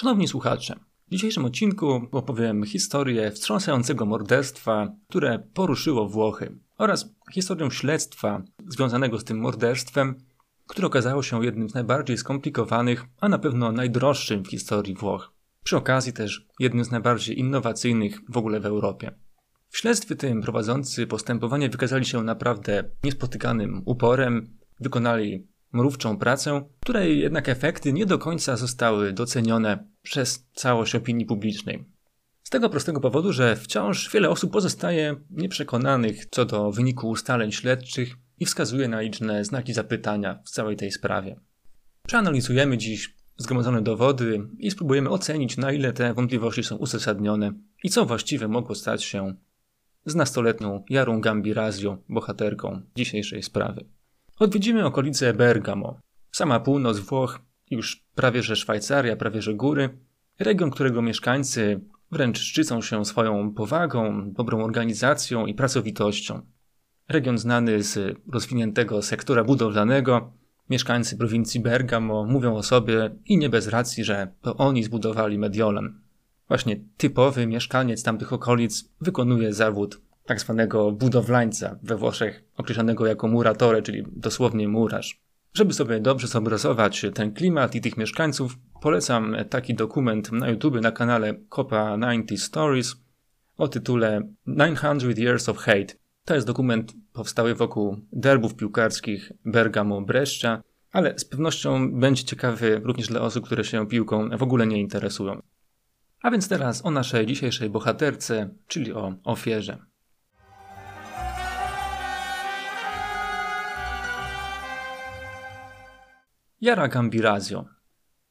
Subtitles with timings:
[0.00, 0.74] Szanowni słuchacze,
[1.08, 9.24] w dzisiejszym odcinku opowiem historię wstrząsającego morderstwa, które poruszyło Włochy oraz historię śledztwa związanego z
[9.24, 10.14] tym morderstwem,
[10.66, 15.32] które okazało się jednym z najbardziej skomplikowanych, a na pewno najdroższym w historii Włoch.
[15.64, 19.10] Przy okazji też jednym z najbardziej innowacyjnych w ogóle w Europie.
[19.68, 27.48] W śledztwie tym prowadzący postępowanie wykazali się naprawdę niespotykanym uporem, wykonali mrówczą pracę, której jednak
[27.48, 31.84] efekty nie do końca zostały docenione przez całość opinii publicznej.
[32.42, 38.16] Z tego prostego powodu, że wciąż wiele osób pozostaje nieprzekonanych co do wyniku ustaleń śledczych
[38.38, 41.40] i wskazuje na liczne znaki zapytania w całej tej sprawie.
[42.06, 47.52] Przeanalizujemy dziś zgromadzone dowody i spróbujemy ocenić, na ile te wątpliwości są uzasadnione
[47.84, 49.34] i co właściwie mogło stać się
[50.06, 53.84] z nastoletnią Jarą Gambirazio, bohaterką dzisiejszej sprawy.
[54.40, 56.00] Odwiedzimy okolice Bergamo,
[56.32, 59.98] sama północ Włoch, już prawie że Szwajcaria, prawie że góry,
[60.38, 66.42] region, którego mieszkańcy wręcz szczycą się swoją powagą, dobrą organizacją i pracowitością.
[67.08, 70.32] Region znany z rozwiniętego sektora budowlanego,
[70.70, 76.00] mieszkańcy prowincji Bergamo mówią o sobie i nie bez racji, że to oni zbudowali Mediolan.
[76.48, 83.82] Właśnie typowy mieszkaniec tamtych okolic wykonuje zawód tak zwanego budowlańca we Włoszech, określonego jako muratore,
[83.82, 85.20] czyli dosłownie murarz.
[85.54, 90.92] Żeby sobie dobrze zobrazować ten klimat i tych mieszkańców, polecam taki dokument na YouTube na
[90.92, 92.96] kanale Copa 90 Stories
[93.56, 95.94] o tytule 900 Years of Hate.
[96.24, 100.60] To jest dokument powstały wokół derbów piłkarskich Bergamo-Brescia,
[100.92, 105.42] ale z pewnością będzie ciekawy również dla osób, które się piłką w ogóle nie interesują.
[106.22, 109.89] A więc teraz o naszej dzisiejszej bohaterce, czyli o ofierze.
[116.60, 117.64] Jara Gambirazio.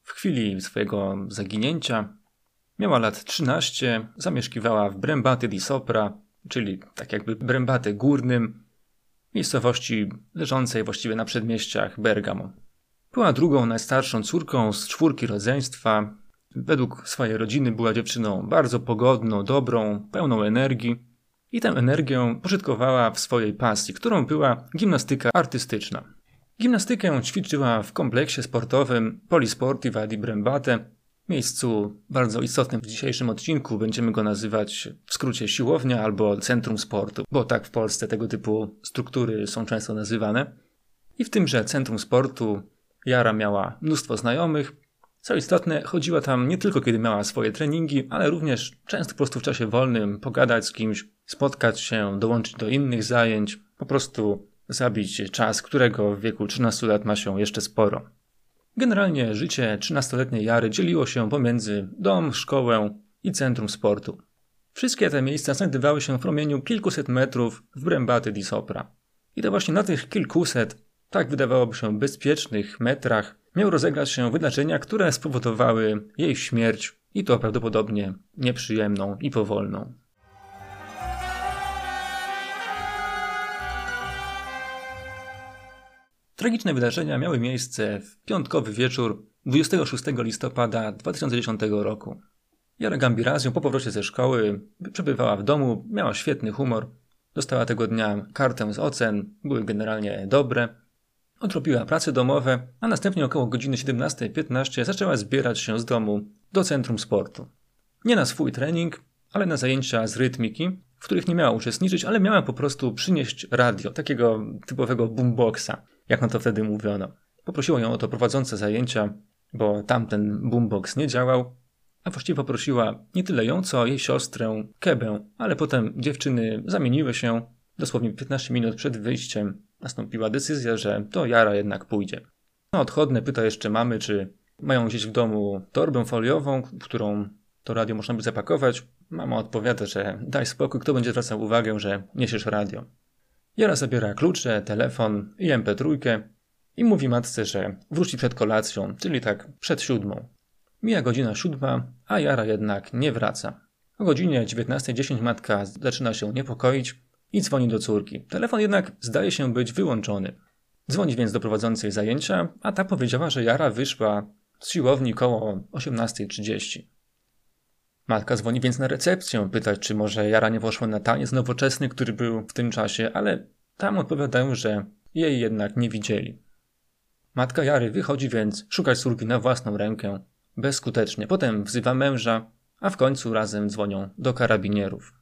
[0.02, 2.08] W chwili swojego zaginięcia
[2.78, 6.12] miała lat 13, zamieszkiwała w Brembate di Sopra,
[6.48, 8.64] czyli tak jakby Brembate Górnym,
[9.34, 12.52] miejscowości leżącej właściwie na przedmieściach Bergamo.
[13.12, 16.14] Była drugą najstarszą córką z czwórki rodzeństwa.
[16.56, 20.96] Według swojej rodziny była dziewczyną bardzo pogodną, dobrą, pełną energii
[21.52, 26.19] i tę energię pożytkowała w swojej pasji, którą była gimnastyka artystyczna.
[26.60, 30.78] Gimnastykę ćwiczyła w kompleksie sportowym Polisportiva di Brembate,
[31.28, 33.78] miejscu bardzo istotnym w dzisiejszym odcinku.
[33.78, 38.78] Będziemy go nazywać w skrócie siłownia albo centrum sportu, bo tak w Polsce tego typu
[38.82, 40.52] struktury są często nazywane.
[41.18, 42.62] I w tymże centrum sportu
[43.06, 44.76] Jara miała mnóstwo znajomych.
[45.20, 49.40] Co istotne, chodziła tam nie tylko kiedy miała swoje treningi, ale również często po prostu
[49.40, 55.30] w czasie wolnym pogadać z kimś, spotkać się, dołączyć do innych zajęć, po prostu zabić
[55.30, 58.10] czas, którego w wieku 13 lat ma się jeszcze sporo.
[58.76, 64.18] Generalnie życie 13-letniej Jary dzieliło się pomiędzy dom, szkołę i centrum sportu.
[64.72, 68.90] Wszystkie te miejsca znajdowały się w promieniu kilkuset metrów w Brembaty di Sopra.
[69.36, 70.76] I to właśnie na tych kilkuset,
[71.10, 77.38] tak wydawałoby się bezpiecznych metrach, miały rozegrać się wydarzenia, które spowodowały jej śmierć i to
[77.38, 79.92] prawdopodobnie nieprzyjemną i powolną.
[86.40, 92.20] Tragiczne wydarzenia miały miejsce w piątkowy wieczór 26 listopada 2010 roku.
[92.78, 94.60] Jara Gambirazio po powrocie ze szkoły
[94.92, 96.90] przebywała w domu, miała świetny humor,
[97.34, 100.68] dostała tego dnia kartę z ocen, były generalnie dobre,
[101.40, 106.20] odrobiła prace domowe, a następnie około godziny 17.15 zaczęła zbierać się z domu
[106.52, 107.48] do centrum sportu.
[108.04, 109.00] Nie na swój trening,
[109.32, 113.46] ale na zajęcia z rytmiki, w których nie miała uczestniczyć, ale miała po prostu przynieść
[113.50, 117.08] radio, takiego typowego boomboxa jak na to wtedy mówiono.
[117.44, 119.14] Poprosiło ją o to prowadzące zajęcia,
[119.52, 121.56] bo tamten boombox nie działał,
[122.04, 127.42] a właściwie poprosiła nie tyle ją, co jej siostrę Kebę, ale potem dziewczyny zamieniły się.
[127.78, 132.20] Dosłownie 15 minut przed wyjściem nastąpiła decyzja, że to Jara jednak pójdzie.
[132.72, 137.28] Na odchodne pyta jeszcze mamy, czy mają gdzieś w domu torbę foliową, w którą
[137.64, 138.86] to radio można by zapakować.
[139.10, 142.84] Mama odpowiada, że daj spokój, kto będzie zwracał uwagę, że niesiesz radio.
[143.60, 146.20] Jara zabiera klucze, telefon i MP3
[146.76, 150.28] i mówi matce, że wróci przed kolacją, czyli tak przed siódmą.
[150.82, 153.60] Mija godzina siódma, a Jara jednak nie wraca.
[153.98, 157.02] O godzinie 19.10 matka zaczyna się niepokoić
[157.32, 158.20] i dzwoni do córki.
[158.20, 160.32] Telefon jednak zdaje się być wyłączony.
[160.90, 164.26] Dzwoni więc do prowadzącej zajęcia, a ta powiedziała, że Jara wyszła
[164.60, 166.82] z siłowni koło 18.30.
[168.10, 172.12] Matka dzwoni więc na recepcję, pytać, czy może Jara nie poszła na taniec nowoczesny, który
[172.12, 173.46] był w tym czasie, ale
[173.76, 174.84] tam odpowiadają, że
[175.14, 176.42] jej jednak nie widzieli.
[177.34, 180.20] Matka Jary wychodzi więc szukać córki na własną rękę,
[180.56, 181.26] bezskutecznie.
[181.26, 185.12] Potem wzywa męża, a w końcu razem dzwonią do karabinierów.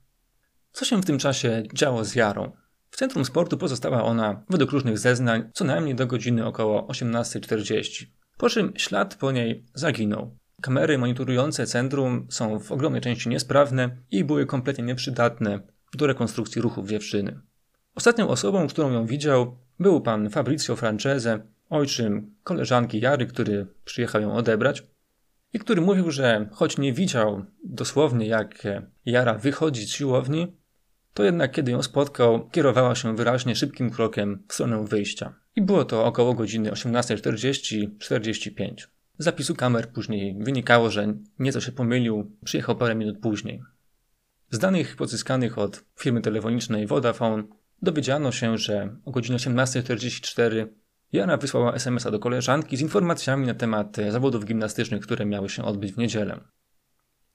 [0.72, 2.52] Co się w tym czasie działo z Jarą?
[2.90, 8.06] W centrum sportu pozostała ona, według różnych zeznań, co najmniej do godziny około 18.40.
[8.38, 10.38] Po czym ślad po niej zaginął.
[10.62, 15.60] Kamery monitorujące centrum są w ogromnej części niesprawne i były kompletnie nieprzydatne
[15.94, 17.40] do rekonstrukcji ruchów dziewczyny.
[17.94, 21.38] Ostatnią osobą, którą ją widział, był pan Fabrizio Francese,
[21.70, 24.82] ojczym koleżanki Jary, który przyjechał ją odebrać
[25.52, 28.62] i który mówił, że choć nie widział dosłownie jak
[29.06, 30.56] Jara wychodzi z siłowni,
[31.14, 35.34] to jednak kiedy ją spotkał, kierowała się wyraźnie szybkim krokiem w stronę wyjścia.
[35.56, 38.97] I było to około godziny 18.40-45.
[39.18, 43.62] Z zapisu kamer później wynikało, że nieco się pomylił, przyjechał parę minut później.
[44.50, 47.42] Z danych pozyskanych od firmy telefonicznej Vodafone
[47.82, 50.66] dowiedziano się, że o godzinie 18.44
[51.12, 55.92] Jana wysłała SMS-a do koleżanki z informacjami na temat zawodów gimnastycznych, które miały się odbyć
[55.92, 56.40] w niedzielę.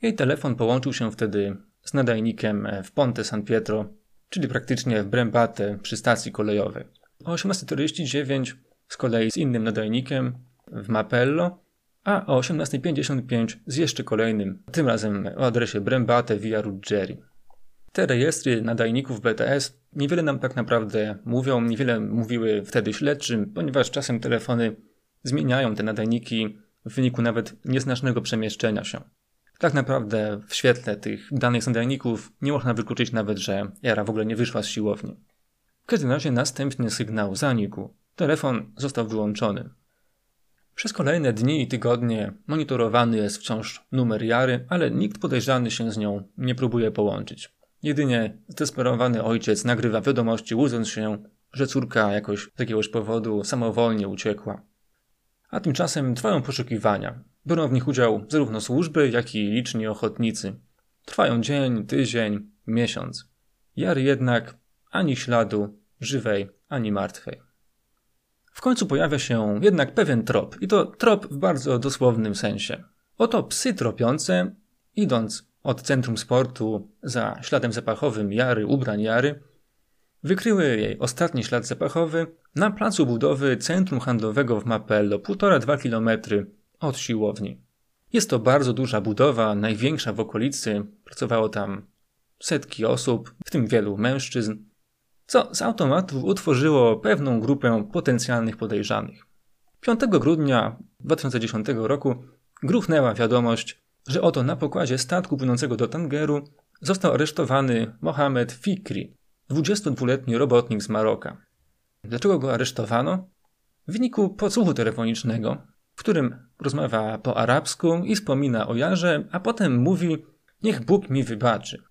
[0.02, 3.86] Jej telefon połączył się wtedy z nadajnikiem w Ponte San Pietro,
[4.30, 6.86] czyli praktycznie w Brembate przy stacji kolejowej.
[7.26, 8.54] O 18.49
[8.88, 10.34] z kolei z innym nadajnikiem
[10.68, 11.63] w Mapello,
[12.04, 17.18] a o 18.55 z jeszcze kolejnym, tym razem o adresie Brembate via Ruggeri.
[17.92, 24.20] Te rejestry nadajników BTS niewiele nam tak naprawdę mówią, niewiele mówiły wtedy śledczym, ponieważ czasem
[24.20, 24.76] telefony
[25.24, 29.02] zmieniają te nadajniki w wyniku nawet nieznacznego przemieszczenia się.
[29.60, 34.26] Tak naprawdę w świetle tych danych nadajników nie można wykluczyć nawet, że Jara w ogóle
[34.26, 35.16] nie wyszła z siłowni.
[35.84, 37.94] W każdym razie następny sygnał zanikł.
[38.16, 39.70] Telefon został wyłączony.
[40.76, 45.98] Przez kolejne dni i tygodnie monitorowany jest wciąż numer Jary, ale nikt podejrzany się z
[45.98, 47.54] nią nie próbuje połączyć.
[47.84, 51.24] Jedynie zdesperowany ojciec nagrywa wiadomości, łudząc się,
[51.54, 54.62] że córka jakoś z jakiegoś powodu samowolnie uciekła.
[55.50, 57.24] A tymczasem trwają poszukiwania.
[57.48, 60.60] Biorą w nich udział zarówno służby, jak i liczni ochotnicy.
[61.06, 63.30] Trwają dzień, tydzień, miesiąc.
[63.76, 64.58] Jary jednak
[64.92, 67.53] ani śladu żywej, ani martwej.
[68.54, 72.84] W końcu pojawia się jednak pewien trop, i to trop w bardzo dosłownym sensie.
[73.18, 74.56] Oto psy tropiące,
[74.96, 79.40] idąc od centrum sportu za śladem zapachowym Jary, ubrań Jary,
[80.24, 86.10] wykryły jej ostatni ślad zapachowy na placu budowy centrum handlowego w Mapello, 1,5-2 km
[86.80, 87.62] od siłowni.
[88.14, 90.86] Jest to bardzo duża budowa, największa w okolicy.
[91.06, 91.86] Pracowało tam
[92.40, 94.56] setki osób, w tym wielu mężczyzn,
[95.26, 99.26] co z automatu utworzyło pewną grupę potencjalnych podejrzanych.
[99.82, 102.16] 5 grudnia 2010 roku
[102.64, 106.44] gruchnęła wiadomość, że oto na pokładzie statku płynącego do Tangeru
[106.82, 109.18] został aresztowany Mohamed Fikri,
[109.52, 111.38] 22-letni robotnik z Maroka.
[112.04, 113.30] Dlaczego go aresztowano?
[113.88, 115.58] W wyniku podsłuchu telefonicznego,
[115.96, 120.26] w którym rozmawia po arabsku i wspomina o Jarze, a potem mówi:
[120.64, 121.84] Niech Bóg mi wybaczy.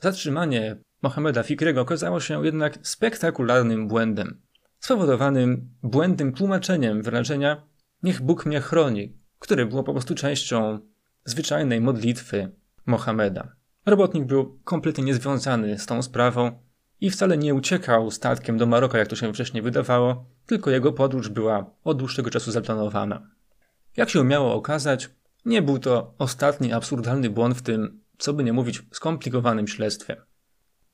[0.00, 4.40] Zatrzymanie Mohameda Fikriego okazało się jednak spektakularnym błędem,
[4.80, 7.62] spowodowanym błędnym tłumaczeniem wyrażenia
[8.02, 10.78] Niech Bóg mnie chroni, które było po prostu częścią
[11.24, 12.50] zwyczajnej modlitwy
[12.86, 13.52] Mohameda.
[13.86, 16.62] Robotnik był kompletnie niezwiązany z tą sprawą
[17.00, 21.28] i wcale nie uciekał statkiem do Maroka, jak to się wcześniej wydawało, tylko jego podróż
[21.28, 23.30] była od dłuższego czasu zaplanowana.
[23.96, 25.10] Jak się miało okazać,
[25.44, 30.16] nie był to ostatni absurdalny błąd w tym, co by nie mówić, skomplikowanym śledztwie.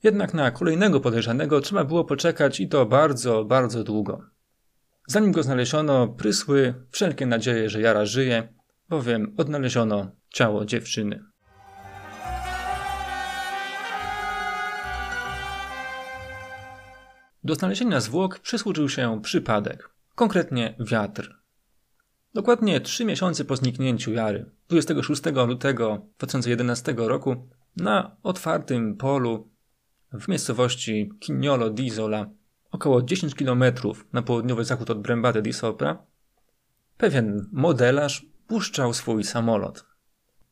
[0.04, 4.24] Jednak na kolejnego podejrzanego trzeba było poczekać i to bardzo, bardzo długo.
[5.06, 8.48] Zanim go znaleziono, prysły wszelkie nadzieje, że Jara żyje,
[8.88, 11.24] bowiem odnaleziono ciało dziewczyny.
[17.44, 21.38] Do znalezienia zwłok przysłużył się przypadek, konkretnie wiatr.
[22.34, 29.53] Dokładnie trzy miesiące po zniknięciu Jary, 26 lutego 2011 roku, na otwartym polu
[30.14, 32.26] w miejscowości Chignolo di Isola,
[32.70, 33.64] około 10 km
[34.12, 35.98] na południowy zachód od Brembate di Sopra,
[36.96, 39.86] pewien modelarz puszczał swój samolot.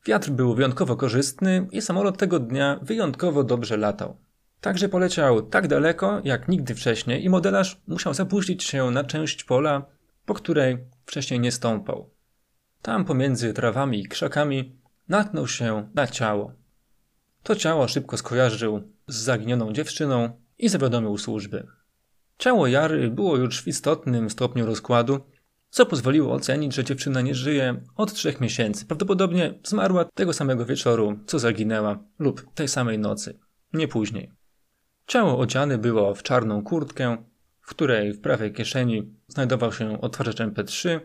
[0.07, 4.17] Wiatr był wyjątkowo korzystny i samolot tego dnia wyjątkowo dobrze latał.
[4.61, 9.87] Także poleciał tak daleko jak nigdy wcześniej i modelarz musiał zapuścić się na część pola,
[10.27, 12.11] po której wcześniej nie stąpał.
[12.83, 14.77] Tam pomiędzy trawami i krzakami
[15.09, 16.53] natknął się na ciało.
[17.43, 21.67] To ciało szybko skojarzył z zaginioną dziewczyną i zawiadomił służby.
[22.39, 25.21] Ciało Jary było już w istotnym stopniu rozkładu,
[25.71, 28.87] co pozwoliło ocenić, że dziewczyna nie żyje od trzech miesięcy.
[28.87, 33.39] Prawdopodobnie zmarła tego samego wieczoru, co zaginęła, lub tej samej nocy,
[33.73, 34.33] nie później.
[35.07, 37.17] Ciało odziane było w czarną kurtkę,
[37.61, 41.01] w której w prawej kieszeni znajdował się odtwarzacz MP3,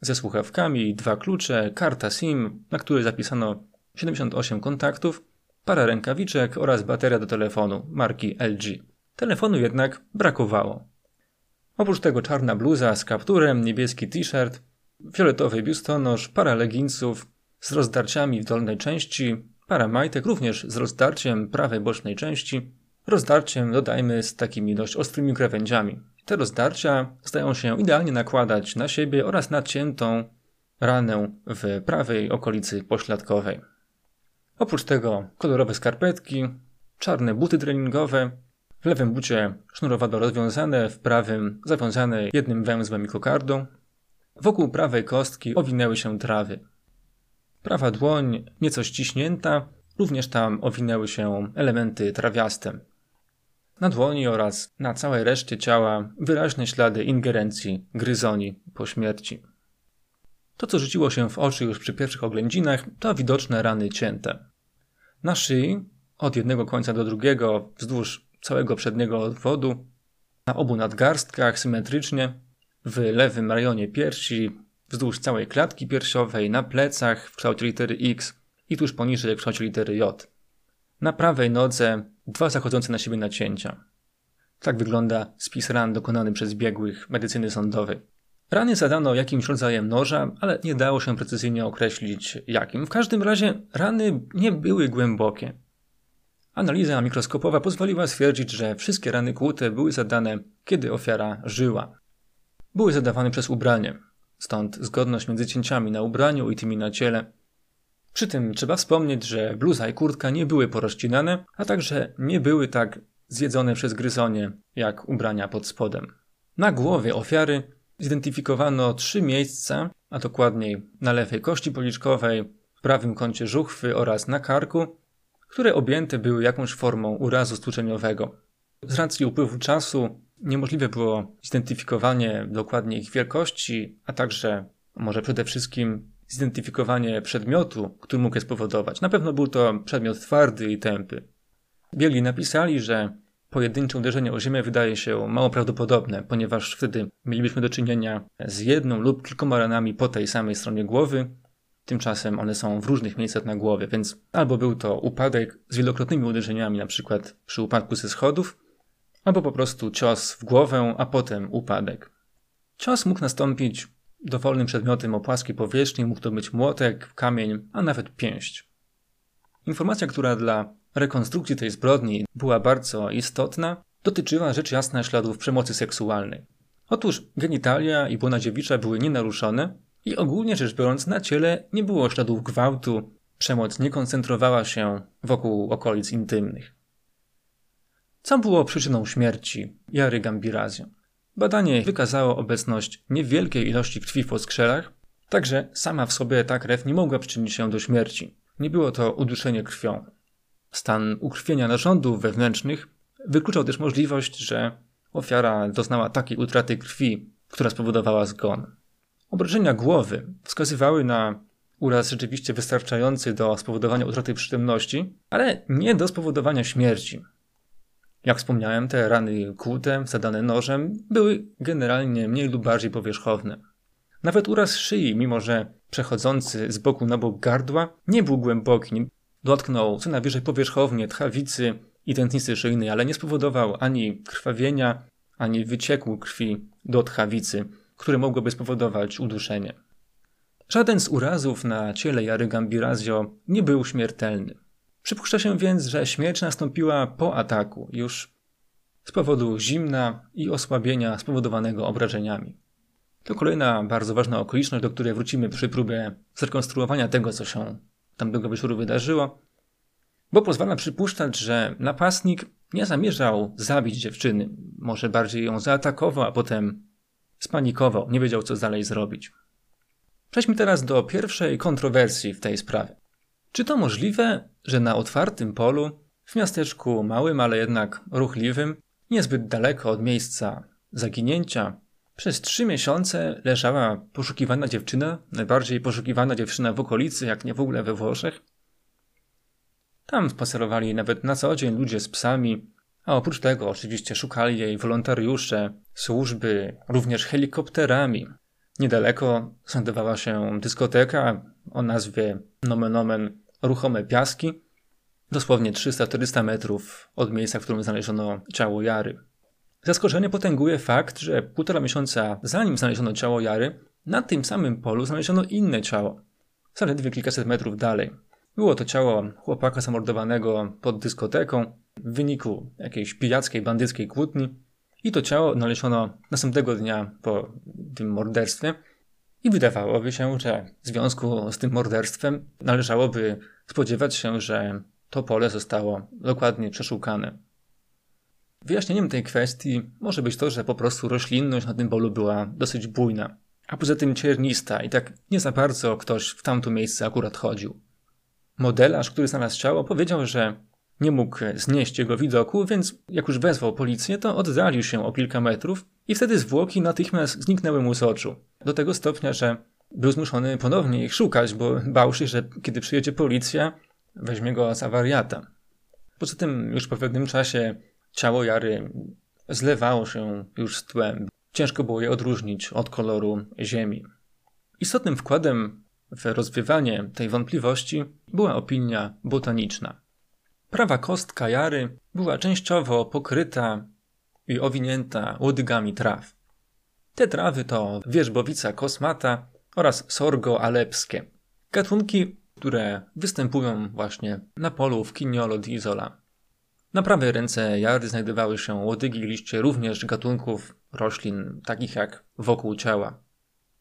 [0.00, 3.64] ze słuchawkami, dwa klucze, karta SIM, na której zapisano
[3.94, 5.24] 78 kontaktów,
[5.68, 8.64] para rękawiczek oraz bateria do telefonu marki LG.
[9.16, 10.88] Telefonu jednak brakowało.
[11.76, 14.62] Oprócz tego czarna bluza z kapturem, niebieski t-shirt,
[15.16, 17.26] fioletowy biustonosz, para leginsów
[17.60, 22.72] z rozdarciami w dolnej części, para majtek również z rozdarciem prawej bocznej części,
[23.06, 26.00] rozdarciem dodajmy z takimi dość ostrymi krawędziami.
[26.24, 30.24] Te rozdarcia stają się idealnie nakładać na siebie oraz na ciętą
[30.80, 33.77] ranę w prawej okolicy pośladkowej.
[34.58, 36.48] Oprócz tego kolorowe skarpetki,
[36.98, 38.30] czarne buty treningowe,
[38.80, 43.66] w lewym bucie sznurowadło rozwiązane, w prawym zawiązane jednym węzłem i kokardą.
[44.42, 46.60] Wokół prawej kostki owinęły się trawy.
[47.62, 52.78] Prawa dłoń nieco ściśnięta, również tam owinęły się elementy trawiaste.
[53.80, 59.42] Na dłoni oraz na całej reszcie ciała wyraźne ślady ingerencji, gryzoni po śmierci.
[60.56, 64.47] To, co rzuciło się w oczy już przy pierwszych oględzinach, to widoczne rany cięte.
[65.22, 65.84] Na szyi,
[66.18, 69.86] od jednego końca do drugiego, wzdłuż całego przedniego odwodu,
[70.46, 72.34] na obu nadgarstkach symetrycznie,
[72.84, 74.50] w lewym rejonie piersi,
[74.88, 78.34] wzdłuż całej klatki piersiowej, na plecach w kształcie litery X
[78.68, 80.28] i tuż poniżej w kształcie litery J.
[81.00, 83.84] Na prawej nodze dwa zachodzące na siebie nacięcia.
[84.60, 88.00] Tak wygląda spis ran dokonany przez biegłych medycyny sądowej.
[88.50, 92.86] Rany zadano jakimś rodzajem noża, ale nie dało się precyzyjnie określić jakim.
[92.86, 95.52] W każdym razie rany nie były głębokie.
[96.54, 101.98] Analiza mikroskopowa pozwoliła stwierdzić, że wszystkie rany kłute były zadane, kiedy ofiara żyła.
[102.74, 103.98] Były zadawane przez ubranie,
[104.38, 107.32] stąd zgodność między cięciami na ubraniu i tymi na ciele.
[108.12, 112.68] Przy tym trzeba wspomnieć, że bluza i kurtka nie były porozcinane, a także nie były
[112.68, 116.06] tak zjedzone przez gryzonie, jak ubrania pod spodem.
[116.56, 123.46] Na głowie ofiary zidentyfikowano trzy miejsca, a dokładniej na lewej kości policzkowej, w prawym kącie
[123.46, 124.96] żuchwy oraz na karku,
[125.48, 128.34] które objęte były jakąś formą urazu stłuczeniowego.
[128.82, 134.64] Z racji upływu czasu niemożliwe było zidentyfikowanie dokładnie ich wielkości, a także
[134.96, 139.00] może przede wszystkim zidentyfikowanie przedmiotu, który mógł je spowodować.
[139.00, 141.28] Na pewno był to przedmiot twardy i tępy.
[141.94, 143.18] Biegli napisali, że
[143.50, 149.00] pojedyncze uderzenie o ziemię wydaje się mało prawdopodobne, ponieważ wtedy mielibyśmy do czynienia z jedną
[149.00, 151.30] lub kilkoma ranami po tej samej stronie głowy,
[151.88, 156.24] Tymczasem one są w różnych miejscach na głowie, więc albo był to upadek z wielokrotnymi
[156.24, 158.58] uderzeniami, na przykład przy upadku ze schodów,
[159.24, 162.10] albo po prostu cios w głowę, a potem upadek.
[162.76, 163.88] Cios mógł nastąpić
[164.24, 168.68] dowolnym przedmiotem o płaskiej powierzchni, mógł to być młotek, kamień, a nawet pięść.
[169.66, 176.46] Informacja, która dla rekonstrukcji tej zbrodni była bardzo istotna, dotyczyła rzecz jasna śladów przemocy seksualnej.
[176.88, 182.10] Otóż genitalia i błona dziewicza były nienaruszone, i ogólnie rzecz biorąc, na ciele nie było
[182.10, 186.74] śladów gwałtu, przemoc nie koncentrowała się wokół okolic intymnych.
[188.22, 190.84] Co było przyczyną śmierci Jary Gambirazio?
[191.36, 194.92] Badanie wykazało obecność niewielkiej ilości krwi w poskrzelach,
[195.28, 198.38] także sama w sobie ta krew nie mogła przyczynić się do śmierci.
[198.58, 200.04] Nie było to uduszenie krwią.
[200.70, 202.88] Stan ukrwienia narządów wewnętrznych
[203.26, 204.78] wykluczał też możliwość, że
[205.12, 208.76] ofiara doznała takiej utraty krwi, która spowodowała zgon.
[209.30, 211.40] Obrażenia głowy wskazywały na
[211.80, 217.22] uraz rzeczywiście wystarczający do spowodowania utraty przytomności, ale nie do spowodowania śmierci.
[218.24, 223.60] Jak wspomniałem, te rany kłute, zadane nożem, były generalnie mniej lub bardziej powierzchowne.
[224.22, 229.06] Nawet uraz szyi, mimo że przechodzący z boku na bok gardła, nie był głęboki.
[229.44, 235.02] Dotknął co najwyżej powierzchownie tchawicy i tętnicy szyjnej, ale nie spowodował ani krwawienia,
[235.38, 237.64] ani wycieku krwi do tchawicy
[237.98, 239.72] które mogłoby spowodować uduszenie.
[240.68, 244.54] Żaden z urazów na ciele Jary Gambirazio nie był śmiertelny.
[245.02, 248.34] Przypuszcza się więc, że śmierć nastąpiła po ataku, już
[249.04, 252.56] z powodu zimna i osłabienia spowodowanego obrażeniami.
[253.24, 257.78] To kolejna bardzo ważna okoliczność, do której wrócimy przy próbie zrekonstruowania tego, co się
[258.18, 259.42] tamtego wieczoru wydarzyło,
[260.32, 264.48] bo pozwala przypuszczać, że napastnik nie zamierzał zabić dziewczyny,
[264.78, 266.88] może bardziej ją zaatakował, a potem
[267.38, 269.32] Spanikował, nie wiedział co dalej zrobić.
[270.30, 272.96] Przejdźmy teraz do pierwszej kontrowersji w tej sprawie.
[273.52, 278.76] Czy to możliwe, że na otwartym polu, w miasteczku małym, ale jednak ruchliwym,
[279.10, 281.80] niezbyt daleko od miejsca zaginięcia,
[282.18, 287.82] przez trzy miesiące leżała poszukiwana dziewczyna, najbardziej poszukiwana dziewczyna w okolicy, jak nie w ogóle
[287.82, 288.40] we Włoszech?
[290.06, 292.70] Tam spacerowali nawet na co dzień ludzie z psami,
[293.04, 298.26] a oprócz tego oczywiście szukali jej wolontariusze, służby, również helikopterami.
[298.78, 304.62] Niedaleko znajdowała się dyskoteka o nazwie nomen omen Ruchome Piaski,
[305.32, 309.27] dosłownie 300-400 metrów od miejsca, w którym znaleziono ciało Jary.
[309.88, 315.44] Zaskoczenie potęguje fakt, że półtora miesiąca zanim znaleziono ciało Jary, na tym samym polu znaleziono
[315.44, 316.20] inne ciało,
[316.74, 318.10] zaledwie kilkaset metrów dalej.
[318.56, 324.54] Było to ciało chłopaka zamordowanego pod dyskoteką w wyniku jakiejś pijackiej, bandyckiej kłótni
[325.04, 327.52] i to ciało znaleziono następnego dnia po
[327.94, 328.74] tym morderstwie
[329.44, 335.50] i wydawałoby się, że w związku z tym morderstwem należałoby spodziewać się, że to pole
[335.50, 337.47] zostało dokładnie przeszukane.
[338.68, 342.86] Wyjaśnieniem tej kwestii może być to, że po prostu roślinność na tym polu była dosyć
[342.86, 343.36] bujna,
[343.68, 347.80] a poza tym ciernista i tak nie za bardzo ktoś w tamto miejsce akurat chodził.
[348.58, 350.56] Modelarz, który znalazł ciało, powiedział, że
[351.00, 355.40] nie mógł znieść jego widoku, więc jak już wezwał policję, to oddalił się o kilka
[355.40, 358.36] metrów i wtedy zwłoki natychmiast zniknęły mu z oczu.
[358.64, 359.56] Do tego stopnia, że
[359.94, 363.72] był zmuszony ponownie ich szukać, bo bał się, że kiedy przyjedzie policja,
[364.16, 365.46] weźmie go za wariata.
[366.18, 367.74] Poza tym już po pewnym czasie
[368.18, 368.92] ciało Jary
[369.48, 371.28] zlewało się już z tłem.
[371.52, 374.04] Ciężko było je odróżnić od koloru ziemi.
[374.80, 380.00] Istotnym wkładem w rozwiewanie tej wątpliwości była opinia botaniczna.
[380.70, 383.86] Prawa kostka jary była częściowo pokryta
[384.48, 386.34] i owinięta łodygami traw.
[387.14, 389.46] Te trawy to wierzbowica kosmata
[389.76, 391.24] oraz sorgo alepskie.
[391.72, 396.27] Gatunki, które występują właśnie na polu w Kiniolo di Isola.
[396.94, 402.76] Na prawej ręce jary znajdowały się łodygi i liście również gatunków roślin, takich jak wokół
[402.76, 403.22] ciała.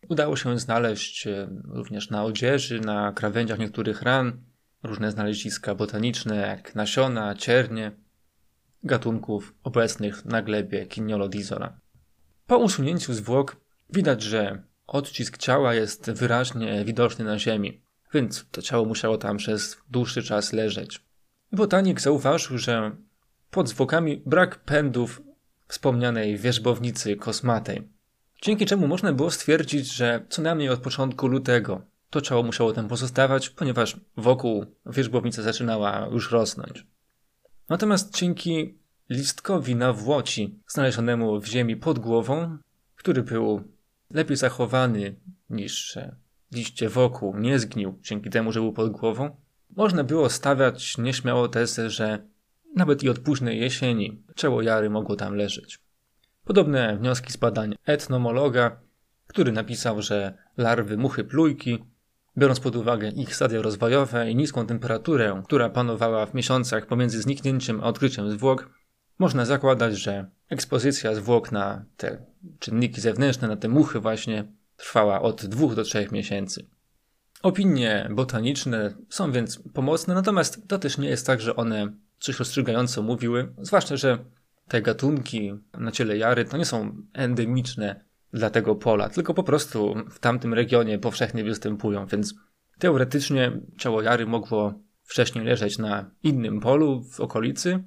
[0.09, 4.43] Udało się znaleźć e, również na odzieży, na krawędziach niektórych ran,
[4.83, 7.91] różne znaleziska botaniczne, jak nasiona, ciernie,
[8.83, 11.79] gatunków obecnych na glebie Quiniolodizola.
[12.47, 13.57] Po usunięciu zwłok
[13.89, 17.81] widać, że odcisk ciała jest wyraźnie widoczny na ziemi,
[18.13, 21.07] więc to ciało musiało tam przez dłuższy czas leżeć.
[21.51, 22.91] Botanik zauważył, że
[23.51, 25.21] pod zwłokami brak pędów
[25.67, 27.87] wspomnianej wierzbownicy kosmatej,
[28.41, 32.87] dzięki czemu można było stwierdzić, że co najmniej od początku lutego to ciało musiało tam
[32.87, 36.87] pozostawać, ponieważ wokół wierzbownica zaczynała już rosnąć.
[37.69, 38.77] Natomiast dzięki
[39.09, 42.57] listkowi na włoci znalezionemu w ziemi pod głową,
[42.95, 43.63] który był
[44.11, 45.15] lepiej zachowany
[45.49, 45.97] niż
[46.51, 49.35] liście wokół, nie zgnił dzięki temu, że był pod głową,
[49.75, 52.27] można było stawiać nieśmiało tezę, że
[52.75, 55.79] nawet i od późnej jesieni ciało Jary mogło tam leżeć.
[56.45, 58.79] Podobne wnioski z badań etnomologa,
[59.27, 61.83] który napisał, że larwy muchy plujki
[62.37, 67.81] Biorąc pod uwagę ich stadia rozwojowe i niską temperaturę, która panowała w miesiącach pomiędzy zniknięciem
[67.81, 68.69] a odkryciem zwłok,
[69.19, 72.25] można zakładać, że ekspozycja zwłok na te
[72.59, 76.65] czynniki zewnętrzne, na te muchy właśnie, trwała od 2 do 3 miesięcy.
[77.43, 83.01] Opinie botaniczne są więc pomocne, natomiast to też nie jest tak, że one coś rozstrzygająco
[83.01, 84.17] mówiły, zwłaszcza, że
[84.67, 89.95] te gatunki na ciele jary to nie są endemiczne dla tego pola, tylko po prostu
[90.09, 92.35] w tamtym regionie powszechnie występują, więc
[92.79, 97.83] teoretycznie ciało Jary mogło wcześniej leżeć na innym polu w okolicy,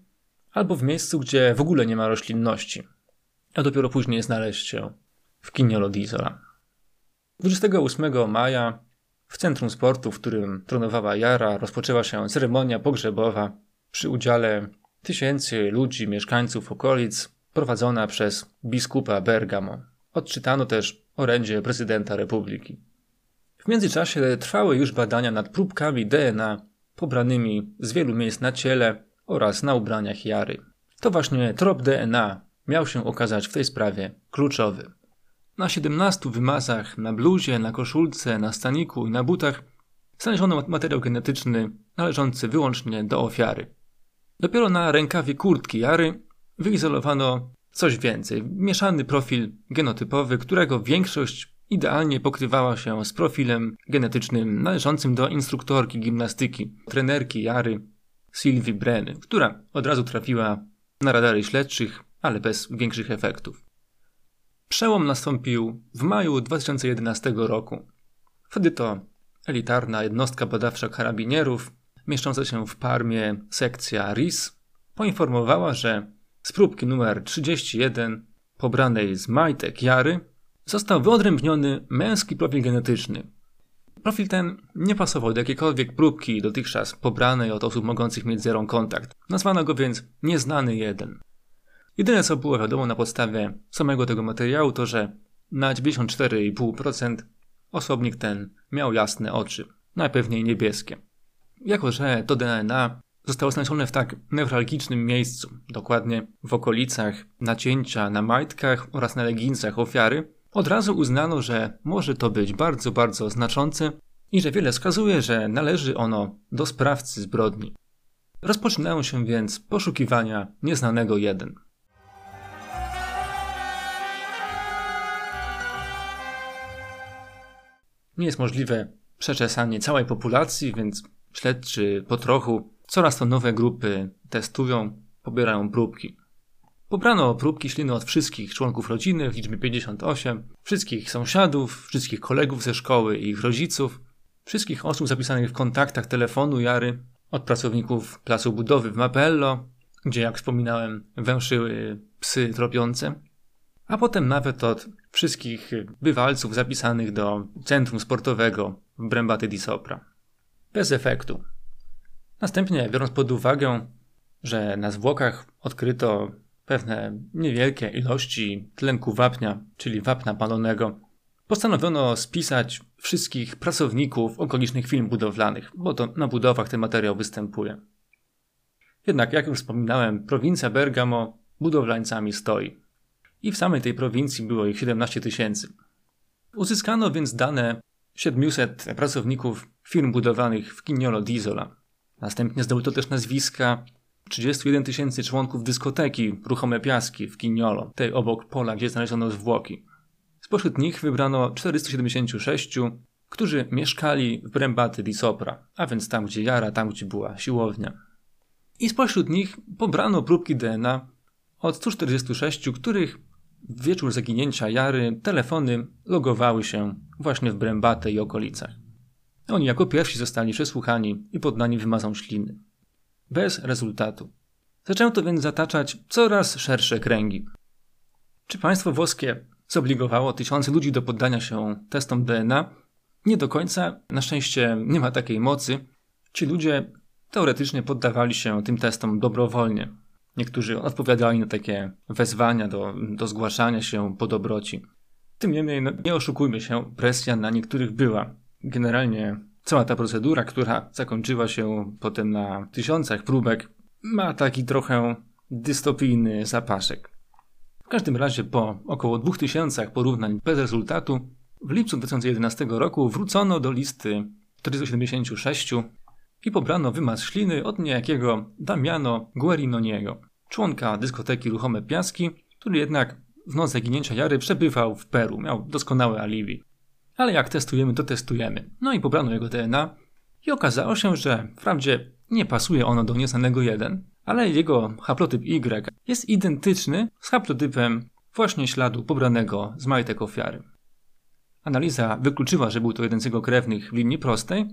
[0.52, 2.88] albo w miejscu, gdzie w ogóle nie ma roślinności,
[3.54, 4.92] a dopiero później znaleźć się
[5.40, 6.38] w Kiniolo di Isola.
[7.40, 8.78] 28 maja
[9.28, 13.52] w centrum sportu, w którym tronowała Jara, rozpoczęła się ceremonia pogrzebowa
[13.90, 14.66] przy udziale
[15.02, 19.78] tysięcy ludzi, mieszkańców okolic, prowadzona przez biskupa Bergamo.
[20.12, 22.80] Odczytano też orędzie prezydenta republiki.
[23.58, 29.62] W międzyczasie trwały już badania nad próbkami DNA pobranymi z wielu miejsc na ciele oraz
[29.62, 30.62] na ubraniach Jary.
[31.00, 34.90] To właśnie trop DNA miał się okazać w tej sprawie kluczowy.
[35.58, 39.62] Na 17 wymazach, na bluzie, na koszulce, na staniku i na butach
[40.18, 43.74] znaleziono materiał genetyczny należący wyłącznie do ofiary.
[44.40, 46.22] Dopiero na rękawie kurtki Jary
[46.58, 55.14] wyizolowano Coś więcej, mieszany profil genotypowy, którego większość idealnie pokrywała się z profilem genetycznym należącym
[55.14, 57.80] do instruktorki gimnastyki, trenerki Jary
[58.32, 60.64] Sylwii Breny, która od razu trafiła
[61.00, 63.64] na radary śledczych, ale bez większych efektów.
[64.68, 67.86] Przełom nastąpił w maju 2011 roku.
[68.50, 69.00] Wtedy to
[69.46, 71.72] elitarna jednostka badawcza karabinierów,
[72.10, 74.60] mieszcząca się w Parmie sekcja RIS,
[74.94, 80.20] poinformowała, że z próbki numer 31, pobranej z majtek Jary,
[80.66, 83.32] został wyodrębniony męski profil genetyczny.
[84.02, 89.16] Profil ten nie pasował do jakiejkolwiek próbki dotychczas pobranej od osób mogących mieć zerą kontakt.
[89.28, 91.20] Nazwano go więc nieznany jeden.
[91.98, 95.16] Jedyne co było wiadomo na podstawie samego tego materiału to, że
[95.52, 97.16] na 94,5%
[97.72, 101.09] osobnik ten miał jasne oczy, najpewniej niebieskie.
[101.60, 108.22] Jako, że to DNA zostało znalezione w tak newralgicznym miejscu, dokładnie w okolicach nacięcia na
[108.22, 113.92] majtkach oraz na leginsach ofiary, od razu uznano, że może to być bardzo, bardzo znaczące
[114.32, 117.74] i że wiele wskazuje, że należy ono do sprawcy zbrodni.
[118.42, 121.54] Rozpoczynają się więc poszukiwania nieznanego jeden.
[128.16, 135.02] Nie jest możliwe przeczesanie całej populacji, więc śledczy po trochu coraz to nowe grupy testują,
[135.22, 136.16] pobierają próbki.
[136.88, 142.74] Pobrano próbki śliny od wszystkich członków rodziny w liczbie 58, wszystkich sąsiadów, wszystkich kolegów ze
[142.74, 144.00] szkoły i ich rodziców,
[144.44, 146.98] wszystkich osób zapisanych w kontaktach telefonu Jary,
[147.30, 149.68] od pracowników placu budowy w Mapello,
[150.04, 153.14] gdzie jak wspominałem węszyły psy tropiące,
[153.86, 155.70] a potem nawet od wszystkich
[156.02, 160.09] bywalców zapisanych do centrum sportowego w Brembate di Sopra.
[160.72, 161.44] Bez efektu.
[162.40, 163.86] Następnie, biorąc pod uwagę,
[164.42, 166.30] że na zwłokach odkryto
[166.64, 171.00] pewne niewielkie ilości tlenku wapnia, czyli wapna palonego,
[171.46, 177.80] postanowiono spisać wszystkich pracowników okolicznych firm budowlanych, bo to na budowach ten materiał występuje.
[179.06, 182.80] Jednak, jak już wspominałem, prowincja Bergamo budowlańcami stoi.
[183.42, 185.68] I w samej tej prowincji było ich 17 tysięcy.
[186.56, 187.80] Uzyskano więc dane
[188.14, 191.66] 700 pracowników firm budowlanych w Kignolo d'Isola.
[192.20, 193.84] Następnie zdobyto też nazwiska
[194.28, 199.84] 31 tysięcy członków dyskoteki Ruchome Piaski w Kignolo, tej obok pola, gdzie znaleziono zwłoki.
[200.40, 202.78] Spośród nich wybrano 476,
[203.28, 207.92] którzy mieszkali w Brembaty di Sopra, a więc tam, gdzie Jara, tam, gdzie była siłownia.
[208.80, 211.08] I spośród nich pobrano próbki DNA
[211.58, 213.18] od 146, których
[213.68, 218.79] w wieczór zaginięcia Jary telefony logowały się właśnie w Brembate i okolicach.
[219.50, 222.58] Oni jako pierwsi zostali przesłuchani i poddani wymazom śliny.
[223.30, 224.32] Bez rezultatu.
[224.84, 227.46] Zaczęto więc zataczać coraz szersze kręgi.
[228.46, 232.74] Czy państwo włoskie zobligowało tysiące ludzi do poddania się testom DNA?
[233.26, 234.00] Nie do końca.
[234.10, 235.78] Na szczęście nie ma takiej mocy.
[236.32, 236.92] Ci ludzie
[237.30, 239.88] teoretycznie poddawali się tym testom dobrowolnie.
[240.36, 244.82] Niektórzy odpowiadali na takie wezwania do, do zgłaszania się po dobroci.
[245.38, 248.34] Tym niemniej, no, nie oszukujmy się, presja na niektórych była.
[248.64, 253.68] Generalnie cała ta procedura, która zakończyła się potem na tysiącach próbek,
[254.02, 255.16] ma taki trochę
[255.50, 257.10] dystopijny zapaszek.
[257.84, 261.20] W każdym razie po około 2000 porównań bez rezultatu,
[261.62, 264.24] w lipcu 2011 roku wrócono do listy
[264.56, 265.70] 476
[266.44, 273.54] i pobrano wymaz śliny od niejakiego Damiano Guerinoniego, członka dyskoteki Ruchome Piaski, który jednak w
[273.54, 276.62] noc zaginięcia Jary przebywał w Peru, miał doskonałe alibi.
[277.20, 278.70] Ale jak testujemy, to testujemy.
[278.80, 279.96] No i pobrano jego DNA
[280.46, 285.92] i okazało się, że wprawdzie nie pasuje ono do nieznanego 1, ale jego haplotyp Y
[286.08, 290.62] jest identyczny z haplotypem właśnie śladu pobranego z majtek ofiary.
[291.64, 294.68] Analiza wykluczyła, że był to jeden z jego krewnych w linii prostej,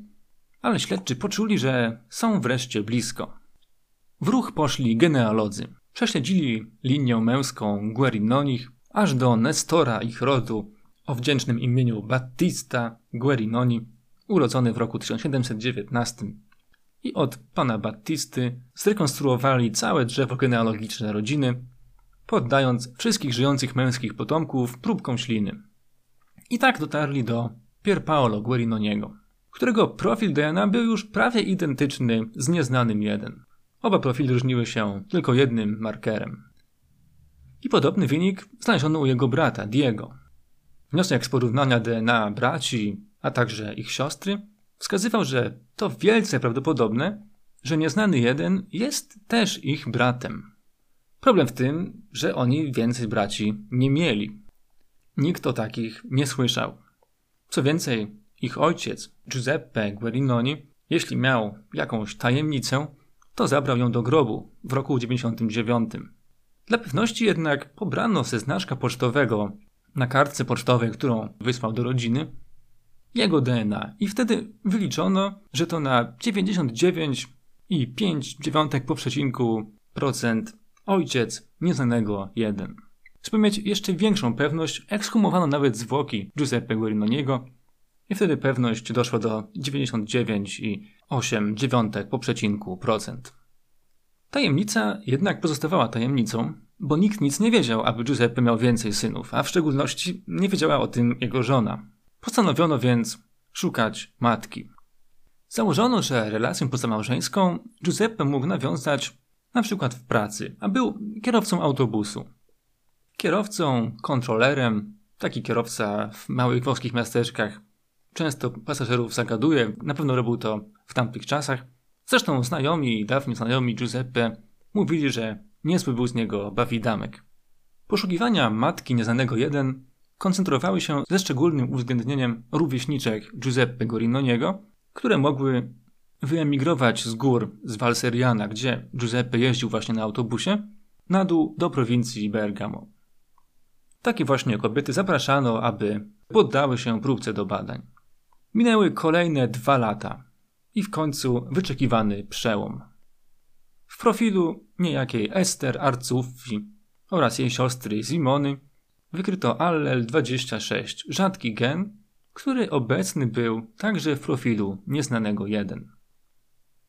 [0.62, 3.34] ale śledczy poczuli, że są wreszcie blisko.
[4.22, 5.68] W ruch poszli genealodzy.
[5.94, 10.77] Prześledzili linię męską Guerinonich aż do Nestora ich rodu
[11.08, 13.88] o wdzięcznym imieniu Battista Guerinoni,
[14.28, 16.26] urodzony w roku 1719.
[17.04, 21.64] I od pana Battisty zrekonstruowali całe drzewo genealogiczne rodziny,
[22.26, 25.62] poddając wszystkich żyjących męskich potomków próbkom śliny.
[26.50, 27.50] I tak dotarli do
[27.84, 33.44] Pier Paolo Guerinoniego którego profil DNA był już prawie identyczny z nieznanym jeden.
[33.82, 36.44] Oba profile różniły się tylko jednym markerem.
[37.64, 40.14] I podobny wynik znaleziono u jego brata, Diego.
[40.92, 44.42] Wniosek z porównania DNA braci, a także ich siostry,
[44.78, 47.28] wskazywał, że to wielce prawdopodobne,
[47.64, 50.52] że nieznany jeden jest też ich bratem.
[51.20, 54.42] Problem w tym, że oni więcej braci nie mieli.
[55.18, 56.78] Nikt o takich nie słyszał.
[57.50, 62.88] Co więcej, ich ojciec, Giuseppe Guerinoni, jeśli miał jakąś tajemnicę,
[63.36, 65.92] to zabrał ją do grobu w roku 99.
[66.66, 69.52] Dla pewności jednak pobrano ze znaczka pocztowego
[69.98, 72.32] na kartce pocztowej, którą wysłał do rodziny,
[73.16, 82.76] jego DNA i wtedy wyliczono, że to na 99,5 po przecinku procent ojciec nieznanego jeden.
[83.24, 87.46] Żeby mieć jeszcze większą pewność, ekshumowano nawet zwłoki Giuseppe Guerinoniego
[88.10, 93.34] i wtedy pewność doszła do 99,8 po przecinku procent.
[94.30, 99.44] Tajemnica jednak pozostawała tajemnicą, bo nikt nic nie wiedział, aby Giuseppe miał więcej synów, a
[99.44, 101.88] w szczególności nie wiedziała o tym jego żona.
[102.22, 103.18] Postanowiono więc
[103.54, 104.70] szukać matki.
[105.50, 109.18] Założono, że relację pozamałżeńską Giuseppe mógł nawiązać
[109.54, 112.26] na przykład w pracy, a był kierowcą autobusu.
[113.18, 117.62] Kierowcą, kontrolerem, taki kierowca w małych włoskich miasteczkach
[118.18, 121.66] często pasażerów zagaduje, na pewno robił to w tamtych czasach.
[122.06, 124.36] Zresztą znajomi, dawni znajomi Giuseppe
[124.74, 127.24] mówili, że niezły był z niego bawidamek.
[127.88, 129.86] Poszukiwania matki nieznanego jeden
[130.18, 134.62] koncentrowały się ze szczególnym uwzględnieniem rówieśniczek Giuseppe Gorinoniego,
[134.94, 135.74] które mogły
[136.22, 140.68] wyemigrować z gór z Valseriana, gdzie Giuseppe jeździł właśnie na autobusie,
[141.10, 142.88] na dół do prowincji Bergamo.
[144.02, 147.82] Takie właśnie kobiety zapraszano, aby poddały się próbce do badań.
[148.54, 150.24] Minęły kolejne dwa lata
[150.76, 152.82] i w końcu wyczekiwany przełom.
[153.98, 156.66] W profilu niejakiej Ester Arcuffi
[157.12, 158.58] oraz jej siostry Simony
[159.14, 161.98] wykryto allel 26, rzadki gen,
[162.34, 165.92] który obecny był także w profilu nieznanego 1.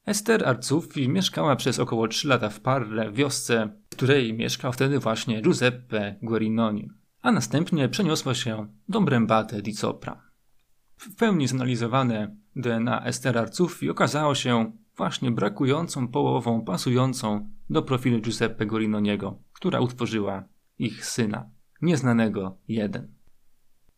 [0.06, 5.42] Ester Arcuffi mieszkała przez około 3 lata w Parle, wiosce, w której mieszkał wtedy właśnie
[5.42, 6.90] Giuseppe Guerinoni,
[7.22, 10.22] a następnie przeniosła się do Brembate di Sopra.
[10.96, 18.66] W pełni zanalizowane DNA Ester Arcuffi okazało się właśnie brakującą połową pasującą do profilu Giuseppe
[18.66, 20.44] Gorinoniego, która utworzyła
[20.78, 21.50] ich syna,
[21.82, 23.08] nieznanego jeden.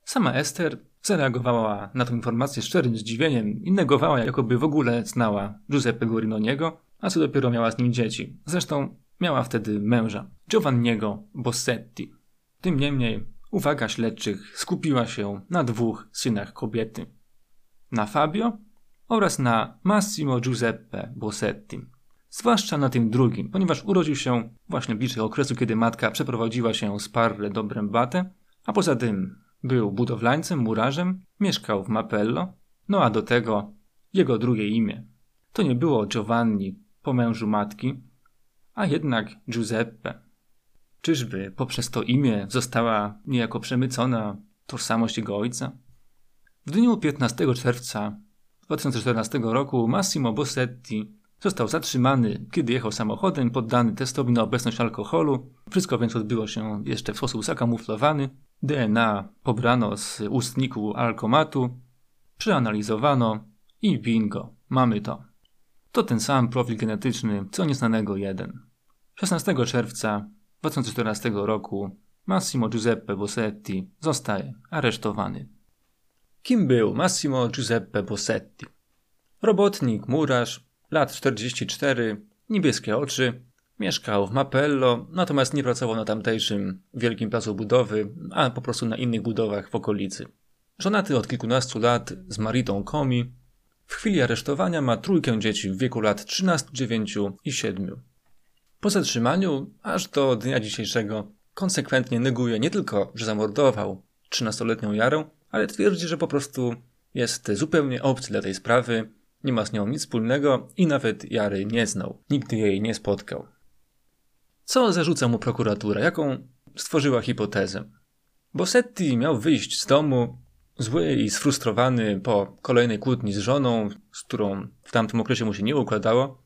[0.04, 6.06] Sama Ester zareagowała na tę informację szczerym zdziwieniem i negowała, jakoby w ogóle znała Giuseppe
[6.06, 8.36] Gorinoniego, a co dopiero miała z nim dzieci.
[8.46, 12.12] Zresztą miała wtedy męża, Giovanniego Bossetti.
[12.60, 17.06] Tym niemniej uwaga śledczych skupiła się na dwóch synach kobiety.
[17.92, 18.58] Na Fabio
[19.10, 21.80] oraz na Massimo Giuseppe Bossetti.
[22.30, 27.08] Zwłaszcza na tym drugim, ponieważ urodził się właśnie bliżej okresu, kiedy matka przeprowadziła się z
[27.08, 28.30] Parle do Brembate,
[28.66, 32.52] a poza tym był budowlańcem, murarzem, mieszkał w Mapello,
[32.88, 33.72] no a do tego
[34.12, 35.06] jego drugie imię.
[35.52, 38.02] To nie było Giovanni po mężu matki,
[38.74, 40.20] a jednak Giuseppe.
[41.00, 45.72] Czyżby poprzez to imię została niejako przemycona tożsamość jego ojca?
[46.66, 48.16] W dniu 15 czerwca
[48.70, 55.52] 2014 roku Massimo Bossetti został zatrzymany, kiedy jechał samochodem, poddany testowi na obecność alkoholu.
[55.70, 58.28] Wszystko więc odbyło się jeszcze w sposób zakamuflowany.
[58.62, 61.78] DNA pobrano z ustniku alkomatu,
[62.38, 63.44] przeanalizowano
[63.82, 65.22] i bingo, mamy to.
[65.92, 68.60] To ten sam profil genetyczny, co nieznanego jeden.
[69.14, 70.28] 16 czerwca
[70.60, 75.59] 2014 roku Massimo Giuseppe Bossetti zostaje aresztowany.
[76.42, 78.66] Kim był Massimo Giuseppe Bossetti?
[79.42, 83.42] Robotnik, murarz, lat 44, niebieskie oczy,
[83.78, 88.96] mieszkał w Mapello, natomiast nie pracował na tamtejszym wielkim placu budowy, a po prostu na
[88.96, 90.26] innych budowach w okolicy.
[90.78, 93.32] Żonaty od kilkunastu lat z Maritą Komi,
[93.86, 98.00] w chwili aresztowania ma trójkę dzieci w wieku lat 13, 9 i 7.
[98.80, 105.66] Po zatrzymaniu, aż do dnia dzisiejszego, konsekwentnie neguje nie tylko, że zamordował 13-letnią Jarę, ale
[105.66, 106.74] twierdzi, że po prostu
[107.14, 109.10] jest zupełnie obcy dla tej sprawy,
[109.44, 112.22] nie ma z nią nic wspólnego i nawet Jary nie znał.
[112.30, 113.46] Nigdy jej nie spotkał.
[114.64, 116.00] Co zarzuca mu prokuratura?
[116.00, 117.84] Jaką stworzyła hipotezę?
[118.54, 120.38] Bossetti miał wyjść z domu
[120.78, 125.62] zły i sfrustrowany po kolejnej kłótni z żoną, z którą w tamtym okresie mu się
[125.62, 126.42] nie układało.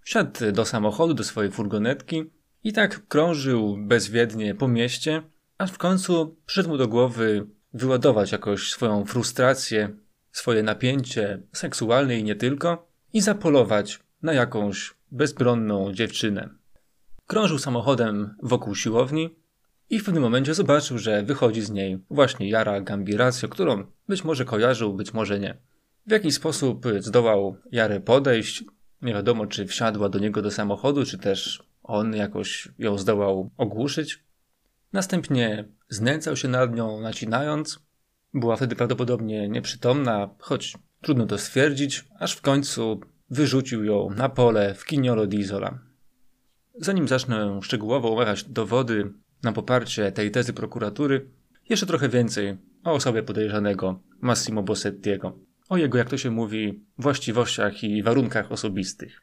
[0.00, 2.24] Wsiadł do samochodu, do swojej furgonetki
[2.64, 5.22] i tak krążył bezwiednie po mieście,
[5.58, 9.88] aż w końcu przyszedł mu do głowy wyładować jakoś swoją frustrację,
[10.32, 16.48] swoje napięcie seksualne i nie tylko i zapolować na jakąś bezbronną dziewczynę.
[17.26, 19.36] Krążył samochodem wokół siłowni
[19.90, 24.44] i w pewnym momencie zobaczył, że wychodzi z niej właśnie Jara Gambiracio, którą być może
[24.44, 25.56] kojarzył, być może nie.
[26.06, 28.64] W jaki sposób zdołał Jarę podejść,
[29.02, 34.24] nie wiadomo czy wsiadła do niego do samochodu, czy też on jakoś ją zdołał ogłuszyć.
[34.92, 37.78] Następnie znęcał się nad nią, nacinając.
[38.34, 43.00] Była wtedy prawdopodobnie nieprzytomna, choć trudno to stwierdzić, aż w końcu
[43.30, 45.78] wyrzucił ją na pole w Kiniolo d'Isola.
[46.80, 51.30] Zanim zacznę szczegółowo omawiać dowody na poparcie tej tezy prokuratury,
[51.68, 57.84] jeszcze trochę więcej o osobie podejrzanego Massimo Bossettiego, o jego, jak to się mówi, właściwościach
[57.84, 59.22] i warunkach osobistych.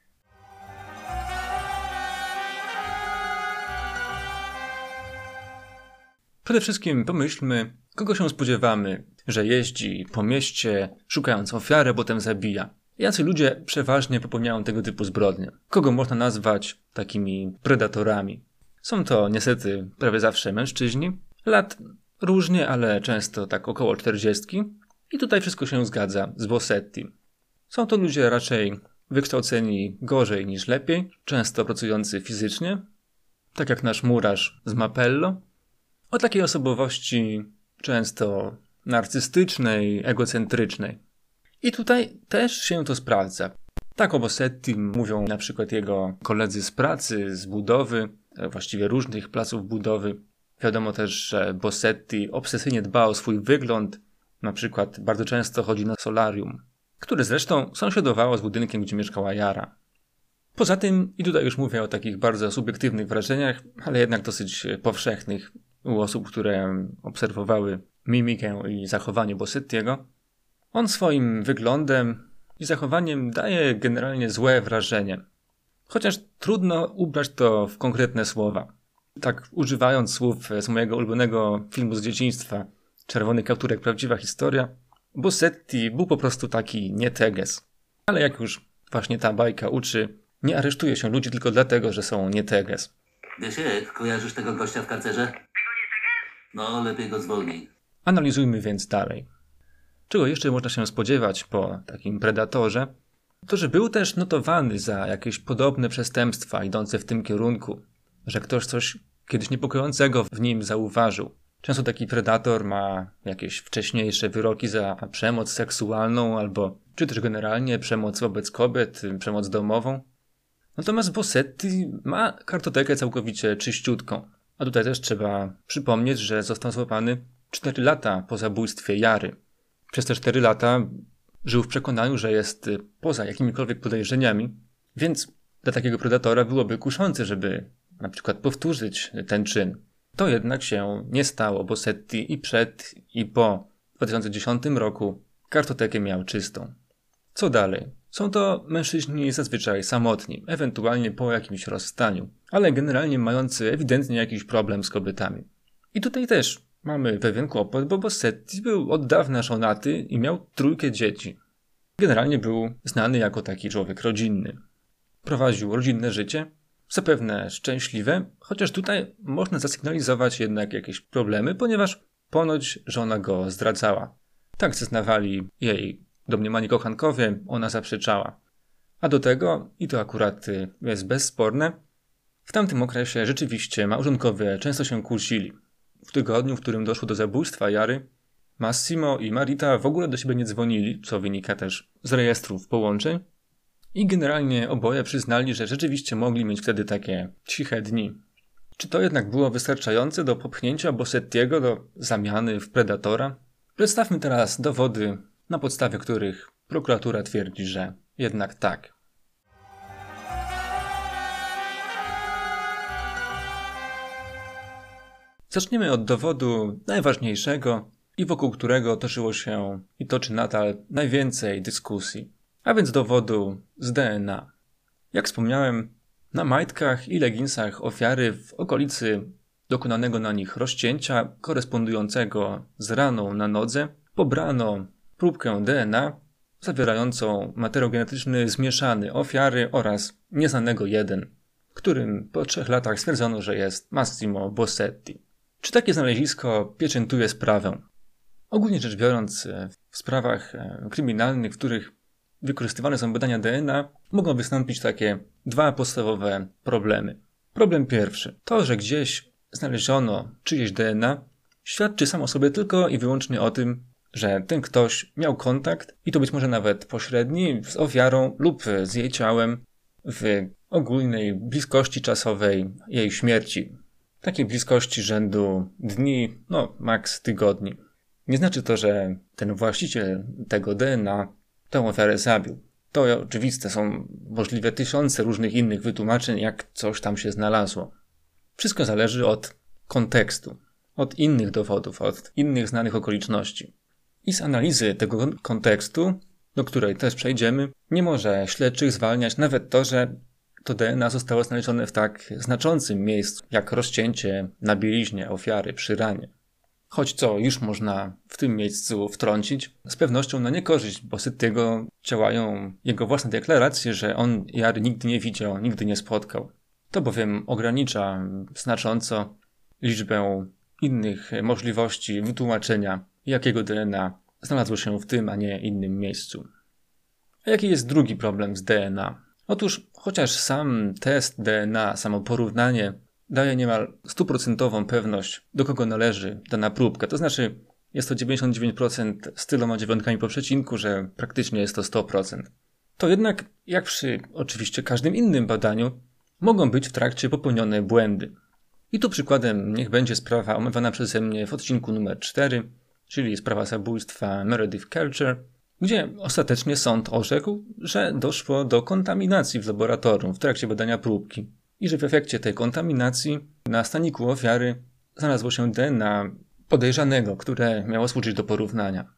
[6.50, 12.70] Przede wszystkim pomyślmy, kogo się spodziewamy, że jeździ po mieście, szukając ofiary, potem zabija.
[12.98, 15.52] Jacy ludzie przeważnie popełniają tego typu zbrodnie?
[15.68, 18.44] Kogo można nazwać takimi predatorami?
[18.82, 21.78] Są to niestety prawie zawsze mężczyźni, lat
[22.22, 24.64] różnie, ale często tak około 40.
[25.12, 27.08] I tutaj wszystko się zgadza z Bossetti.
[27.68, 28.80] Są to ludzie raczej
[29.12, 32.82] wykształceni gorzej niż lepiej, często pracujący fizycznie,
[33.54, 35.49] tak jak nasz murarz z Mapello,
[36.12, 37.44] o takiej osobowości
[37.82, 41.00] często narcystycznej, egocentrycznej.
[41.64, 43.52] I tutaj też się to sprawdza.
[43.96, 48.10] Tak o Bossetti mówią na przykład jego koledzy z pracy, z budowy,
[48.52, 50.22] właściwie różnych placów budowy.
[50.62, 54.00] Wiadomo też, że Bossetti obsesyjnie dba o swój wygląd,
[54.42, 56.62] na przykład bardzo często chodzi na solarium,
[57.00, 59.76] które zresztą sąsiadowało z budynkiem, gdzie mieszkała Jara.
[60.56, 65.52] Poza tym, i tutaj już mówię o takich bardzo subiektywnych wrażeniach, ale jednak dosyć powszechnych
[65.90, 70.06] u osób, które obserwowały mimikę i zachowanie Bossettiego,
[70.74, 75.22] on swoim wyglądem i zachowaniem daje generalnie złe wrażenie.
[75.88, 78.74] Chociaż trudno ubrać to w konkretne słowa.
[79.22, 82.66] Tak, używając słów z mojego ulubionego filmu z dzieciństwa,
[83.10, 84.70] Czerwony kapturek, prawdziwa historia,
[85.16, 87.68] Bossetti był po prostu taki nieteges.
[88.06, 92.30] Ale jak już właśnie ta bajka uczy, nie aresztuje się ludzi tylko dlatego, że są
[92.30, 92.94] nieteges.
[93.40, 95.34] Wiesiek, kojarzysz tego gościa w karcerze?
[96.54, 97.70] No, lepiej go zwolnij.
[98.06, 99.28] Analizujmy więc dalej.
[100.08, 102.88] Czego jeszcze można się spodziewać po takim predatorze?
[103.48, 107.82] To, że był też notowany za jakieś podobne przestępstwa idące w tym kierunku,
[108.28, 111.36] że ktoś coś kiedyś niepokojącego w nim zauważył.
[111.62, 118.20] Często taki predator ma jakieś wcześniejsze wyroki za przemoc seksualną albo czy też generalnie przemoc
[118.20, 120.02] wobec kobiet, przemoc domową.
[120.78, 124.30] Natomiast Bossetti ma kartotekę całkowicie czyściutką.
[124.60, 127.18] A tutaj też trzeba przypomnieć, że został złapany
[127.52, 129.36] 4 lata po zabójstwie Jary.
[129.92, 130.88] Przez te 4 lata
[131.46, 132.70] żył w przekonaniu, że jest
[133.02, 134.50] poza jakimikolwiek podejrzeniami,
[134.96, 135.32] więc
[135.64, 137.70] dla takiego predatora byłoby kuszące, żeby
[138.02, 139.78] na przykład powtórzyć ten czyn.
[140.16, 146.24] To jednak się nie stało, bo Setti i przed i po 2010 roku kartotekę miał
[146.24, 146.74] czystą.
[147.34, 147.99] Co dalej?
[148.12, 154.84] Są to mężczyźni zazwyczaj samotni, ewentualnie po jakimś rozstaniu, ale generalnie mający ewidentnie jakiś problem
[154.84, 155.44] z kobietami.
[155.94, 160.92] I tutaj też mamy pewien kłopot, bo Bossetti był od dawna żonaty i miał trójkę
[160.92, 161.38] dzieci.
[162.00, 164.58] Generalnie był znany jako taki człowiek rodzinny.
[165.24, 166.52] Prowadził rodzinne życie,
[166.90, 174.16] zapewne szczęśliwe, chociaż tutaj można zasygnalizować jednak jakieś problemy, ponieważ ponoć żona go zdradzała.
[174.58, 178.40] Tak zeznawali jej domniemani kochankowie, ona zaprzeczała.
[179.02, 180.46] A do tego, i to akurat
[180.82, 181.72] jest bezsporne,
[182.46, 185.54] w tamtym okresie rzeczywiście małżonkowie często się kłócili.
[186.08, 188.08] W tygodniu, w którym doszło do zabójstwa Jary,
[188.60, 193.20] Massimo i Marita w ogóle do siebie nie dzwonili, co wynika też z rejestrów połączeń,
[193.94, 198.22] i generalnie oboje przyznali, że rzeczywiście mogli mieć wtedy takie ciche dni.
[198.78, 203.36] Czy to jednak było wystarczające do popchnięcia Bossettiego do zamiany w predatora?
[203.76, 205.18] Przedstawmy teraz dowody,
[205.50, 208.94] na podstawie których prokuratura twierdzi, że jednak tak.
[215.50, 222.74] Zaczniemy od dowodu najważniejszego i wokół którego toczyło się i toczy nadal najwięcej dyskusji a
[222.74, 224.52] więc dowodu z DNA.
[225.14, 225.94] Jak wspomniałem,
[226.34, 229.22] na majtkach i leginsach ofiary w okolicy
[229.70, 234.86] dokonanego na nich rozcięcia korespondującego z raną na nodze pobrano
[235.20, 236.20] próbkę DNA
[236.62, 241.26] zawierającą materiał genetyczny zmieszany ofiary oraz nieznanego jeden,
[241.74, 245.22] którym po trzech latach stwierdzono, że jest Massimo Bossetti.
[245.62, 247.82] Czy takie znalezisko pieczętuje sprawę?
[248.50, 249.48] Ogólnie rzecz biorąc,
[249.90, 251.92] w sprawach e, kryminalnych, w których
[252.42, 257.20] wykorzystywane są badania DNA, mogą wystąpić takie dwa podstawowe problemy.
[257.54, 258.40] Problem pierwszy.
[258.44, 261.22] To, że gdzieś znaleziono czyjeś DNA,
[261.64, 266.20] świadczy samo sobie tylko i wyłącznie o tym, że ten ktoś miał kontakt, i to
[266.20, 269.66] być może nawet pośredni, z ofiarą lub z jej ciałem
[270.06, 273.78] w ogólnej bliskości czasowej jej śmierci.
[274.22, 277.78] Takiej bliskości rzędu dni, no maks tygodni.
[278.28, 281.34] Nie znaczy to, że ten właściciel tego DNA
[281.70, 282.60] tę ofiarę zabił.
[282.92, 287.92] To oczywiste, są możliwe tysiące różnych innych wytłumaczeń, jak coś tam się znalazło.
[288.56, 289.56] Wszystko zależy od
[289.88, 290.58] kontekstu,
[290.96, 293.74] od innych dowodów, od innych znanych okoliczności.
[294.26, 296.20] I z analizy tego kontekstu,
[296.56, 300.16] do której też przejdziemy, nie może śledczych zwalniać nawet to, że
[300.64, 306.30] to DNA zostało znalezione w tak znaczącym miejscu, jak rozcięcie na bieliźnie ofiary przy ranie.
[306.92, 313.08] choć co już można w tym miejscu wtrącić, z pewnością na niekorzyść Bossettiego działają jego
[313.08, 316.52] własne deklaracje, że on Jary nigdy nie widział, nigdy nie spotkał.
[316.92, 319.38] To bowiem ogranicza znacząco
[319.82, 320.46] liczbę
[320.82, 326.48] innych możliwości wytłumaczenia, jakiego DNA znalazło się w tym, a nie innym miejscu.
[327.46, 329.22] A jaki jest drugi problem z DNA?
[329.48, 332.94] Otóż, chociaż sam test DNA, samo porównanie
[333.30, 337.56] daje niemal stuprocentową pewność, do kogo należy dana próbka, to znaczy
[337.94, 342.42] jest to 99% z tyloma dziewiątkami po przecinku, że praktycznie jest to 100%.
[342.98, 345.92] To jednak, jak przy oczywiście każdym innym badaniu,
[346.42, 348.32] mogą być w trakcie popełnione błędy.
[348.92, 352.64] I tu przykładem niech będzie sprawa omawiana przeze mnie w odcinku numer 4,
[353.10, 355.38] czyli sprawa zabójstwa Meredith Kelcher,
[355.82, 361.90] gdzie ostatecznie sąd orzekł, że doszło do kontaminacji w laboratorium w trakcie badania próbki i
[361.90, 364.76] że w efekcie tej kontaminacji na staniku ofiary
[365.18, 366.32] znalazło się DNA
[366.68, 369.14] podejrzanego, które miało służyć do porównania.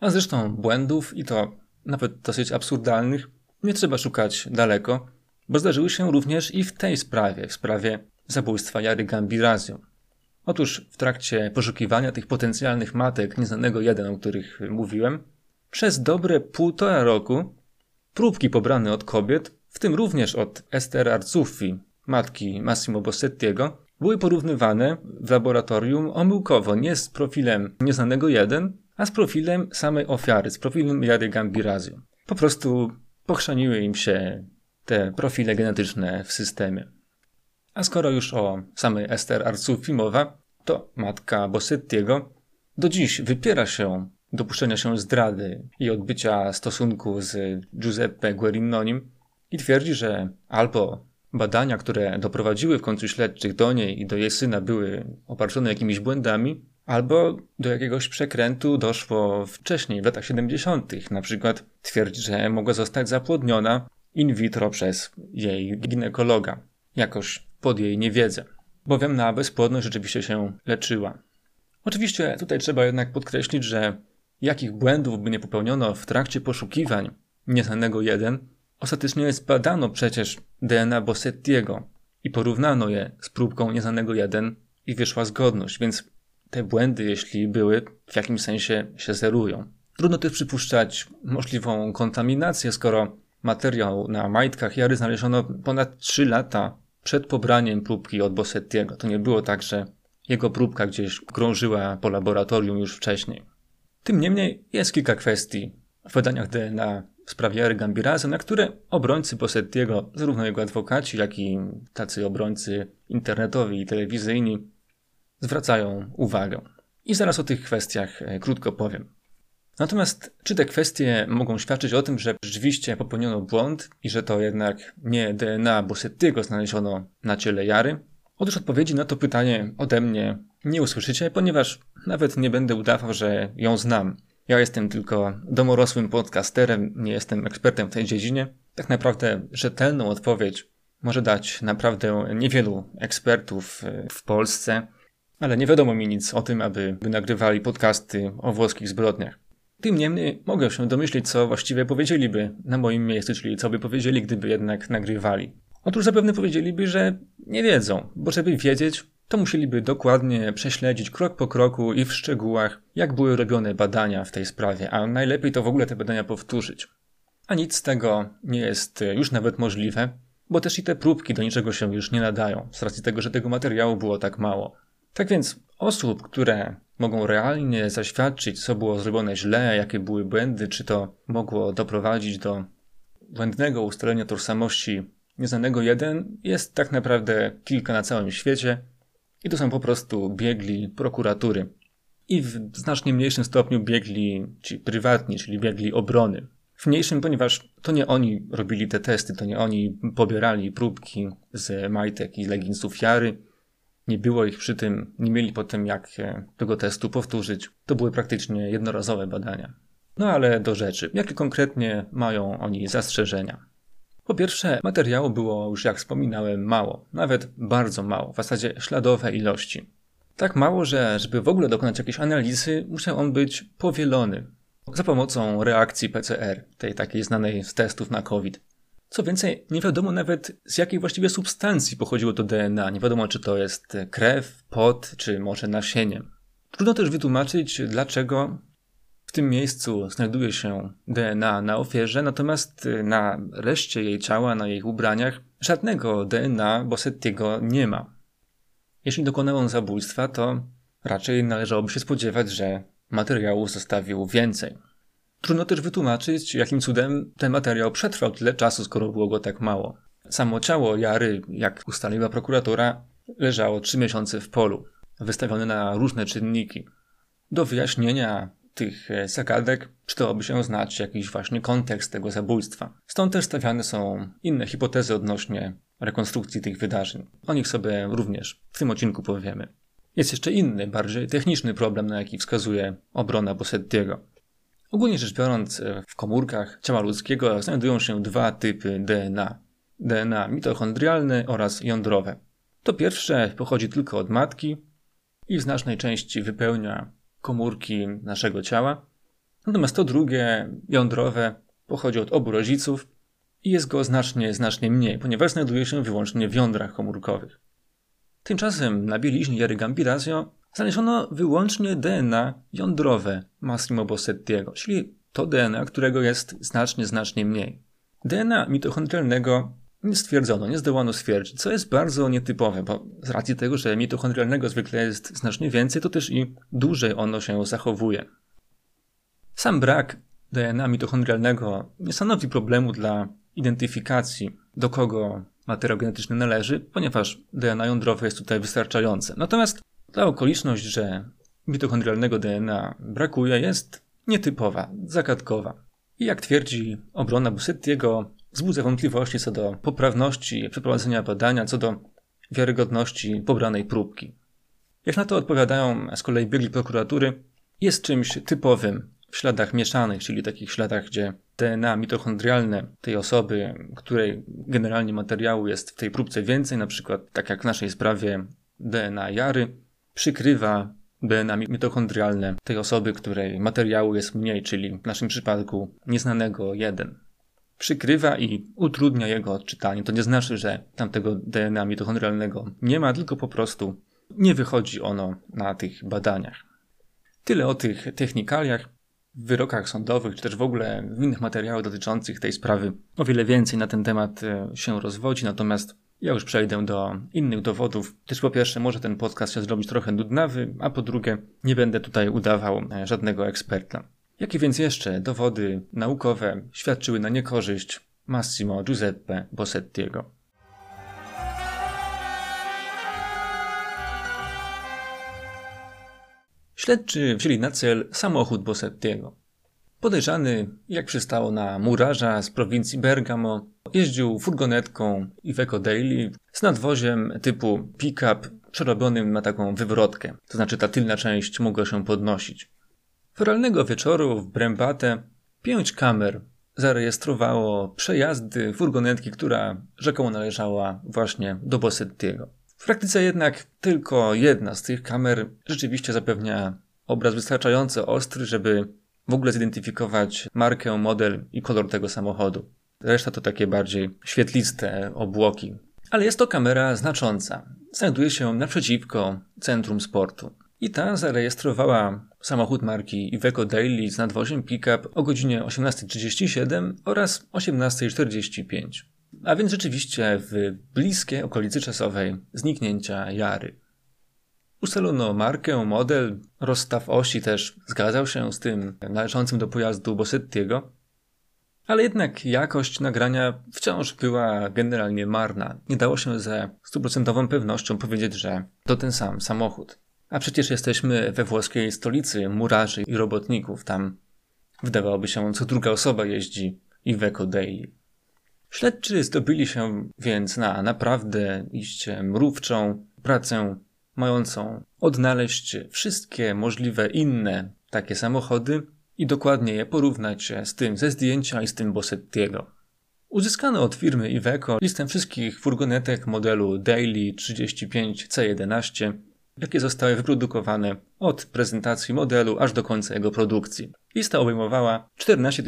[0.00, 3.30] A zresztą błędów, i to nawet dosyć absurdalnych,
[3.62, 5.06] nie trzeba szukać daleko,
[5.48, 9.78] bo zdarzyły się również i w tej sprawie, w sprawie zabójstwa Jary Gambirazio.
[10.46, 15.18] Otóż w trakcie poszukiwania tych potencjalnych matek nieznanego jeden, o których mówiłem,
[15.70, 17.54] przez dobre półtora roku
[18.14, 24.96] próbki pobrane od kobiet, w tym również od Ester Arcuffi, matki Massimo Bossettiego, były porównywane
[25.20, 31.02] w laboratorium omyłkowo, nie z profilem nieznanego jeden, a z profilem samej ofiary, z profilem
[31.02, 31.96] Jary Gambirazio.
[32.26, 32.92] Po prostu
[33.26, 34.44] pochrzaniły im się
[34.84, 36.95] te profile genetyczne w systemie.
[37.76, 42.32] A skoro już o samej Ester Arcuffi mowa, to matka Bossettiego
[42.78, 49.10] do dziś wypiera się dopuszczenia się zdrady i odbycia stosunku z Giuseppe Guerinonim
[49.50, 54.30] i twierdzi, że albo badania, które doprowadziły w końcu śledczych do niej i do jej
[54.30, 61.10] syna były obarczone jakimiś błędami, albo do jakiegoś przekrętu doszło wcześniej, w latach 70.
[61.10, 66.60] Na przykład twierdzi, że mogła zostać zapłodniona in vitro przez jej ginekologa,
[66.96, 68.44] jakoś pod jej niewiedzę,
[68.86, 71.18] bowiem na bezpłodność rzeczywiście się leczyła.
[71.84, 74.02] Oczywiście tutaj trzeba jednak podkreślić, że
[74.40, 77.10] jakich błędów by nie popełniono w trakcie poszukiwań
[77.46, 78.38] nieznanego jeden,
[78.80, 81.88] ostatecznie zbadano przecież DNA Bossettiego
[82.24, 86.04] i porównano je z próbką nieznanego jeden i wyszła zgodność, więc
[86.50, 89.72] te błędy, jeśli były, w jakimś sensie się zerują.
[89.96, 96.76] Trudno też przypuszczać możliwą kontaminację, skoro materiał na majtkach Jary znaleziono ponad 3 lata
[97.06, 98.96] przed pobraniem próbki od Bossettiego.
[98.96, 99.86] To nie było tak, że
[100.28, 103.42] jego próbka gdzieś krążyła po laboratorium już wcześniej.
[104.02, 105.72] Tym niemniej jest kilka kwestii
[106.10, 111.38] w badaniach DNA w sprawie Ery Gambirazy, na które obrońcy Bossettiego, zarówno jego adwokaci, jak
[111.38, 111.58] i
[111.92, 114.70] tacy obrońcy internetowi i telewizyjni,
[115.40, 116.60] zwracają uwagę.
[117.04, 119.15] I zaraz o tych kwestiach e, krótko powiem.
[119.78, 124.40] Natomiast czy te kwestie mogą świadczyć o tym, że rzeczywiście popełniono błąd i że to
[124.40, 127.98] jednak nie DNA Bossettiego znaleziono na ciele Jary?
[128.38, 133.52] Otóż odpowiedzi na to pytanie ode mnie nie usłyszycie, ponieważ nawet nie będę udawał, że
[133.56, 134.16] ją znam.
[134.48, 138.54] Ja jestem tylko domorosłym podcasterem, nie jestem ekspertem w tej dziedzinie.
[138.74, 140.68] Tak naprawdę rzetelną odpowiedź
[141.02, 144.86] może dać naprawdę niewielu ekspertów e, w Polsce,
[145.40, 149.45] ale nie wiadomo mi nic o tym, aby nagrywali podcasty o włoskich zbrodniach.
[149.80, 154.22] Tym niemniej mogę się domyślić, co właściwie powiedzieliby na moim miejscu, czyli co by powiedzieli,
[154.22, 155.52] gdyby jednak nagrywali.
[155.84, 161.48] Otóż zapewne powiedzieliby, że nie wiedzą, bo żeby wiedzieć, to musieliby dokładnie prześledzić krok po
[161.48, 165.68] kroku i w szczegółach, jak były robione badania w tej sprawie, a najlepiej to w
[165.68, 166.88] ogóle te badania powtórzyć.
[167.46, 170.08] A nic z tego nie jest już nawet możliwe,
[170.50, 173.30] bo też i te próbki do niczego się już nie nadają, z racji tego, że
[173.30, 174.74] tego materiału było tak mało.
[175.14, 180.84] Tak więc osób, które mogą realnie zaświadczyć, co było zrobione źle, jakie były błędy, czy
[180.84, 182.64] to mogło doprowadzić do
[183.28, 185.02] błędnego ustalenia tożsamości
[185.38, 188.78] nieznanego jeden, jest tak naprawdę kilka na całym świecie
[189.44, 191.68] i to są po prostu biegli prokuratury.
[192.28, 196.46] I w znacznie mniejszym stopniu biegli ci prywatni, czyli biegli obrony.
[196.74, 201.92] W mniejszym, ponieważ to nie oni robili te testy, to nie oni pobierali próbki z
[201.92, 203.38] majtek i leginsów Jary,
[204.08, 206.08] nie było ich przy tym, nie mieli potem jak
[206.56, 207.70] tego testu powtórzyć.
[207.86, 209.72] To były praktycznie jednorazowe badania.
[210.18, 211.10] No ale do rzeczy.
[211.14, 213.66] Jakie konkretnie mają oni zastrzeżenia?
[214.24, 219.90] Po pierwsze, materiału było już jak wspominałem mało, nawet bardzo mało, w zasadzie śladowe ilości.
[220.36, 224.46] Tak mało, że żeby w ogóle dokonać jakiejś analizy, musiał on być powielony
[224.94, 228.60] za pomocą reakcji PCR, tej takiej znanej z testów na COVID.
[229.08, 232.90] Co więcej, nie wiadomo nawet z jakiej właściwie substancji pochodziło to DNA.
[232.90, 236.22] Nie wiadomo, czy to jest krew, pot, czy może nasienie.
[236.70, 238.58] Trudno też wytłumaczyć, dlaczego
[239.26, 244.82] w tym miejscu znajduje się DNA na ofierze, natomiast na reszcie jej ciała, na jej
[244.82, 248.16] ubraniach, żadnego DNA Bossettiego nie ma.
[249.04, 250.66] Jeśli dokonał on zabójstwa, to
[251.04, 254.78] raczej należałoby się spodziewać, że materiału zostawił więcej.
[255.40, 259.98] Trudno też wytłumaczyć, jakim cudem ten materiał przetrwał tyle czasu, skoro było go tak mało.
[260.30, 263.04] Samo ciało Jary, jak ustaliła prokuratura,
[263.38, 264.84] leżało trzy miesiące w polu,
[265.20, 266.86] wystawione na różne czynniki.
[267.50, 272.94] Do wyjaśnienia tych e, zagadek przydałoby się znać jakiś właśnie kontekst tego zabójstwa.
[273.06, 277.26] Stąd też stawiane są inne hipotezy odnośnie rekonstrukcji tych wydarzeń.
[277.46, 279.68] O nich sobie również w tym odcinku powiemy.
[280.16, 284.20] Jest jeszcze inny, bardziej techniczny problem, na jaki wskazuje obrona Bossettiego.
[284.90, 289.58] Ogólnie rzecz biorąc, e, w komórkach ciała ludzkiego znajdują się dwa typy DNA.
[290.00, 292.36] DNA mitochondrialne oraz jądrowe.
[292.82, 294.76] To pierwsze pochodzi tylko od matki
[295.48, 299.06] i w znacznej części wypełnia komórki naszego ciała.
[299.66, 301.54] Natomiast to drugie, jądrowe,
[301.86, 303.08] pochodzi od obu rodziców
[303.64, 307.60] i jest go znacznie, znacznie mniej, ponieważ znajduje się wyłącznie w jądrach komórkowych.
[308.42, 316.22] Tymczasem na bieliźnie Jary Gambirasio znaleziono wyłącznie DNA jądrowe Massimo Bossettiego, czyli to DNA, którego
[316.22, 317.82] jest znacznie, znacznie mniej.
[318.24, 319.72] DNA mitochondrialnego
[320.02, 324.68] nie stwierdzono, nie zdołano stwierdzić, co jest bardzo nietypowe, bo z racji tego, że mitochondrialnego
[324.68, 328.24] zwykle jest znacznie więcej, to też i dłużej ono się zachowuje.
[329.54, 330.16] Sam brak
[330.52, 338.26] DNA mitochondrialnego nie stanowi problemu dla identyfikacji, do kogo materiał genetyczny należy, ponieważ DNA jądrowe
[338.26, 339.34] jest tutaj wystarczające.
[339.36, 339.80] Natomiast
[340.12, 341.24] ta okoliczność, że
[341.66, 345.74] mitochondrialnego DNA brakuje, jest nietypowa, zagadkowa.
[346.18, 352.00] I jak twierdzi obrona Bussettiego, wzbudza wątpliwości co do poprawności przeprowadzenia badania, co do
[352.50, 354.34] wiarygodności pobranej próbki.
[355.06, 357.42] Jak na to odpowiadają z kolei biegli prokuratury,
[357.80, 364.42] jest czymś typowym w śladach mieszanych, czyli takich śladach, gdzie DNA mitochondrialne tej osoby, której
[364.48, 368.44] generalnie materiału jest w tej próbce więcej, na przykład tak jak w naszej sprawie
[368.80, 369.76] DNA Jary,
[370.16, 377.18] przykrywa DNA mitochondrialne tej osoby, której materiału jest mniej, czyli w naszym przypadku nieznanego 1.
[377.78, 380.02] Przykrywa i utrudnia jego odczytanie.
[380.02, 384.00] To nie znaczy, że tamtego DNA mitochondrialnego nie ma, tylko po prostu
[384.30, 386.64] nie wychodzi ono na tych badaniach.
[387.44, 388.88] Tyle o tych technikaliach.
[389.34, 393.44] W wyrokach sądowych, czy też w ogóle w innych materiałach dotyczących tej sprawy o wiele
[393.44, 398.40] więcej na ten temat e, się rozwodzi, natomiast ja już przejdę do innych dowodów, gdyż
[398.40, 402.28] po pierwsze może ten podcast się zrobić trochę nudnawy, a po drugie nie będę tutaj
[402.28, 404.08] udawał e, żadnego eksperta.
[404.40, 410.30] Jakie więc jeszcze dowody naukowe świadczyły na niekorzyść Massimo Giuseppe Bossettiego?
[416.76, 419.45] Śledczy wzięli na cel samochód Bossettiego.
[420.00, 427.92] Podejrzany, jak przystało na murarza z prowincji Bergamo, jeździł furgonetką Iveco Daily z nadwoziem typu
[427.98, 432.70] pick-up przerobionym na taką wywrotkę, to znaczy ta tylna część mogła się podnosić.
[433.36, 435.22] Feralnego wieczoru w Brembate
[435.62, 436.40] pięć kamer
[436.76, 442.48] zarejestrowało przejazdy furgonetki, która rzekomo należała właśnie do Bossettiego.
[442.76, 448.88] W praktyce jednak tylko jedna z tych kamer rzeczywiście zapewnia obraz wystarczająco ostry, żeby
[449.28, 452.70] w ogóle zidentyfikować markę, model i kolor tego samochodu.
[453.00, 455.74] Reszta to takie bardziej świetliste obłoki.
[456.10, 457.68] Ale jest to kamera znacząca.
[457.92, 460.50] Znajduje się naprzeciwko centrum sportu.
[460.80, 468.88] I ta zarejestrowała samochód marki Iveco Daily z nadwoziem pickup o godzinie 18.37 oraz 18.45.
[469.44, 470.52] A więc rzeczywiście w
[470.94, 473.80] bliskie okolicy czasowej zniknięcia Jary.
[474.82, 480.92] Ustalono markę, model, rozstaw osi też zgadzał się z tym należącym do pojazdu Bossettiego,
[481.86, 485.78] ale jednak jakość nagrania wciąż była generalnie marna.
[485.88, 489.98] Nie dało się ze stuprocentową pewnością powiedzieć, że to ten sam samochód.
[490.30, 493.84] A przecież jesteśmy we włoskiej stolicy murarzy i robotników.
[493.84, 494.16] Tam
[494.82, 497.90] wydawałoby się, co druga osoba jeździ Iveco Daily.
[498.70, 503.76] Śledczy zdobyli się więc na naprawdę iście mrówczą pracę
[504.16, 508.82] mającą odnaleźć wszystkie możliwe inne takie samochody
[509.18, 512.70] i dokładnie je porównać z tym ze zdjęcia i z tym Bossettiego.
[513.28, 519.12] Uzyskano od firmy Iveco listę wszystkich furgonetek modelu Daily 35C11,
[519.58, 523.92] jakie zostały wyprodukowane od prezentacji modelu aż do końca jego produkcji.
[524.14, 525.62] Lista obejmowała 14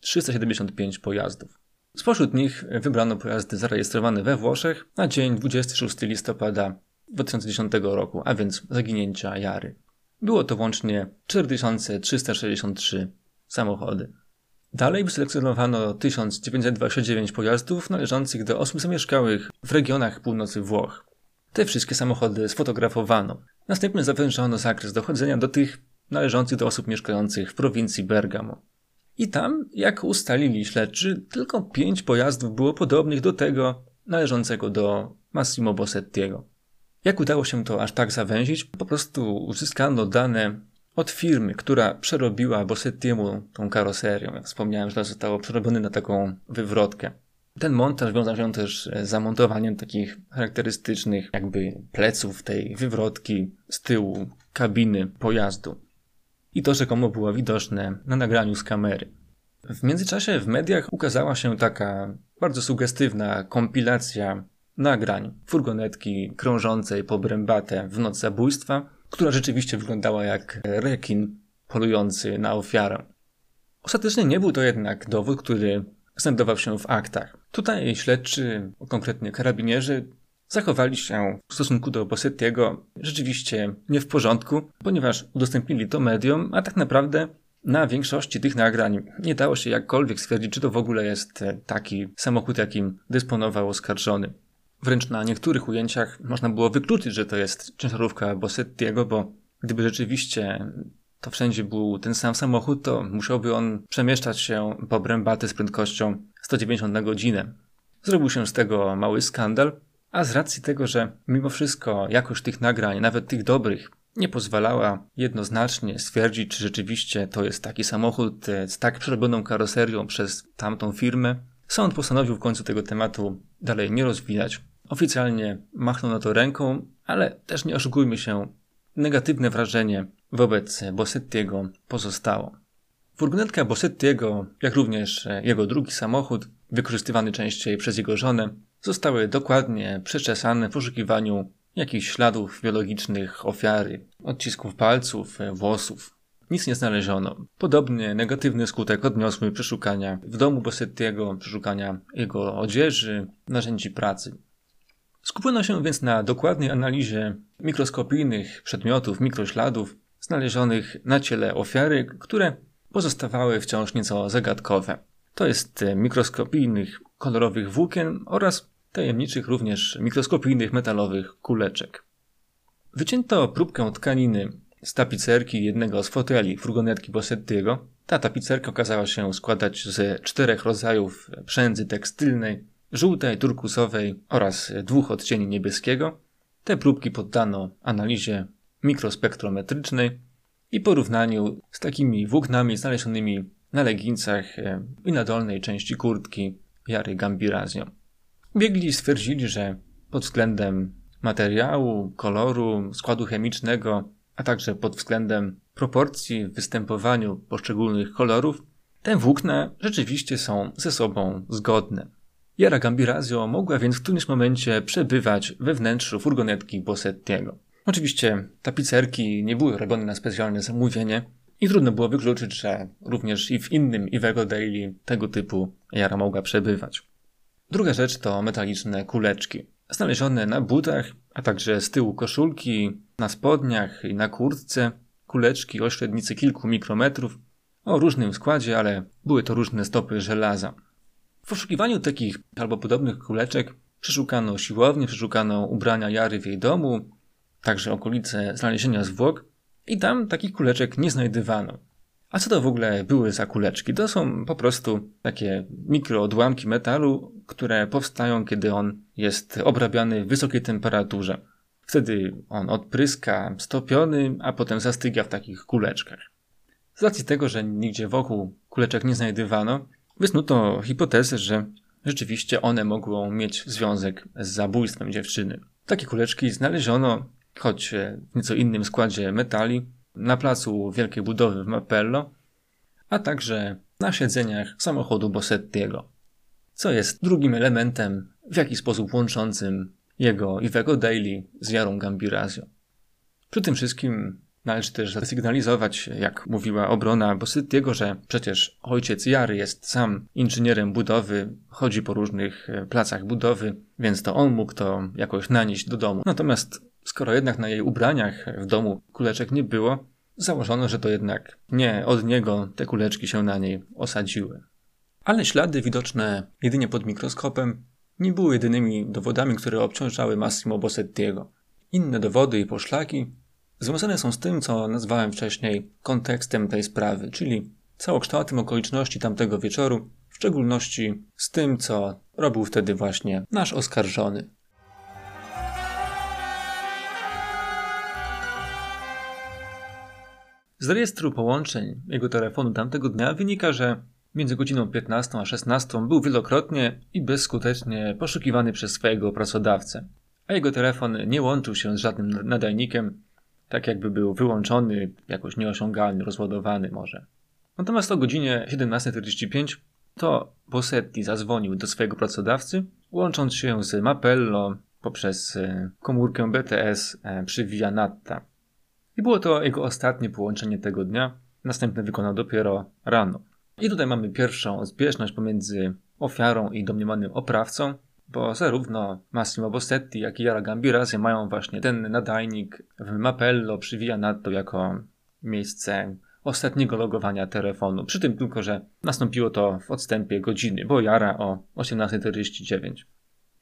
[0.00, 1.58] 375 pojazdów.
[1.96, 6.74] Spośród nich wybrano pojazdy zarejestrowane we Włoszech na dzień 26 listopada
[7.12, 9.74] 2010 roku, a więc zaginięcia Jary.
[10.22, 13.12] Było to łącznie 4363
[13.46, 14.12] samochody.
[14.74, 21.06] Dalej wyselekcjonowano 1929 pojazdów należących do osób zamieszkałych w regionach północy Włoch.
[21.52, 23.42] Te wszystkie samochody sfotografowano.
[23.68, 28.62] Następnie zawężono zakres dochodzenia do tych należących do osób mieszkających w prowincji Bergamo.
[29.18, 35.74] I tam, jak ustalili śledczy, tylko pięć pojazdów było podobnych do tego należącego do Massimo
[35.74, 36.51] Bossettiego.
[37.04, 38.64] Jak udało się to aż tak zawęzić?
[38.64, 40.60] Po prostu uzyskano dane
[40.96, 44.30] od firmy, która przerobiła Bossettiemu tą karoserię.
[44.34, 47.10] Jak wspomniałem, że to zostało przerobione na taką wywrotkę.
[47.58, 54.26] Ten montaż wiązał się też z zamontowaniem takich charakterystycznych jakby pleców tej wywrotki z tyłu
[54.52, 55.80] kabiny pojazdu.
[56.54, 59.08] I to rzekomo było widoczne na nagraniu z kamery.
[59.64, 64.44] W międzyczasie w mediach ukazała się taka bardzo sugestywna kompilacja
[64.76, 72.54] nagrań furgonetki krążącej po Brębatę w noc zabójstwa, która rzeczywiście wyglądała jak rekin polujący na
[72.54, 73.02] ofiarę.
[73.82, 75.84] Ostatecznie nie był to jednak dowód, który
[76.16, 77.36] znajdował się w aktach.
[77.50, 80.08] Tutaj śledczy, konkretnie karabinierzy,
[80.48, 86.62] zachowali się w stosunku do Bossettiego rzeczywiście nie w porządku, ponieważ udostępnili to medium, a
[86.62, 87.28] tak naprawdę
[87.64, 92.08] na większości tych nagrań nie dało się jakkolwiek stwierdzić, czy to w ogóle jest taki
[92.16, 94.32] samochód, jakim dysponował oskarżony.
[94.82, 100.72] Wręcz na niektórych ujęciach można było wykluczyć, że to jest ciężarówka Bossettiego, bo gdyby rzeczywiście
[101.20, 106.22] to wszędzie był ten sam samochód, to musiałby on przemieszczać się po Brębaty z prędkością
[106.42, 107.52] 190 na godzinę.
[108.02, 109.80] Zrobił się z tego mały skandal,
[110.10, 115.06] a z racji tego, że mimo wszystko jakość tych nagrań, nawet tych dobrych, nie pozwalała
[115.16, 121.36] jednoznacznie stwierdzić, czy rzeczywiście to jest taki samochód z tak przerobioną karoserią przez tamtą firmę,
[121.68, 124.60] sąd postanowił w końcu tego tematu dalej nie rozwijać.
[124.88, 128.46] Oficjalnie machnął na to ręką, ale też nie oszukujmy się,
[128.96, 132.52] negatywne wrażenie wobec Bossettiego pozostało.
[133.16, 138.48] Furgonetka Bossettiego, jak również jego drugi samochód, wykorzystywany częściej przez jego żonę,
[138.82, 146.16] zostały dokładnie przeczesane w poszukiwaniu jakichś śladów biologicznych ofiary, odcisków palców, włosów.
[146.50, 147.46] Nic nie znaleziono.
[147.58, 154.36] Podobnie negatywny skutek odniosły przeszukania w domu Bossettiego, przeszukania jego odzieży, narzędzi pracy.
[155.22, 162.56] Skupiono się więc na dokładnej analizie mikroskopijnych przedmiotów, mikrośladów znalezionych na ciele ofiary, które
[162.92, 164.98] pozostawały wciąż nieco zagadkowe.
[165.34, 172.04] To jest mikroskopijnych kolorowych włókien oraz tajemniczych również mikroskopijnych metalowych kuleczek.
[172.94, 174.52] Wycięto próbkę tkaniny
[174.84, 177.86] z tapicerki jednego z foteli furgonetki Bossettiego.
[178.06, 185.46] Ta tapicerka okazała się składać z czterech rodzajów przędzy tekstylnej, żółtej, turkusowej oraz dwóch odcieni
[185.46, 186.20] niebieskiego.
[186.64, 188.46] Te próbki poddano analizie
[188.82, 190.20] mikrospektrometrycznej
[190.72, 197.16] i porównaniu z takimi włóknami znalezionymi na legincach e, i na dolnej części kurtki Jary
[197.16, 197.86] Gambirazio.
[198.56, 199.76] Biegli stwierdzili, że
[200.10, 208.62] pod względem materiału, koloru, składu chemicznego, a także pod względem proporcji w występowaniu poszczególnych kolorów,
[209.02, 212.06] te włókna rzeczywiście są ze sobą zgodne.
[212.62, 217.58] Jara Gambirazio mogła więc w którymś momencie przebywać we wnętrzu furgonetki Bossettiego.
[217.86, 221.22] Oczywiście tapicerki nie były robione na specjalne zamówienie
[221.60, 226.42] i trudno było wykluczyć, że również i w innym Iwego Daily tego typu jara mogła
[226.42, 227.02] przebywać.
[227.70, 229.66] Druga rzecz to metaliczne kuleczki.
[229.90, 234.92] Znalezione na butach, a także z tyłu koszulki, na spodniach i na kurtce.
[235.26, 237.38] Kuleczki o średnicy kilku mikrometrów,
[237.84, 240.74] o różnym składzie, ale były to różne stopy żelaza.
[241.46, 247.10] W poszukiwaniu takich albo podobnych kuleczek przeszukano siłownię, przeszukano ubrania Jary w jej domu,
[247.62, 249.44] także okolice znalezienia zwłok
[249.86, 251.78] i tam takich kuleczek nie znajdywano.
[252.30, 253.94] A co to w ogóle były za kuleczki?
[253.94, 260.62] To są po prostu takie mikroodłamki metalu, które powstają, kiedy on jest obrabiany w wysokiej
[260.62, 261.40] temperaturze.
[261.86, 266.20] Wtedy on odpryska stopiony, a potem zastygia w takich kuleczkach.
[266.94, 269.88] Z racji tego, że nigdzie wokół kuleczek nie znajdywano,
[270.22, 271.66] wysnuto hipotezę, że
[272.04, 275.60] rzeczywiście one mogą mieć związek z zabójstwem dziewczyny.
[275.86, 277.94] Takie kuleczki znaleziono, choć
[278.32, 282.30] w nieco innym składzie metali, na placu Wielkiej Budowy w Mapello,
[283.08, 286.08] a także na siedzeniach samochodu Bossettiego,
[286.74, 292.66] co jest drugim elementem w jakiś sposób łączącym jego Iwego Daily z Jarą Gambirazio.
[293.50, 299.90] Przy tym wszystkim należy też zasygnalizować, jak mówiła obrona Bossettiego, że przecież ojciec Jary jest
[299.90, 305.48] sam inżynierem budowy, chodzi po różnych e, placach budowy, więc to on mógł to jakoś
[305.48, 306.22] nanieść do domu.
[306.26, 311.58] Natomiast skoro jednak na jej ubraniach w domu kuleczek nie było, Założono, że to jednak
[311.72, 314.62] nie od niego te kuleczki się na niej osadziły.
[315.24, 317.84] Ale ślady widoczne jedynie pod mikroskopem
[318.18, 321.52] nie były jedynymi dowodami, które obciążały Massimo Bossettiego.
[321.92, 323.32] Inne dowody i poszlaki
[323.82, 330.10] związane są z tym, co nazwałem wcześniej kontekstem tej sprawy, czyli całokształtem okoliczności tamtego wieczoru,
[330.28, 334.48] w szczególności z tym, co robił wtedy właśnie nasz oskarżony.
[340.78, 344.02] Z rejestru połączeń jego telefonu tamtego dnia wynika, że
[344.34, 350.08] między godziną 15 a 16 był wielokrotnie i bezskutecznie poszukiwany przez swojego pracodawcę,
[350.46, 353.22] a jego telefon nie łączył się z żadnym nadajnikiem,
[353.72, 357.26] tak jakby był wyłączony, jakoś nieosiągalny, rozładowany może.
[357.78, 359.76] Natomiast o godzinie 17.45
[360.14, 367.44] to Bossetti zadzwonił do swojego pracodawcy, łącząc się z Mapello poprzez e, komórkę BTS e,
[367.44, 368.40] przy Via Natta.
[369.16, 373.40] I było to jego ostatnie połączenie tego dnia, następne wykonał dopiero rano.
[373.80, 377.94] I tutaj mamy pierwszą zbieżność pomiędzy ofiarą i domniemanym oprawcą,
[378.32, 383.98] bo zarówno Massimo Bossetti, jak i Jara Gambirasi mają właśnie ten nadajnik w Mapello przy
[383.98, 385.00] Via Nato jako
[385.42, 388.04] miejsce ostatniego logowania telefonu.
[388.04, 392.92] Przy tym tylko, że nastąpiło to w odstępie godziny, bo Jara o 18.49.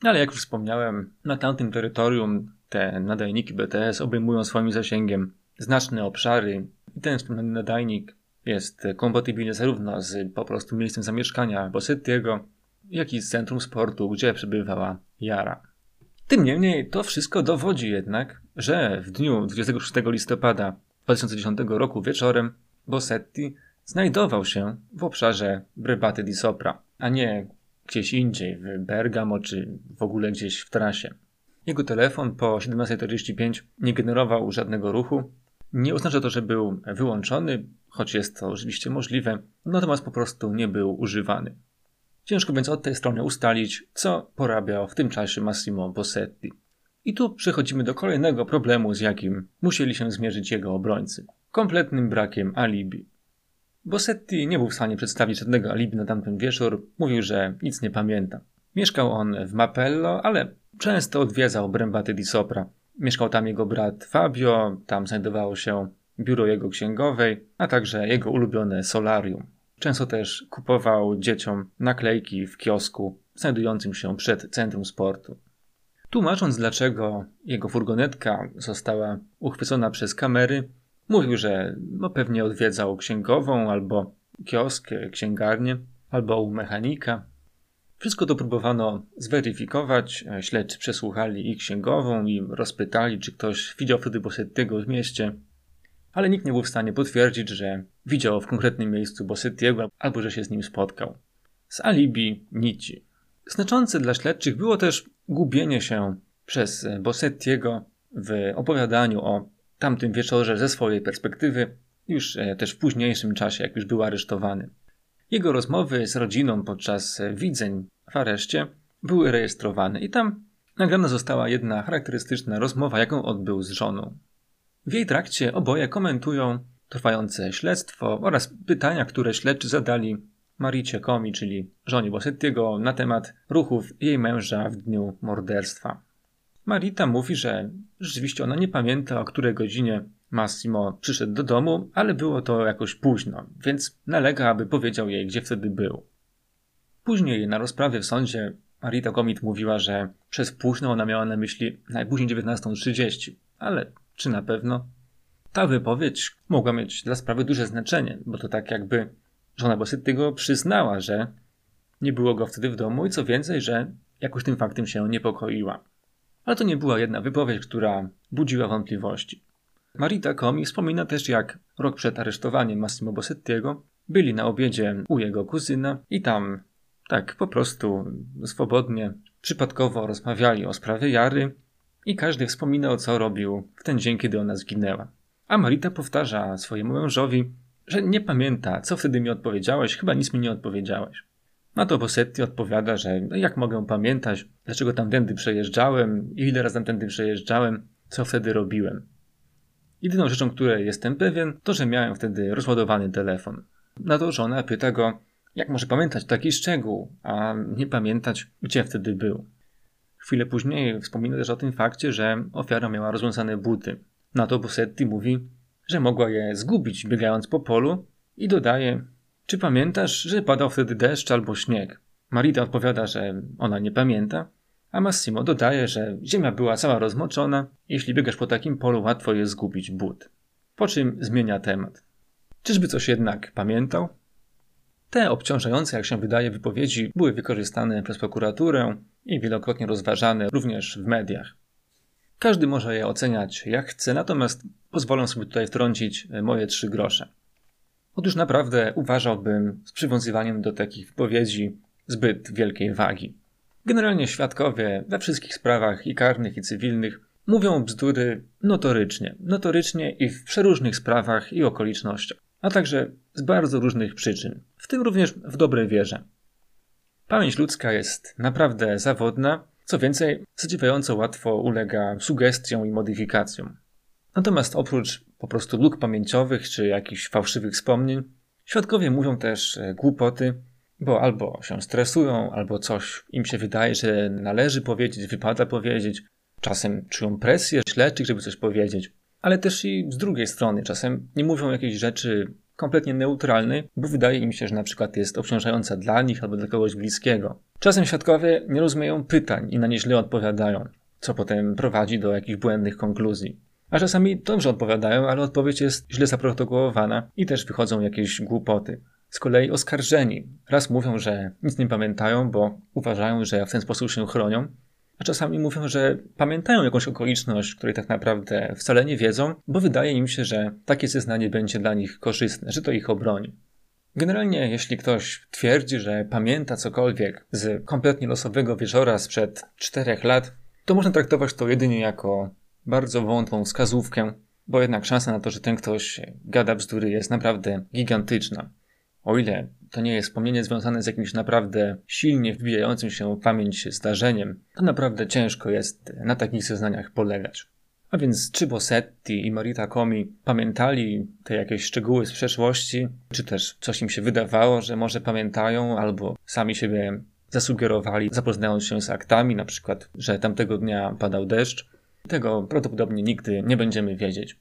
[0.02, 6.66] Ale jak już wspomniałem, na tamtym terytorium te nadajniki BTS obejmują swoim zasięgiem znaczne obszary
[6.96, 8.16] i ten wspomniany nadajnik
[8.46, 12.44] jest kompatybilny zarówno z po prostu miejscem zamieszkania Bossettiego,
[12.90, 15.62] jak i z centrum sportu, gdzie przebywała Jara.
[16.28, 22.52] Tym niemniej to wszystko dowodzi jednak, że w dniu 26 listopada 2010 roku wieczorem
[22.86, 27.46] Bossetti znajdował się w obszarze Brebaty di Sopra, a nie
[27.86, 31.14] gdzieś indziej, w Bergamo czy w ogóle gdzieś w trasie.
[31.66, 35.32] Jego telefon po 17.45 nie generował żadnego ruchu.
[35.72, 40.68] Nie oznacza to, że był wyłączony, choć jest to oczywiście możliwe, natomiast po prostu nie
[40.68, 41.54] był używany.
[42.30, 46.52] Ciężko więc od tej strony ustalić, co porabiał w tym czasie Massimo Bossetti.
[47.04, 51.26] I tu przechodzimy do kolejnego problemu, z jakim musieli się zmierzyć jego obrońcy.
[51.50, 53.06] Kompletnym brakiem alibi.
[53.84, 57.90] Bossetti nie był w stanie przedstawić żadnego alibi na tamten wieczór, mówił, że nic nie
[57.90, 58.40] pamięta.
[58.76, 62.66] Mieszkał on w Mapello, ale często odwiedzał Brembaty di Sopra.
[62.98, 68.82] Mieszkał tam jego brat Fabio, tam znajdowało się biuro jego księgowej, a także jego ulubione
[68.82, 69.46] solarium.
[69.80, 75.38] Często też kupował dzieciom naklejki w kiosku znajdującym się przed centrum sportu.
[76.10, 80.68] Tłumacząc, dlaczego jego furgonetka została uchwycona przez kamery,
[81.08, 84.14] mówił, że no pewnie odwiedzał księgową albo
[84.44, 85.76] kiosk, księgarnię,
[86.10, 87.24] albo u mechanika.
[87.98, 90.24] Wszystko to próbowano zweryfikować.
[90.40, 95.34] Śledczy przesłuchali ich księgową i rozpytali, czy ktoś widział wtedy Bossettiego w mieście
[96.12, 100.30] ale nikt nie był w stanie potwierdzić, że widział w konkretnym miejscu Bossettiego albo że
[100.30, 101.18] się z nim spotkał.
[101.68, 103.04] Z alibi nici.
[103.46, 109.48] Znaczące dla śledczych było też gubienie się przez Bossettiego w opowiadaniu o
[109.78, 111.76] tamtym wieczorze ze swojej perspektywy,
[112.08, 114.68] już e, też w późniejszym czasie, jak już był aresztowany.
[115.30, 118.66] Jego rozmowy z rodziną podczas widzeń w areszcie
[119.02, 120.44] były rejestrowane i tam
[120.78, 124.16] nagrana została jedna charakterystyczna rozmowa, jaką odbył z żoną.
[124.86, 126.58] W jej trakcie oboje komentują
[126.88, 130.16] trwające śledztwo oraz pytania, które śledczy zadali
[130.58, 136.02] Maricie Komi, czyli żonie Bossettiego, na temat ruchów jej męża w dniu morderstwa.
[136.66, 137.70] Marita mówi, że
[138.00, 142.94] rzeczywiście ona nie pamięta, o której godzinie Massimo przyszedł do domu, ale było to jakoś
[142.94, 146.02] późno, więc nalega, aby powiedział jej, gdzie wtedy był.
[147.04, 148.52] Później na rozprawie w sądzie
[148.82, 154.42] Marita Komit mówiła, że przez późno ona miała na myśli najpóźniej 19.30, ale czy na
[154.42, 154.86] pewno?
[155.52, 159.08] Ta wypowiedź mogła mieć dla sprawy duże znaczenie, bo to tak jakby
[159.56, 161.26] żona Bossettiego przyznała, że
[162.00, 165.84] nie było go wtedy w domu i co więcej, że jakoś tym faktem się niepokoiła.
[166.44, 169.44] Ale to nie była jedna wypowiedź, która budziła wątpliwości.
[169.94, 175.44] Marita Komi wspomina też, jak rok przed aresztowaniem Massimo Bossettiego byli na obiedzie u jego
[175.44, 176.60] kuzyna i tam
[177.08, 178.04] tak po prostu
[178.44, 181.54] swobodnie, przypadkowo rozmawiali o sprawie Jary
[182.06, 185.08] i każdy wspominał, co robił w ten dzień, kiedy ona zginęła.
[185.48, 187.52] A Marita powtarza swojemu mężowi,
[187.86, 191.24] że nie pamięta, co wtedy mi odpowiedziałeś, chyba nic mi nie odpowiedziałeś.
[191.76, 196.74] Na to Bossetti odpowiada, że no jak mogę pamiętać, dlaczego tamtędy przejeżdżałem i ile razy
[196.74, 199.06] tamtędy przejeżdżałem, co wtedy robiłem.
[200.02, 203.62] Jedyną rzeczą, której jestem pewien, to że miałem wtedy rozładowany telefon.
[204.00, 205.18] Na to żona pyta go,
[205.54, 209.44] jak może pamiętać taki szczegół, a nie pamiętać, gdzie wtedy był.
[210.30, 213.96] Chwilę później wspomina też o tym fakcie, że ofiara miała rozwiązane buty.
[214.34, 215.48] Na to Bossetti mówi,
[215.88, 218.06] że mogła je zgubić biegając po polu
[218.36, 219.02] i dodaje:
[219.46, 222.00] Czy pamiętasz, że padał wtedy deszcz albo śnieg?
[222.30, 224.48] Marita odpowiada, że ona nie pamięta,
[224.92, 229.52] a Massimo dodaje, że ziemia była cała rozmoczona, jeśli biegasz po takim polu, łatwo jest
[229.52, 230.30] zgubić but.
[230.76, 232.04] Po czym zmienia temat.
[232.62, 234.08] Czyżby coś jednak pamiętał?
[235.10, 241.06] Te obciążające, jak się wydaje, wypowiedzi były wykorzystane przez prokuraturę i wielokrotnie rozważane również w
[241.06, 241.54] mediach.
[242.38, 247.28] Każdy może je oceniać jak chce, natomiast pozwolę sobie tutaj wtrącić moje trzy grosze.
[248.14, 253.34] Otóż naprawdę uważałbym z przywiązywaniem do takich wypowiedzi zbyt wielkiej wagi.
[253.86, 260.44] Generalnie świadkowie we wszystkich sprawach i karnych, i cywilnych mówią bzdury notorycznie, notorycznie i w
[260.44, 265.88] przeróżnych sprawach i okolicznościach, a także z bardzo różnych przyczyn, w tym również w dobrej
[265.88, 266.24] wierze.
[267.30, 273.76] Pamięć ludzka jest naprawdę zawodna, co więcej, zadziwiająco łatwo ulega sugestiom i modyfikacjom.
[274.36, 278.22] Natomiast oprócz po prostu luk pamięciowych czy jakichś fałszywych wspomnień,
[278.64, 280.54] świadkowie mówią też e, głupoty,
[281.00, 286.22] bo albo się stresują, albo coś im się wydaje, że należy powiedzieć, wypada powiedzieć.
[286.60, 291.44] Czasem czują presję śledczych, żeby coś powiedzieć, ale też i z drugiej strony, czasem nie
[291.44, 296.22] mówią jakiejś rzeczy kompletnie neutralnej, bo wydaje im się, że na przykład jest obciążająca dla
[296.22, 297.62] nich albo dla kogoś bliskiego.
[297.78, 300.84] Czasem świadkowie nie rozumieją pytań i na nie źle odpowiadają,
[301.20, 303.60] co potem prowadzi do jakichś błędnych konkluzji.
[303.90, 309.00] A czasami dobrze odpowiadają, ale odpowiedź jest źle zaprotokołowana i też wychodzą jakieś głupoty.
[309.30, 314.10] Z kolei oskarżeni raz mówią, że nic nie pamiętają, bo uważają, że w ten sposób
[314.10, 314.68] się chronią,
[315.20, 320.12] a czasami mówią, że pamiętają jakąś okoliczność, której tak naprawdę wcale nie wiedzą, bo wydaje
[320.12, 323.56] im się, że takie zeznanie będzie dla nich korzystne, że to ich obroni.
[324.16, 330.52] Generalnie, jeśli ktoś twierdzi, że pamięta cokolwiek z kompletnie losowego wieczora sprzed czterech lat,
[330.84, 332.54] to można traktować to jedynie jako
[332.86, 334.32] bardzo wątłą wskazówkę,
[334.66, 338.70] bo jednak szansa na to, że ten ktoś gada bzdury jest naprawdę gigantyczna.
[339.22, 343.94] O ile to nie jest wspomnienie związane z jakimś naprawdę silnie wbijającym się w pamięć
[343.94, 347.66] zdarzeniem, to naprawdę ciężko jest na takich zeznaniach polegać.
[348.10, 353.76] A więc czy Bossetti i Marita Komi pamiętali te jakieś szczegóły z przeszłości, czy też
[353.80, 357.20] coś im się wydawało, że może pamiętają, albo sami siebie
[357.50, 361.86] zasugerowali, zapoznając się z aktami, na przykład, że tamtego dnia padał deszcz.
[362.28, 364.56] Tego prawdopodobnie nigdy nie będziemy wiedzieć.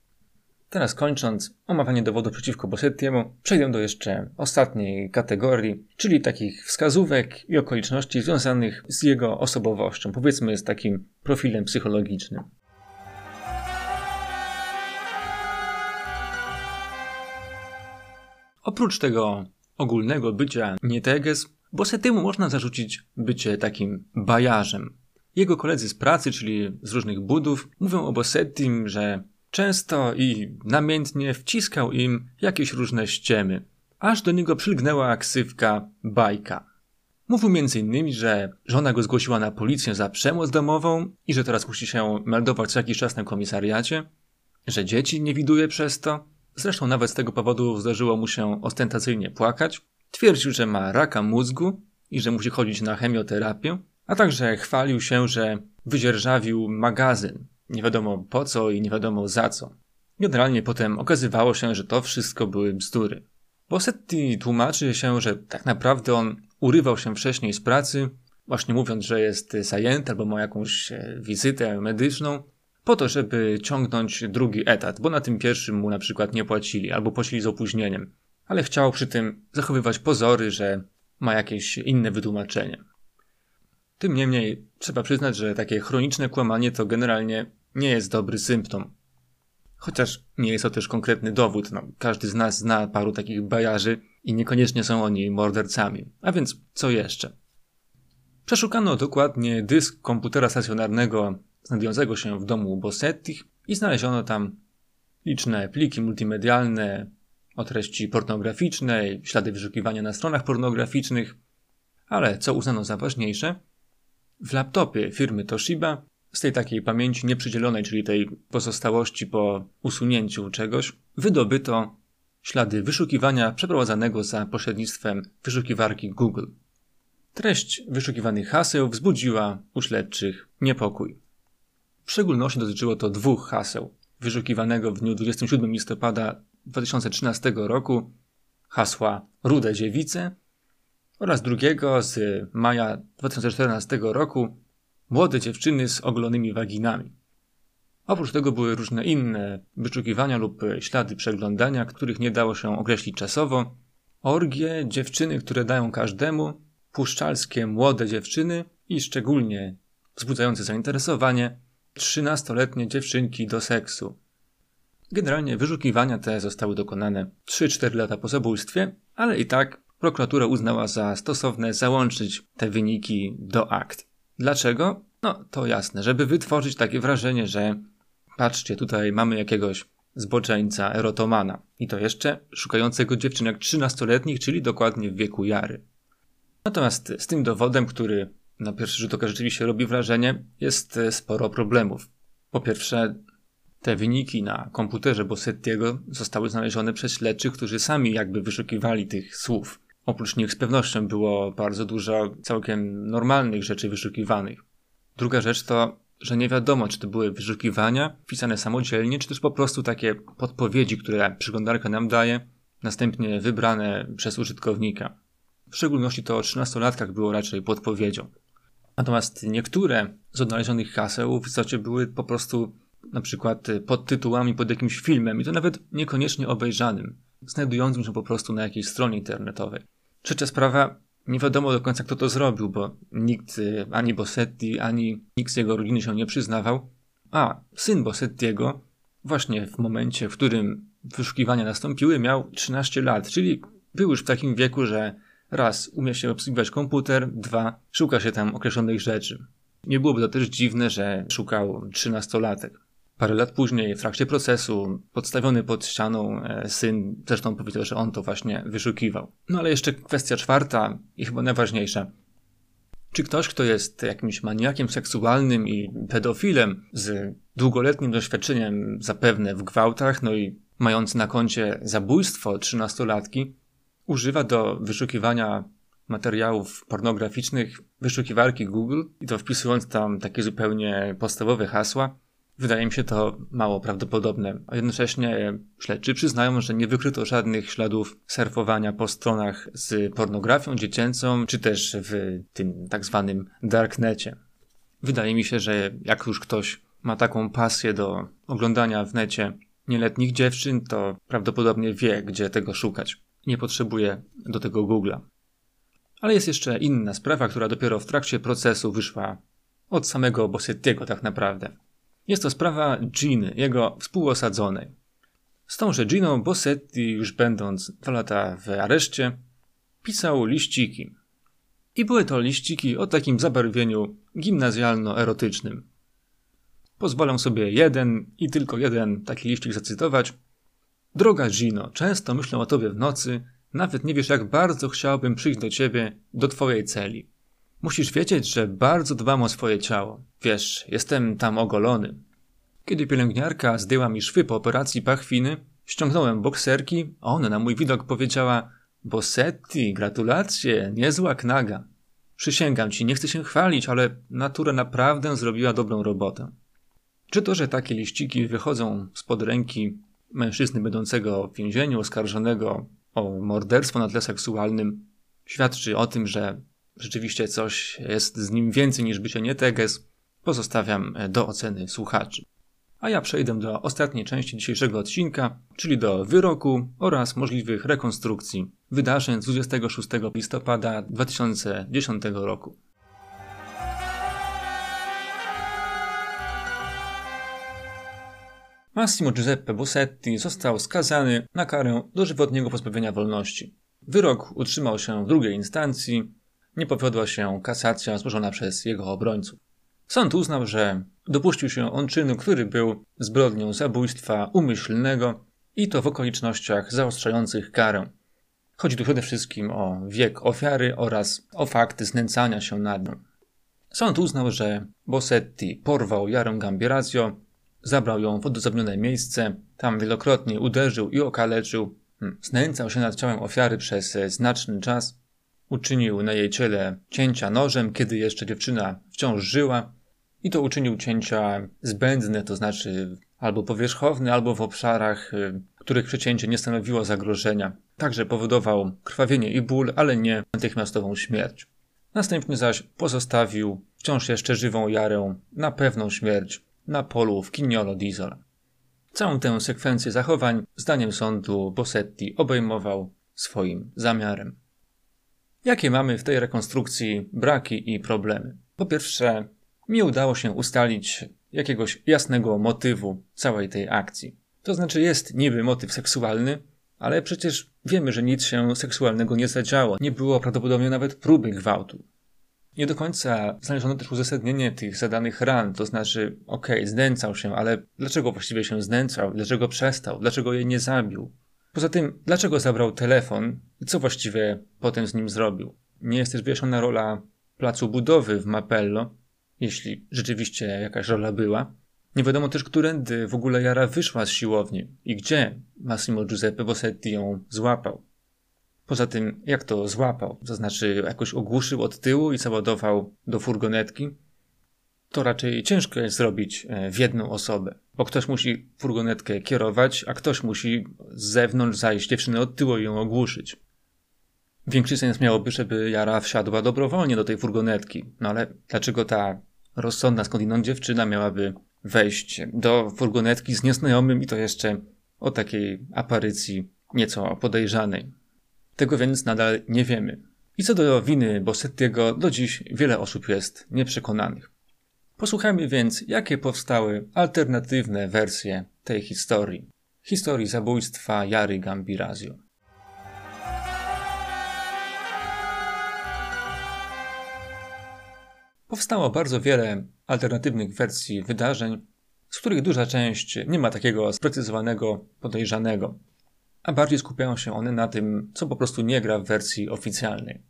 [0.70, 7.58] Teraz kończąc omawianie dowodów przeciwko Bossettiemu, przejdę do jeszcze ostatniej kategorii, czyli takich wskazówek i
[7.58, 12.44] okoliczności związanych z jego osobowością, powiedzmy z takim profilem psychologicznym.
[18.64, 19.46] Oprócz tego
[19.78, 24.98] ogólnego bycia nieteges, Bossettiemu można zarzucić bycie takim bajarzem.
[25.36, 31.34] Jego koledzy z pracy, czyli z różnych budów, mówią o Bossettim, że Często i namiętnie
[31.34, 33.66] wciskał im jakieś różne ściemy,
[34.00, 36.70] aż do niego przylgnęła ksywka bajka.
[37.28, 41.88] Mówił m.in., że żona go zgłosiła na policję za przemoc domową i że teraz musi
[41.88, 44.04] się meldować co jakiś czas na komisariacie,
[44.68, 46.26] że dzieci nie widuje przez to.
[46.56, 49.82] Zresztą nawet z tego powodu zdarzyło mu się ostentacyjnie płakać.
[50.12, 51.82] Twierdził, że ma raka mózgu
[52.12, 53.78] i że musi chodzić na chemioterapię,
[54.08, 59.50] a także chwalił się, że wydzierżawił magazyn, nie wiadomo po co i nie wiadomo za
[59.50, 59.76] co.
[60.20, 63.24] Generalnie potem okazywało się, że to wszystko były bzdury.
[63.70, 68.10] Bossetti tłumaczy się, że tak naprawdę on urywał się wcześniej z pracy,
[68.48, 72.44] właśnie mówiąc, że jest zajęty albo ma jakąś e, wizytę medyczną,
[72.84, 76.92] po to, żeby ciągnąć drugi etat, bo na tym pierwszym mu na przykład nie płacili
[76.92, 78.14] albo płacili z opóźnieniem.
[78.46, 80.84] Ale chciał przy tym zachowywać pozory, że
[81.20, 82.84] ma jakieś inne wytłumaczenie.
[83.98, 87.46] Tym niemniej trzeba przyznać, że takie chroniczne kłamanie to generalnie
[87.76, 88.94] nie jest dobry symptom.
[89.76, 91.72] Chociaż nie jest to też konkretny dowód.
[91.72, 96.12] No, każdy z nas zna paru takich bajarzy i niekoniecznie są oni mordercami.
[96.22, 97.38] A więc co jeszcze?
[98.46, 104.56] Przeszukano dokładnie dysk komputera stacjonarnego znajdującego się w domu Bossettich i znaleziono tam
[105.26, 107.12] liczne pliki multimedialne
[107.56, 111.36] o treści pornograficznej, ślady wyszukiwania na stronach pornograficznych,
[112.08, 113.56] ale co uznano za ważniejsze,
[114.40, 120.94] w laptopie firmy Toshiba z tej takiej pamięci nieprzydzielonej, czyli tej pozostałości po usunięciu czegoś,
[121.18, 121.96] wydobyto
[122.42, 126.46] ślady wyszukiwania przeprowadzanego za pośrednictwem wyszukiwarki Google.
[127.34, 131.20] Treść wyszukiwanych haseł wzbudziła u śledczych niepokój.
[132.06, 133.94] W szczególności dotyczyło to dwóch haseł.
[134.20, 138.12] Wyszukiwanego w dniu 27 listopada 2013 roku
[138.70, 140.36] hasła Rude Dziewice
[141.20, 142.20] oraz drugiego z
[142.54, 144.58] maja 2014 roku
[145.10, 147.12] młode dziewczyny z ogolonymi waginami.
[148.08, 153.76] Oprócz tego były różne inne wyszukiwania lub ślady przeglądania, których nie dało się określić czasowo.
[154.22, 159.76] Orgie, dziewczyny, które dają każdemu, puszczalskie młode dziewczyny i szczególnie
[160.16, 161.60] wzbudzające zainteresowanie
[161.94, 164.18] trzynastoletnie dziewczynki do seksu.
[165.12, 171.16] Generalnie wyszukiwania te zostały dokonane 3-4 lata po zabójstwie, ale i tak prokuratura uznała za
[171.16, 174.09] stosowne załączyć te wyniki do akt.
[174.40, 175.06] Dlaczego?
[175.24, 177.76] No to jasne, żeby wytworzyć takie wrażenie, że
[178.38, 179.86] patrzcie, tutaj mamy jakiegoś
[180.16, 181.62] zboczeńca, erotomana.
[181.80, 185.82] I to jeszcze szukającego dziewczynek 13-letnich, czyli dokładnie w wieku Jary.
[186.66, 192.10] Natomiast z tym dowodem, który na pierwszy rzut oka rzeczywiście robi wrażenie, jest sporo problemów.
[192.52, 193.16] Po pierwsze,
[193.82, 199.80] te wyniki na komputerze Bossettiego zostały znalezione przez śledczych, którzy sami jakby wyszukiwali tych słów.
[200.10, 204.60] Oprócz nich z pewnością było bardzo dużo całkiem normalnych rzeczy wyszukiwanych.
[205.18, 209.52] Druga rzecz to, że nie wiadomo, czy to były wyszukiwania pisane samodzielnie, czy też po
[209.52, 212.40] prostu takie podpowiedzi, które przeglądarka nam daje,
[212.84, 215.18] następnie wybrane przez użytkownika.
[215.72, 218.28] W szczególności to o 13-latkach było raczej podpowiedzią.
[218.98, 222.76] Natomiast niektóre z odnalezionych haseł w istocie były po prostu
[223.14, 227.16] na przykład pod tytułami pod jakimś filmem i to nawet niekoniecznie obejrzanym,
[227.48, 229.99] znajdującym się po prostu na jakiejś stronie internetowej.
[230.22, 230.96] Trzecia sprawa,
[231.28, 235.58] nie wiadomo do końca kto to zrobił, bo nikt, y, ani Bossetti, ani nikt z
[235.58, 236.90] jego rodziny się nie przyznawał.
[237.32, 238.82] A syn Bossettiego,
[239.24, 243.62] właśnie w momencie, w którym wyszukiwania nastąpiły, miał 13 lat, czyli
[243.96, 245.16] był już w takim wieku, że
[245.52, 249.46] raz umie się obsługiwać komputer, dwa szuka się tam określonych rzeczy.
[249.84, 252.70] Nie byłoby to też dziwne, że szukał 13-latek.
[253.20, 258.12] Parę lat później, w trakcie procesu, podstawiony pod ścianą e, syn zresztą powiedział, że on
[258.12, 259.32] to właśnie wyszukiwał.
[259.50, 262.12] No ale jeszcze kwestia czwarta i chyba najważniejsza.
[263.12, 270.24] Czy ktoś, kto jest jakimś maniakiem seksualnym i pedofilem z długoletnim doświadczeniem zapewne w gwałtach,
[270.24, 273.56] no i mający na koncie zabójstwo trzynastolatki,
[274.06, 275.64] używa do wyszukiwania
[276.08, 282.20] materiałów pornograficznych wyszukiwarki Google i to wpisując tam takie zupełnie podstawowe hasła,
[282.60, 288.18] Wydaje mi się to mało prawdopodobne, a jednocześnie śledczy przyznają, że nie wykryto żadnych śladów
[288.28, 294.36] surfowania po stronach z pornografią dziecięcą, czy też w tym tak zwanym darknecie.
[295.04, 299.54] Wydaje mi się, że jak już ktoś ma taką pasję do oglądania w necie
[299.88, 303.18] nieletnich dziewczyn, to prawdopodobnie wie, gdzie tego szukać.
[303.48, 305.20] Nie potrzebuje do tego Google'a.
[306.22, 309.38] Ale jest jeszcze inna sprawa, która dopiero w trakcie procesu wyszła
[309.90, 311.78] od samego Bossettiego tak naprawdę.
[312.30, 314.88] Jest to sprawa Giny, jego współosadzonej.
[315.68, 319.38] Z tąże Giną Bossetti, już będąc dwa lata w areszcie,
[320.04, 321.16] pisał liściki.
[321.96, 325.82] I były to liściki o takim zabarwieniu gimnazjalno-erotycznym.
[326.98, 330.34] Pozwolę sobie jeden i tylko jeden taki liścik zacytować.
[331.16, 335.60] Droga Gino, często myślę o tobie w nocy, nawet nie wiesz jak bardzo chciałbym przyjść
[335.60, 337.30] do ciebie, do twojej celi.
[337.82, 340.24] Musisz wiedzieć, że bardzo dbam o swoje ciało.
[340.42, 342.16] Wiesz, jestem tam ogolony.
[342.86, 348.04] Kiedy pielęgniarka zdjęła mi szwy po operacji pachwiny, ściągnąłem bokserki, a ona na mój widok
[348.04, 348.72] powiedziała
[349.04, 351.84] Bossetti, gratulacje, niezła knaga.
[352.36, 356.52] Przysięgam ci, nie chcę się chwalić, ale natura naprawdę zrobiła dobrą robotę.
[357.30, 359.98] Czy to, że takie liściki wychodzą spod ręki
[360.34, 365.06] mężczyzny będącego w więzieniu, oskarżonego o morderstwo na tle seksualnym,
[365.46, 366.62] świadczy o tym, że
[367.00, 370.10] rzeczywiście coś jest z nim więcej niż bycie nieteges,
[370.44, 372.44] pozostawiam do oceny słuchaczy.
[373.00, 379.42] A ja przejdę do ostatniej części dzisiejszego odcinka, czyli do wyroku oraz możliwych rekonstrukcji wydarzeń
[379.42, 382.78] z 26 listopada 2010 roku.
[388.96, 393.76] Massimo Giuseppe Bossetti został skazany na karę dożywotniego pozbawienia wolności.
[394.02, 396.34] Wyrok utrzymał się w drugiej instancji,
[396.80, 399.60] nie powiodła się kasacja złożona przez jego obrońców.
[400.08, 406.08] Sąd uznał, że dopuścił się on czynu, który był zbrodnią zabójstwa umyślnego i to w
[406.08, 408.10] okolicznościach zaostrzających karę.
[408.78, 413.24] Chodzi tu przede wszystkim o wiek ofiary oraz o fakt znęcania się nad nią.
[413.90, 417.38] Sąd uznał, że Bossetti porwał Jarę Gambierazio,
[417.84, 423.40] zabrał ją w odosobnione miejsce, tam wielokrotnie uderzył i okaleczył, hmm, znęcał się nad ciałem
[423.40, 425.20] ofiary przez znaczny czas,
[425.70, 429.94] uczynił na jej ciele cięcia nożem, kiedy jeszcze dziewczyna wciąż żyła,
[430.44, 436.48] i to uczynił cięcia zbędne, to znaczy albo powierzchowne, albo w obszarach, y, których przecięcie
[436.48, 437.72] nie stanowiło zagrożenia.
[437.98, 441.68] Także powodował krwawienie i ból, ale nie natychmiastową śmierć.
[442.14, 448.36] Następnie zaś pozostawił wciąż jeszcze żywą Jarę na pewną śmierć na polu w Kignolo d'Isola.
[449.14, 454.56] Całą tę sekwencję zachowań, zdaniem sądu, Bossetti obejmował swoim zamiarem.
[455.66, 458.58] Jakie mamy w tej rekonstrukcji braki i problemy?
[458.76, 459.48] Po pierwsze,
[459.90, 464.36] nie udało się ustalić jakiegoś jasnego motywu całej tej akcji.
[464.64, 466.58] To znaczy jest niby motyw seksualny,
[467.00, 469.98] ale przecież wiemy, że nic się seksualnego nie zadziało.
[470.02, 472.04] Nie było prawdopodobnie nawet próby gwałtu.
[472.78, 477.56] Nie do końca znaleziono też uzasadnienie tych zadanych ran, to znaczy, okej, okay, znęcał się,
[477.56, 479.34] ale dlaczego właściwie się znęcał?
[479.34, 480.20] Dlaczego przestał?
[480.20, 481.32] Dlaczego jej nie zabił?
[481.74, 485.76] Poza tym, dlaczego zabrał telefon i co właściwie potem z nim zrobił?
[486.02, 487.22] Nie jest też wyjaśniona rola
[487.58, 489.16] placu budowy w Mapello,
[489.60, 491.74] jeśli rzeczywiście jakaś rola była.
[492.16, 497.12] Nie wiadomo też, którędy w ogóle Jara wyszła z siłowni i gdzie Massimo Giuseppe Bossetti
[497.12, 498.04] ją złapał.
[498.86, 504.10] Poza tym, jak to złapał, to znaczy jakoś ogłuszył od tyłu i załadował do furgonetki,
[505.12, 510.14] to raczej ciężko jest zrobić e, w jedną osobę, bo ktoś musi furgonetkę kierować, a
[510.14, 513.58] ktoś musi z zewnątrz zajść dziewczynę od tyłu i ją ogłuszyć.
[514.68, 519.42] Większy sens miałoby, żeby Jara wsiadła dobrowolnie do tej furgonetki, no ale dlaczego ta
[519.76, 521.54] rozsądna skądinąd dziewczyna miałaby
[521.84, 524.82] wejść do furgonetki z nieznajomym i to jeszcze
[525.20, 528.12] o takiej aparycji nieco podejrzanej.
[528.76, 530.22] Tego więc nadal nie wiemy.
[530.58, 534.52] I co do winy Bossettiego, do dziś wiele osób jest nieprzekonanych.
[535.20, 539.70] Posłuchajmy więc, jakie powstały alternatywne wersje tej historii.
[540.04, 542.36] Historii zabójstwa Jary Gambirazio.
[548.68, 551.86] Powstało bardzo wiele alternatywnych wersji wydarzeń,
[552.30, 555.96] z których duża część nie ma takiego sprecyzowanego podejrzanego,
[556.64, 560.42] a bardziej skupiają się one na tym, co po prostu nie gra w wersji oficjalnej.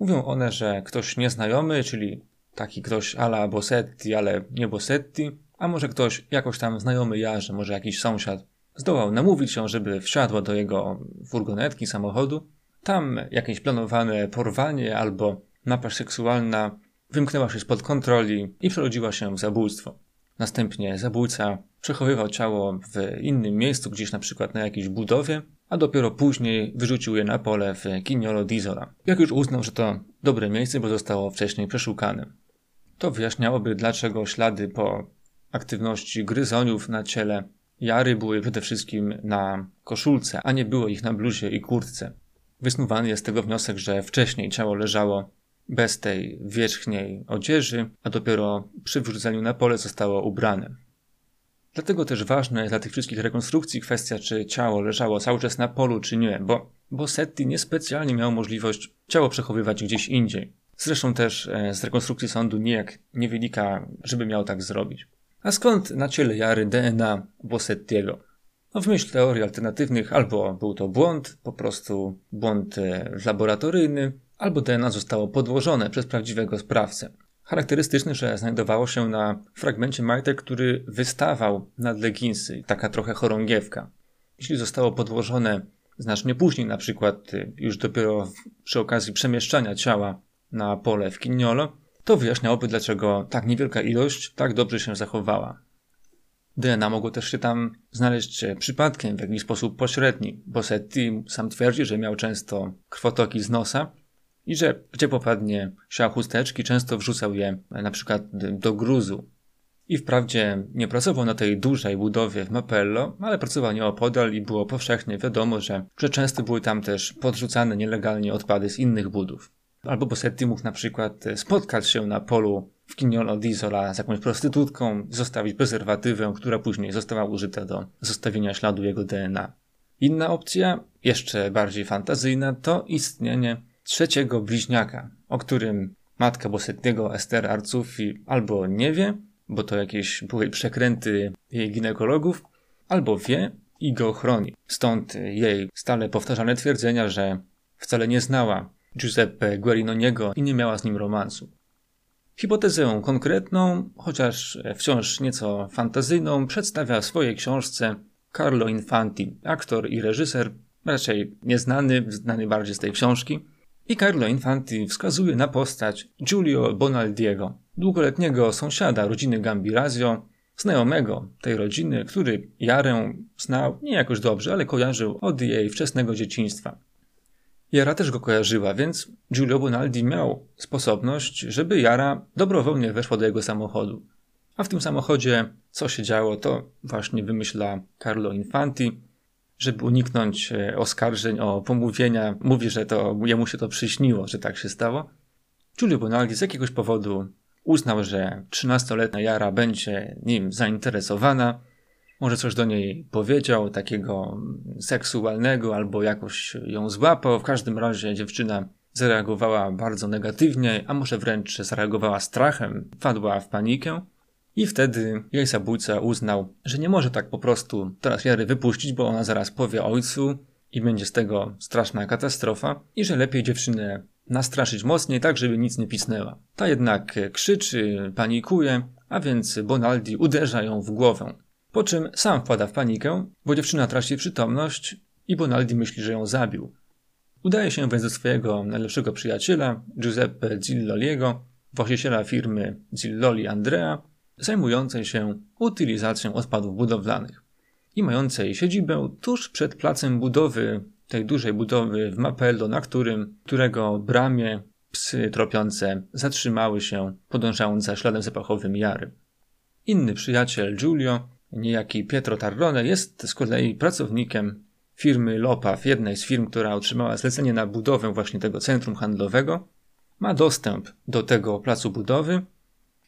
[0.00, 2.22] Mówią one, że ktoś nieznajomy, czyli
[2.56, 7.72] taki ktoś ala Bossetti, ale nie Bossetti, a może ktoś jakoś tam znajomy Jarze, może
[7.72, 8.46] jakiś sąsiad,
[8.76, 12.46] zdołał namówić ją, żeby wsiadła do jego furgonetki, samochodu.
[12.82, 16.78] Tam jakieś planowane porwanie albo napaść seksualna
[17.10, 19.98] wymknęła się spod kontroli i przerodziła się w zabójstwo.
[20.38, 26.10] Następnie zabójca przechowywał ciało w innym miejscu, gdzieś na przykład na jakiejś budowie, a dopiero
[26.10, 28.86] później wyrzucił je na pole w Kignolo d'Isola.
[29.06, 32.26] Jak już uznał, że to dobre miejsce, bo zostało wcześniej przeszukane.
[32.98, 35.10] To wyjaśniałoby, dlaczego ślady po
[35.52, 37.48] aktywności gryzoniów na ciele
[37.80, 42.12] Jary były przede wszystkim na koszulce, a nie było ich na bluzie i kurtce.
[42.60, 45.30] Wysnuwany jest z tego wniosek, że wcześniej ciało leżało
[45.68, 50.76] bez tej wierzchniej odzieży, a dopiero przy wrzuceniu na pole zostało ubrane.
[51.74, 55.68] Dlatego też ważna jest dla tych wszystkich rekonstrukcji kwestia, czy ciało leżało cały czas na
[55.68, 60.52] polu, czy nie, bo Bossetti niespecjalnie miał możliwość ciało przechowywać gdzieś indziej.
[60.76, 65.08] Zresztą też e, z rekonstrukcji sądu nijak nie wynika, żeby miał tak zrobić.
[65.42, 68.18] A skąd na ciele Jary DNA Bossettiego?
[68.74, 74.60] No w myśl teorii alternatywnych albo był to błąd, po prostu błąd e, laboratoryjny, albo
[74.60, 77.12] DNA zostało podłożone przez prawdziwego sprawcę.
[77.42, 83.90] Charakterystyczne, że znajdowało się na fragmencie majtek, który wystawał nad leginsy, taka trochę chorągiewka.
[84.38, 85.60] Jeśli zostało podłożone
[85.98, 88.32] znacznie później, na przykład y, już dopiero
[88.64, 90.20] przy okazji przemieszczania ciała
[90.56, 95.60] na pole w Kignolo, to wyjaśniałoby, dlaczego tak niewielka ilość tak dobrze się zachowała.
[96.56, 100.42] DNA mogło też się tam znaleźć przypadkiem w jakiś sposób pośredni.
[100.46, 103.92] Bossetti sam twierdzi, że miał często krwotoki z nosa,
[104.46, 108.22] i że gdzie popadnie siał chusteczki, często wrzucał je na przykład
[108.52, 109.30] do gruzu.
[109.88, 114.66] I wprawdzie nie pracował na tej dużej budowie w Mapello, ale pracował nieopodal i było
[114.66, 119.52] powszechnie wiadomo, że, że często były tam też podrzucane nielegalnie odpady z innych budów.
[119.88, 125.06] Albo Bossetti mógł na przykład spotkać się na polu w Kignolo d'Isola z jakąś prostytutką,
[125.10, 129.52] zostawić prezerwatywę, która później została użyta do zostawienia śladu jego DNA.
[130.00, 138.22] Inna opcja, jeszcze bardziej fantazyjna, to istnienie trzeciego bliźniaka, o którym matka Bosettiego, Ester Arcufi,
[138.26, 139.14] albo nie wie,
[139.48, 142.44] bo to jakieś były przekręty jej ginekologów,
[142.88, 143.50] albo wie
[143.80, 144.54] i go chroni.
[144.66, 147.38] Stąd jej stale powtarzane twierdzenia, że
[147.76, 151.50] wcale nie znała Giuseppe Guerinoniego i nie miała z nim romansu.
[152.36, 157.94] Hipotezę konkretną, chociaż wciąż nieco fantazyjną, przedstawia w swojej książce
[158.36, 160.50] Carlo Infanti, aktor i reżyser,
[160.84, 163.44] raczej nieznany, znany bardziej z tej książki,
[163.88, 172.04] i Carlo Infanti wskazuje na postać Giulio Bonaldiego, długoletniego sąsiada rodziny Gambirazio, znajomego tej rodziny,
[172.04, 176.78] który Jarę znał nie jakoś dobrze, ale kojarzył od jej wczesnego dzieciństwa.
[177.72, 183.42] Jara też go kojarzyła, więc Giulio Bonaldi miał sposobność, żeby Jara dobrowolnie weszła do jego
[183.42, 184.02] samochodu.
[184.56, 189.00] A w tym samochodzie, co się działo, to właśnie wymyśla Carlo Infanti,
[189.58, 192.34] żeby uniknąć e, oskarżeń o pomówienia.
[192.40, 195.10] Mówi, że to jemu się to przyśniło, że tak się stało.
[195.78, 197.26] Giulio Bonaldi z jakiegoś powodu
[197.64, 201.60] uznał, że 13-letnia Jara będzie nim zainteresowana.
[202.20, 204.40] Może coś do niej powiedział, takiego
[204.80, 207.40] seksualnego, albo jakoś ją złapał.
[207.40, 214.00] W każdym razie dziewczyna zareagowała bardzo negatywnie, a może wręcz zareagowała strachem, wpadła w panikę.
[214.56, 219.08] I wtedy jej zabójca uznał, że nie może tak po prostu teraz Jary wypuścić, bo
[219.08, 220.38] ona zaraz powie ojcu
[220.72, 225.78] i będzie z tego straszna katastrofa, i że lepiej dziewczynę nastraszyć mocniej, tak żeby nic
[225.78, 226.38] nie pisnęła.
[226.56, 231.34] Ta jednak krzyczy, panikuje, a więc Bonaldi uderza ją w głowę.
[231.76, 234.96] Po czym sam wpada w panikę, bo dziewczyna traci przytomność
[235.28, 236.72] i Bonaldi myśli, że ją zabił.
[237.42, 244.02] Udaje się więc do swojego najlepszego przyjaciela, Giuseppe Zilloliego, właściciela firmy Zilloli Andrea,
[244.38, 247.42] zajmującej się utylizacją odpadów budowlanych
[247.96, 253.98] i mającej siedzibę tuż przed placem budowy, tej dużej budowy w Mapello, na którym, którego
[253.98, 259.10] bramie psy tropiące zatrzymały się, podążając za śladem zapachowym Jary.
[259.86, 264.64] Inny przyjaciel Giulio, niejaki Pietro Tarrone, jest z kolei pracownikiem
[264.94, 269.68] firmy Lopaw, jednej z firm, która otrzymała zlecenie na budowę właśnie tego centrum handlowego.
[270.20, 272.42] Ma dostęp do tego placu budowy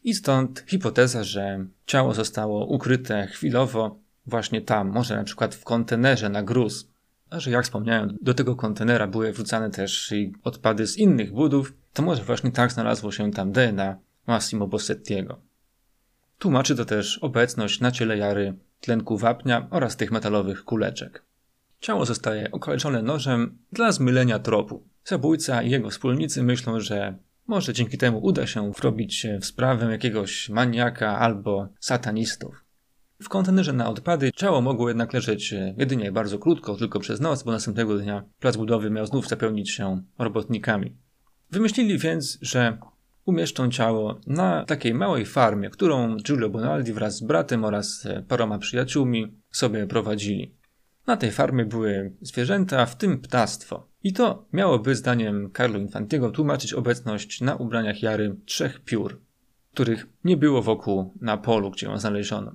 [0.04, 6.28] i stąd hipoteza, że ciało zostało ukryte chwilowo właśnie tam, może na przykład w kontenerze
[6.28, 6.88] na gruz.
[7.30, 12.02] A że jak wspomniałem, do tego kontenera były wrzucane też odpady z innych budów, to
[12.02, 15.47] może właśnie tak znalazło się tam DNA Massimo Bossettiego.
[16.38, 21.24] Tłumaczy to też obecność na ciele Jary tlenku wapnia oraz tych metalowych kuleczek.
[21.80, 24.88] Ciało zostaje okaleczone nożem dla zmylenia tropu.
[25.04, 30.48] Zabójca i jego wspólnicy myślą, że może dzięki temu uda się wrobić w sprawę jakiegoś
[30.48, 32.64] maniaka albo satanistów.
[33.22, 37.52] W kontenerze na odpady ciało mogło jednak leżeć jedynie bardzo krótko, tylko przez noc, bo
[37.52, 40.96] następnego dnia plac budowy miał znów zapełnić się robotnikami.
[41.50, 42.78] Wymyślili więc, że
[43.28, 49.32] umieszczą ciało na takiej małej farmie, którą Giulio Bonaldi wraz z bratem oraz paroma przyjaciółmi
[49.50, 50.54] sobie prowadzili.
[51.06, 53.88] Na tej farmie były zwierzęta, w tym ptactwo.
[54.02, 59.20] I to miałoby, zdaniem Carlo Infantiego, tłumaczyć obecność na ubraniach Jary trzech piór,
[59.72, 62.52] których nie było wokół na polu, gdzie ją znaleziono.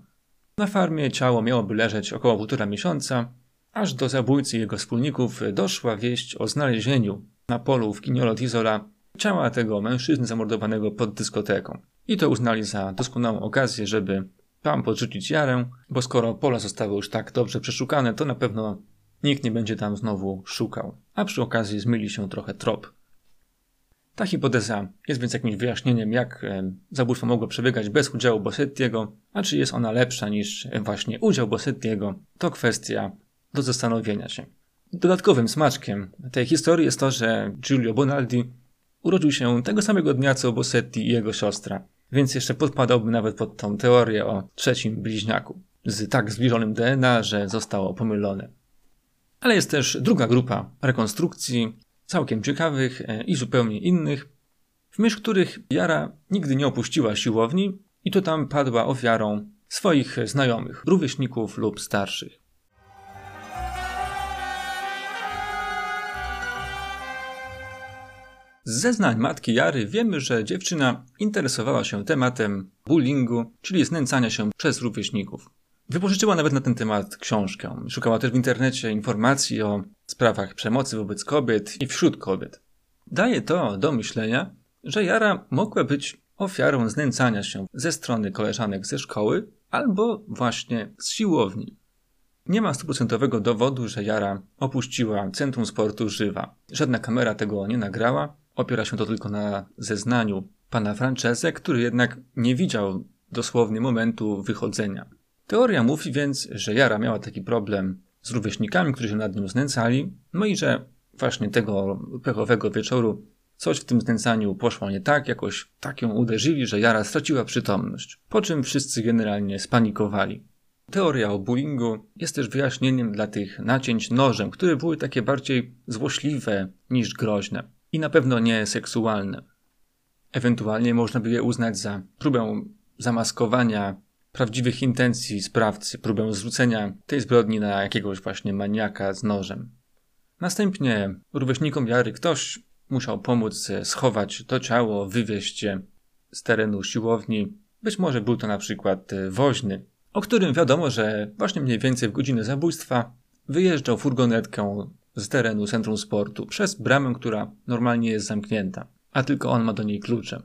[0.57, 3.33] Na farmie ciało miałoby leżeć około półtora miesiąca,
[3.71, 9.49] aż do zabójcy jego wspólników doszła wieść o znalezieniu na polu w Kiniolo Isola ciała
[9.49, 11.81] tego mężczyzny zamordowanego pod dyskoteką.
[12.07, 14.30] I to uznali za doskonałą okazję, żeby
[14.61, 18.81] tam podrzucić jarę, bo skoro pola zostały już tak dobrze przeszukane, to na pewno
[19.23, 22.94] nikt nie będzie tam znowu szukał, a przy okazji zmyli się trochę trop.
[24.15, 29.44] Ta hipoteza jest więc jakimś wyjaśnieniem, jak e, zabójstwo mogło przebiegać bez udziału Bossettiego, a
[29.44, 33.11] czy jest ona lepsza niż e, właśnie udział Bossettiego, to kwestia
[33.53, 34.45] do zastanowienia się.
[34.94, 38.44] Dodatkowym smaczkiem tej historii jest to, że Giulio Bonaldi
[39.03, 43.57] urodził się tego samego dnia co Bossetti i jego siostra więc jeszcze podpadałby nawet pod
[43.57, 48.49] tą teorię o trzecim bliźniaku z tak zbliżonym DNA, że zostało pomylone.
[49.39, 54.30] Ale jest też druga grupa rekonstrukcji, całkiem ciekawych e, i zupełnie innych,
[54.91, 60.84] w myśl których Jara nigdy nie opuściła siłowni i to tam padła ofiarą swoich znajomych,
[60.88, 62.42] rówieśników lub starszych.
[68.65, 74.81] Z zeznań matki Jary wiemy, że dziewczyna interesowała się tematem bullyingu, czyli znęcania się przez
[74.81, 75.49] rówieśników.
[75.90, 77.85] Wypożyczyła nawet na ten temat książkę.
[77.90, 82.61] Szukała też w internecie informacji o sprawach przemocy wobec kobiet i wśród kobiet.
[83.07, 88.99] Daje to do myślenia, że Jara mogła być ofiarą znęcania się ze strony koleżanek ze
[88.99, 91.77] szkoły albo właśnie z siłowni.
[92.45, 96.56] Nie ma stuprocentowego dowodu, że Jara opuściła centrum sportu żywa.
[96.72, 102.17] Żadna kamera tego nie nagrała, Opiera się to tylko na zeznaniu pana Francese, który jednak
[102.35, 105.05] nie widział dosłownie momentu wychodzenia.
[105.47, 110.13] Teoria mówi więc, że Jara miała taki problem z rówieśnikami, którzy się nad nią znęcali,
[110.34, 113.25] no i że właśnie tego pechowego wieczoru
[113.57, 118.19] coś w tym znęcaniu poszło nie tak, jakoś tak ją uderzyli, że Jara straciła przytomność,
[118.30, 120.43] po czym wszyscy generalnie spanikowali.
[120.91, 126.67] Teoria o bullyingu jest też wyjaśnieniem dla tych nacięć nożem, które były takie bardziej złośliwe
[126.89, 127.63] niż groźne
[127.93, 129.43] i na pewno nie seksualne.
[130.31, 132.61] Ewentualnie można by je uznać za próbę
[132.97, 133.95] zamaskowania
[134.31, 139.69] prawdziwych intencji sprawcy, próbę zwrócenia tej zbrodni na jakiegoś właśnie maniaka z nożem.
[140.41, 142.59] Następnie rówieśnikom Jary ktoś
[142.89, 145.81] musiał pomóc schować to ciało, wywieźć je
[146.31, 151.61] z terenu siłowni Być może był to na przykład woźny, o którym wiadomo, że właśnie
[151.61, 153.13] mniej więcej w godzinę zabójstwa
[153.49, 159.64] wyjeżdżał furgonetką z terenu centrum sportu przez bramę, która normalnie jest zamknięta, a tylko on
[159.64, 160.41] ma do niej klucze.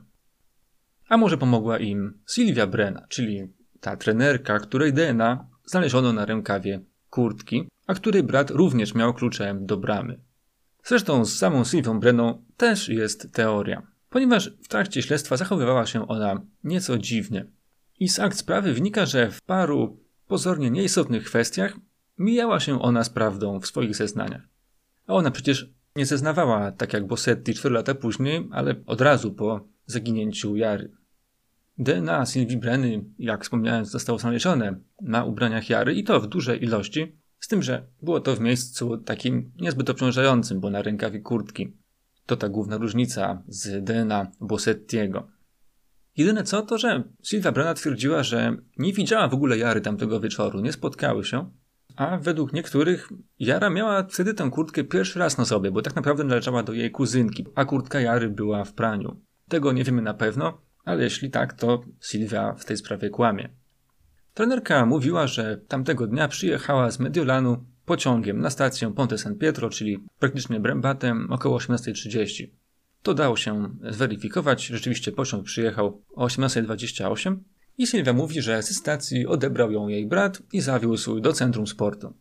[1.09, 3.47] A może pomogła im Sylwia Brena, czyli
[3.79, 9.77] ta trenerka, której DNA znaleziono na rękawie kurtki, a której brat również miał klucze do
[9.77, 10.19] bramy.
[10.83, 16.41] Zresztą z samą Sylwią Brenną też jest teoria, ponieważ w trakcie śledztwa zachowywała się ona
[16.63, 17.45] nieco dziwnie.
[17.99, 21.77] I z akt sprawy wynika, że w paru pozornie nieistotnych kwestiach
[22.17, 24.41] mijała się ona z prawdą w swoich zeznaniach.
[25.09, 30.55] Ona przecież nie zeznawała tak jak Bossetti 4 lata później, ale od razu po zaginięciu
[30.55, 30.91] Jary.
[31.77, 37.15] DNA Sylwii Brenny, jak wspomniałem, zostało znalezione na ubraniach Jary i to w dużej ilości,
[37.39, 41.73] z tym, że było to w miejscu takim niezbyt obciążającym, bo na rękawie kurtki.
[42.25, 45.27] To ta główna różnica z DNA Bossettiego.
[46.17, 50.59] Jedyne co, to że Sylwia Brenna twierdziła, że nie widziała w ogóle Jary tamtego wieczoru,
[50.59, 51.49] nie spotkały się,
[51.99, 53.09] a według niektórych
[53.39, 56.91] Jara miała wtedy tę kurtkę pierwszy raz na sobie, bo tak naprawdę należała do jej
[56.91, 59.21] kuzynki, a kurtka Jary była w praniu.
[59.47, 63.49] Tego nie wiemy na pewno, ale jeśli tak, to Sylwia w tej sprawie kłamie.
[64.33, 70.03] Trenerka mówiła, że tamtego dnia przyjechała z Mediolanu pociągiem na stację Ponte San Pietro, czyli
[70.19, 72.47] praktycznie Brembatem, około 18.30.
[73.03, 74.65] To dało się zweryfikować.
[74.65, 77.37] Rzeczywiście pociąg przyjechał o 18.28
[77.79, 82.13] i Sylwia mówi, że ze stacji odebrał ją jej brat i zawiózł do centrum sportu.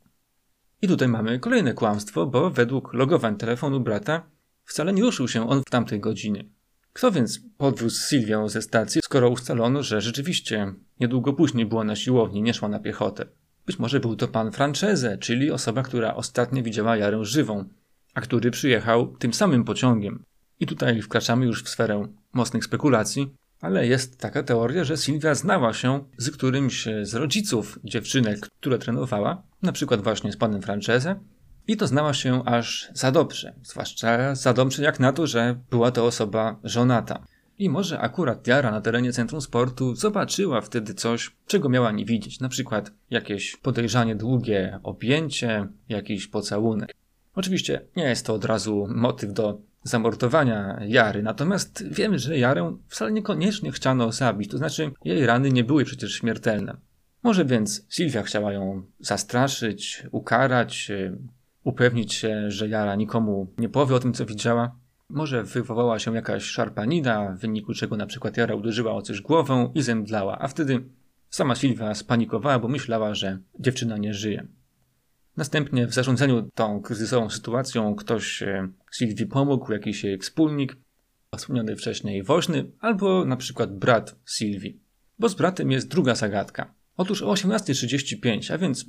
[0.83, 4.23] I tutaj mamy kolejne kłamstwo, bo według logowań telefonu brata
[4.65, 6.45] wcale nie ruszył się on w tamtej godzinie.
[6.93, 12.43] Kto więc podwiózł Sylwię ze stacji, skoro ustalono, że rzeczywiście niedługo później była na siłowni,
[12.43, 13.27] nie szła na piechotę?
[13.67, 17.65] Być może był to pan Francese, czyli osoba, która ostatnio widziała Jarę żywą,
[18.15, 20.23] a który przyjechał tym samym pociągiem.
[20.61, 25.73] I tutaj wkraczamy już w sferę mocnych spekulacji, ale jest taka teoria, że Sylwia znała
[25.73, 31.15] się z którymś z rodziców dziewczynek, które trenowała, na przykład właśnie z panem Francese,
[31.69, 35.91] i to znała się aż za dobrze, zwłaszcza za dobrze jak na to, że była
[35.91, 37.25] to osoba żonata.
[37.59, 42.41] I może akurat Jara na terenie centrum sportu zobaczyła wtedy coś, czego miała nie widzieć,
[42.41, 46.95] na przykład jakieś podejrzanie długie objęcie, jakiś pocałunek.
[47.35, 53.13] Oczywiście nie jest to od razu motyw do zamordowania Jary, natomiast wiemy, że Jarę wcale
[53.13, 56.77] niekoniecznie chciano zabić, to znaczy jej rany nie były przecież śmiertelne.
[57.23, 60.93] Może więc Sylwia chciała ją zastraszyć, ukarać,
[61.65, 64.77] upewnić się, że Jara nikomu nie powie o tym, co widziała.
[65.09, 69.73] Może wywołała się jakaś szarpanina, w wyniku czego na przykład Jara uderzyła o coś głową
[69.75, 70.85] i zemdlała, a wtedy
[71.31, 74.47] sama Sylwia spanikowała, bo myślała, że dziewczyna nie żyje.
[75.37, 78.43] Następnie w zarządzaniu tą kryzysową sytuacją ktoś
[78.91, 80.77] Sylwii pomógł, jakiś jej wspólnik,
[81.37, 84.81] wspomniany wcześniej woźny, albo na przykład brat Sylwii.
[85.19, 86.75] Bo z bratem jest druga zagadka.
[86.97, 88.87] Otóż o 18.35, a więc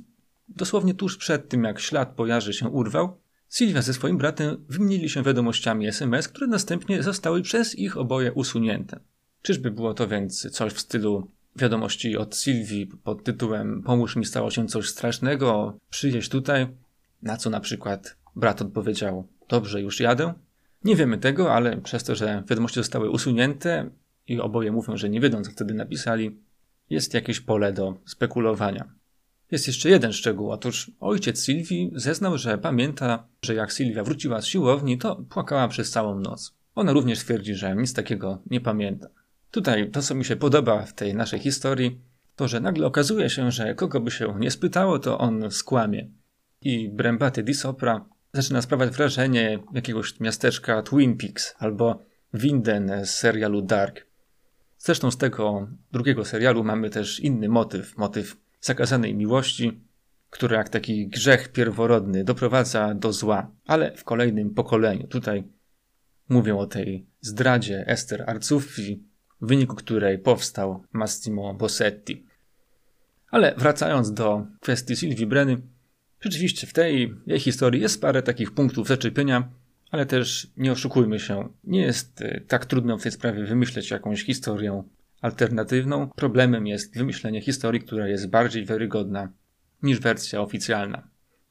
[0.56, 5.22] Dosłownie tuż przed tym, jak ślad po się urwał, Sylwia ze swoim bratem wymienili się
[5.22, 9.00] wiadomościami SMS, które następnie zostały przez ich oboje usunięte.
[9.42, 14.50] Czyżby było to więc coś w stylu wiadomości od Sylwii pod tytułem Pomóż mi stało
[14.50, 16.66] się coś strasznego, przyjeźdź tutaj,
[17.22, 20.34] na co na przykład brat odpowiedział Dobrze, już jadę?
[20.84, 23.90] Nie wiemy tego, ale przez to, że wiadomości zostały usunięte
[24.26, 26.40] i oboje mówią, że nie wiedzą, co wtedy napisali,
[26.90, 28.92] jest jakieś pole do spekulowania.
[29.50, 30.50] Jest jeszcze jeden szczegół.
[30.50, 35.90] Otóż ojciec Sylwii zeznał, że pamięta, że jak Sylwia wróciła z siłowni, to płakała przez
[35.90, 36.54] całą noc.
[36.74, 39.08] Ona również twierdzi, że nic takiego nie pamięta.
[39.50, 42.00] Tutaj to, co mi się podoba w tej naszej historii,
[42.36, 46.08] to, że nagle okazuje się, że kogo by się nie spytało, to on skłamie.
[46.60, 52.04] I Brembaty di Sopra zaczyna sprawiać wrażenie jakiegoś miasteczka Twin Peaks albo
[52.34, 54.06] Winden z serialu Dark.
[54.78, 59.80] Zresztą z tego drugiego serialu mamy też inny motyw, motyw zakazanej miłości,
[60.30, 65.06] która jak taki grzech pierworodny doprowadza do zła, ale w kolejnym pokoleniu.
[65.06, 65.44] Tutaj
[66.28, 69.04] mówią o tej zdradzie Ester Arcuffi,
[69.40, 72.26] w wyniku której powstał Massimo Bossetti.
[73.30, 75.60] Ale wracając do kwestii Sylwii Breny,
[76.20, 79.48] rzeczywiście w tej jej historii jest parę takich punktów zaczepienia,
[79.90, 84.24] ale też nie oszukujmy się, nie jest e, tak trudno w tej sprawie wymyśleć jakąś
[84.24, 84.82] historię
[85.20, 86.10] alternatywną.
[86.16, 89.32] Problemem jest wymyślenie historii, która jest bardziej wiarygodna
[89.82, 91.08] niż wersja oficjalna.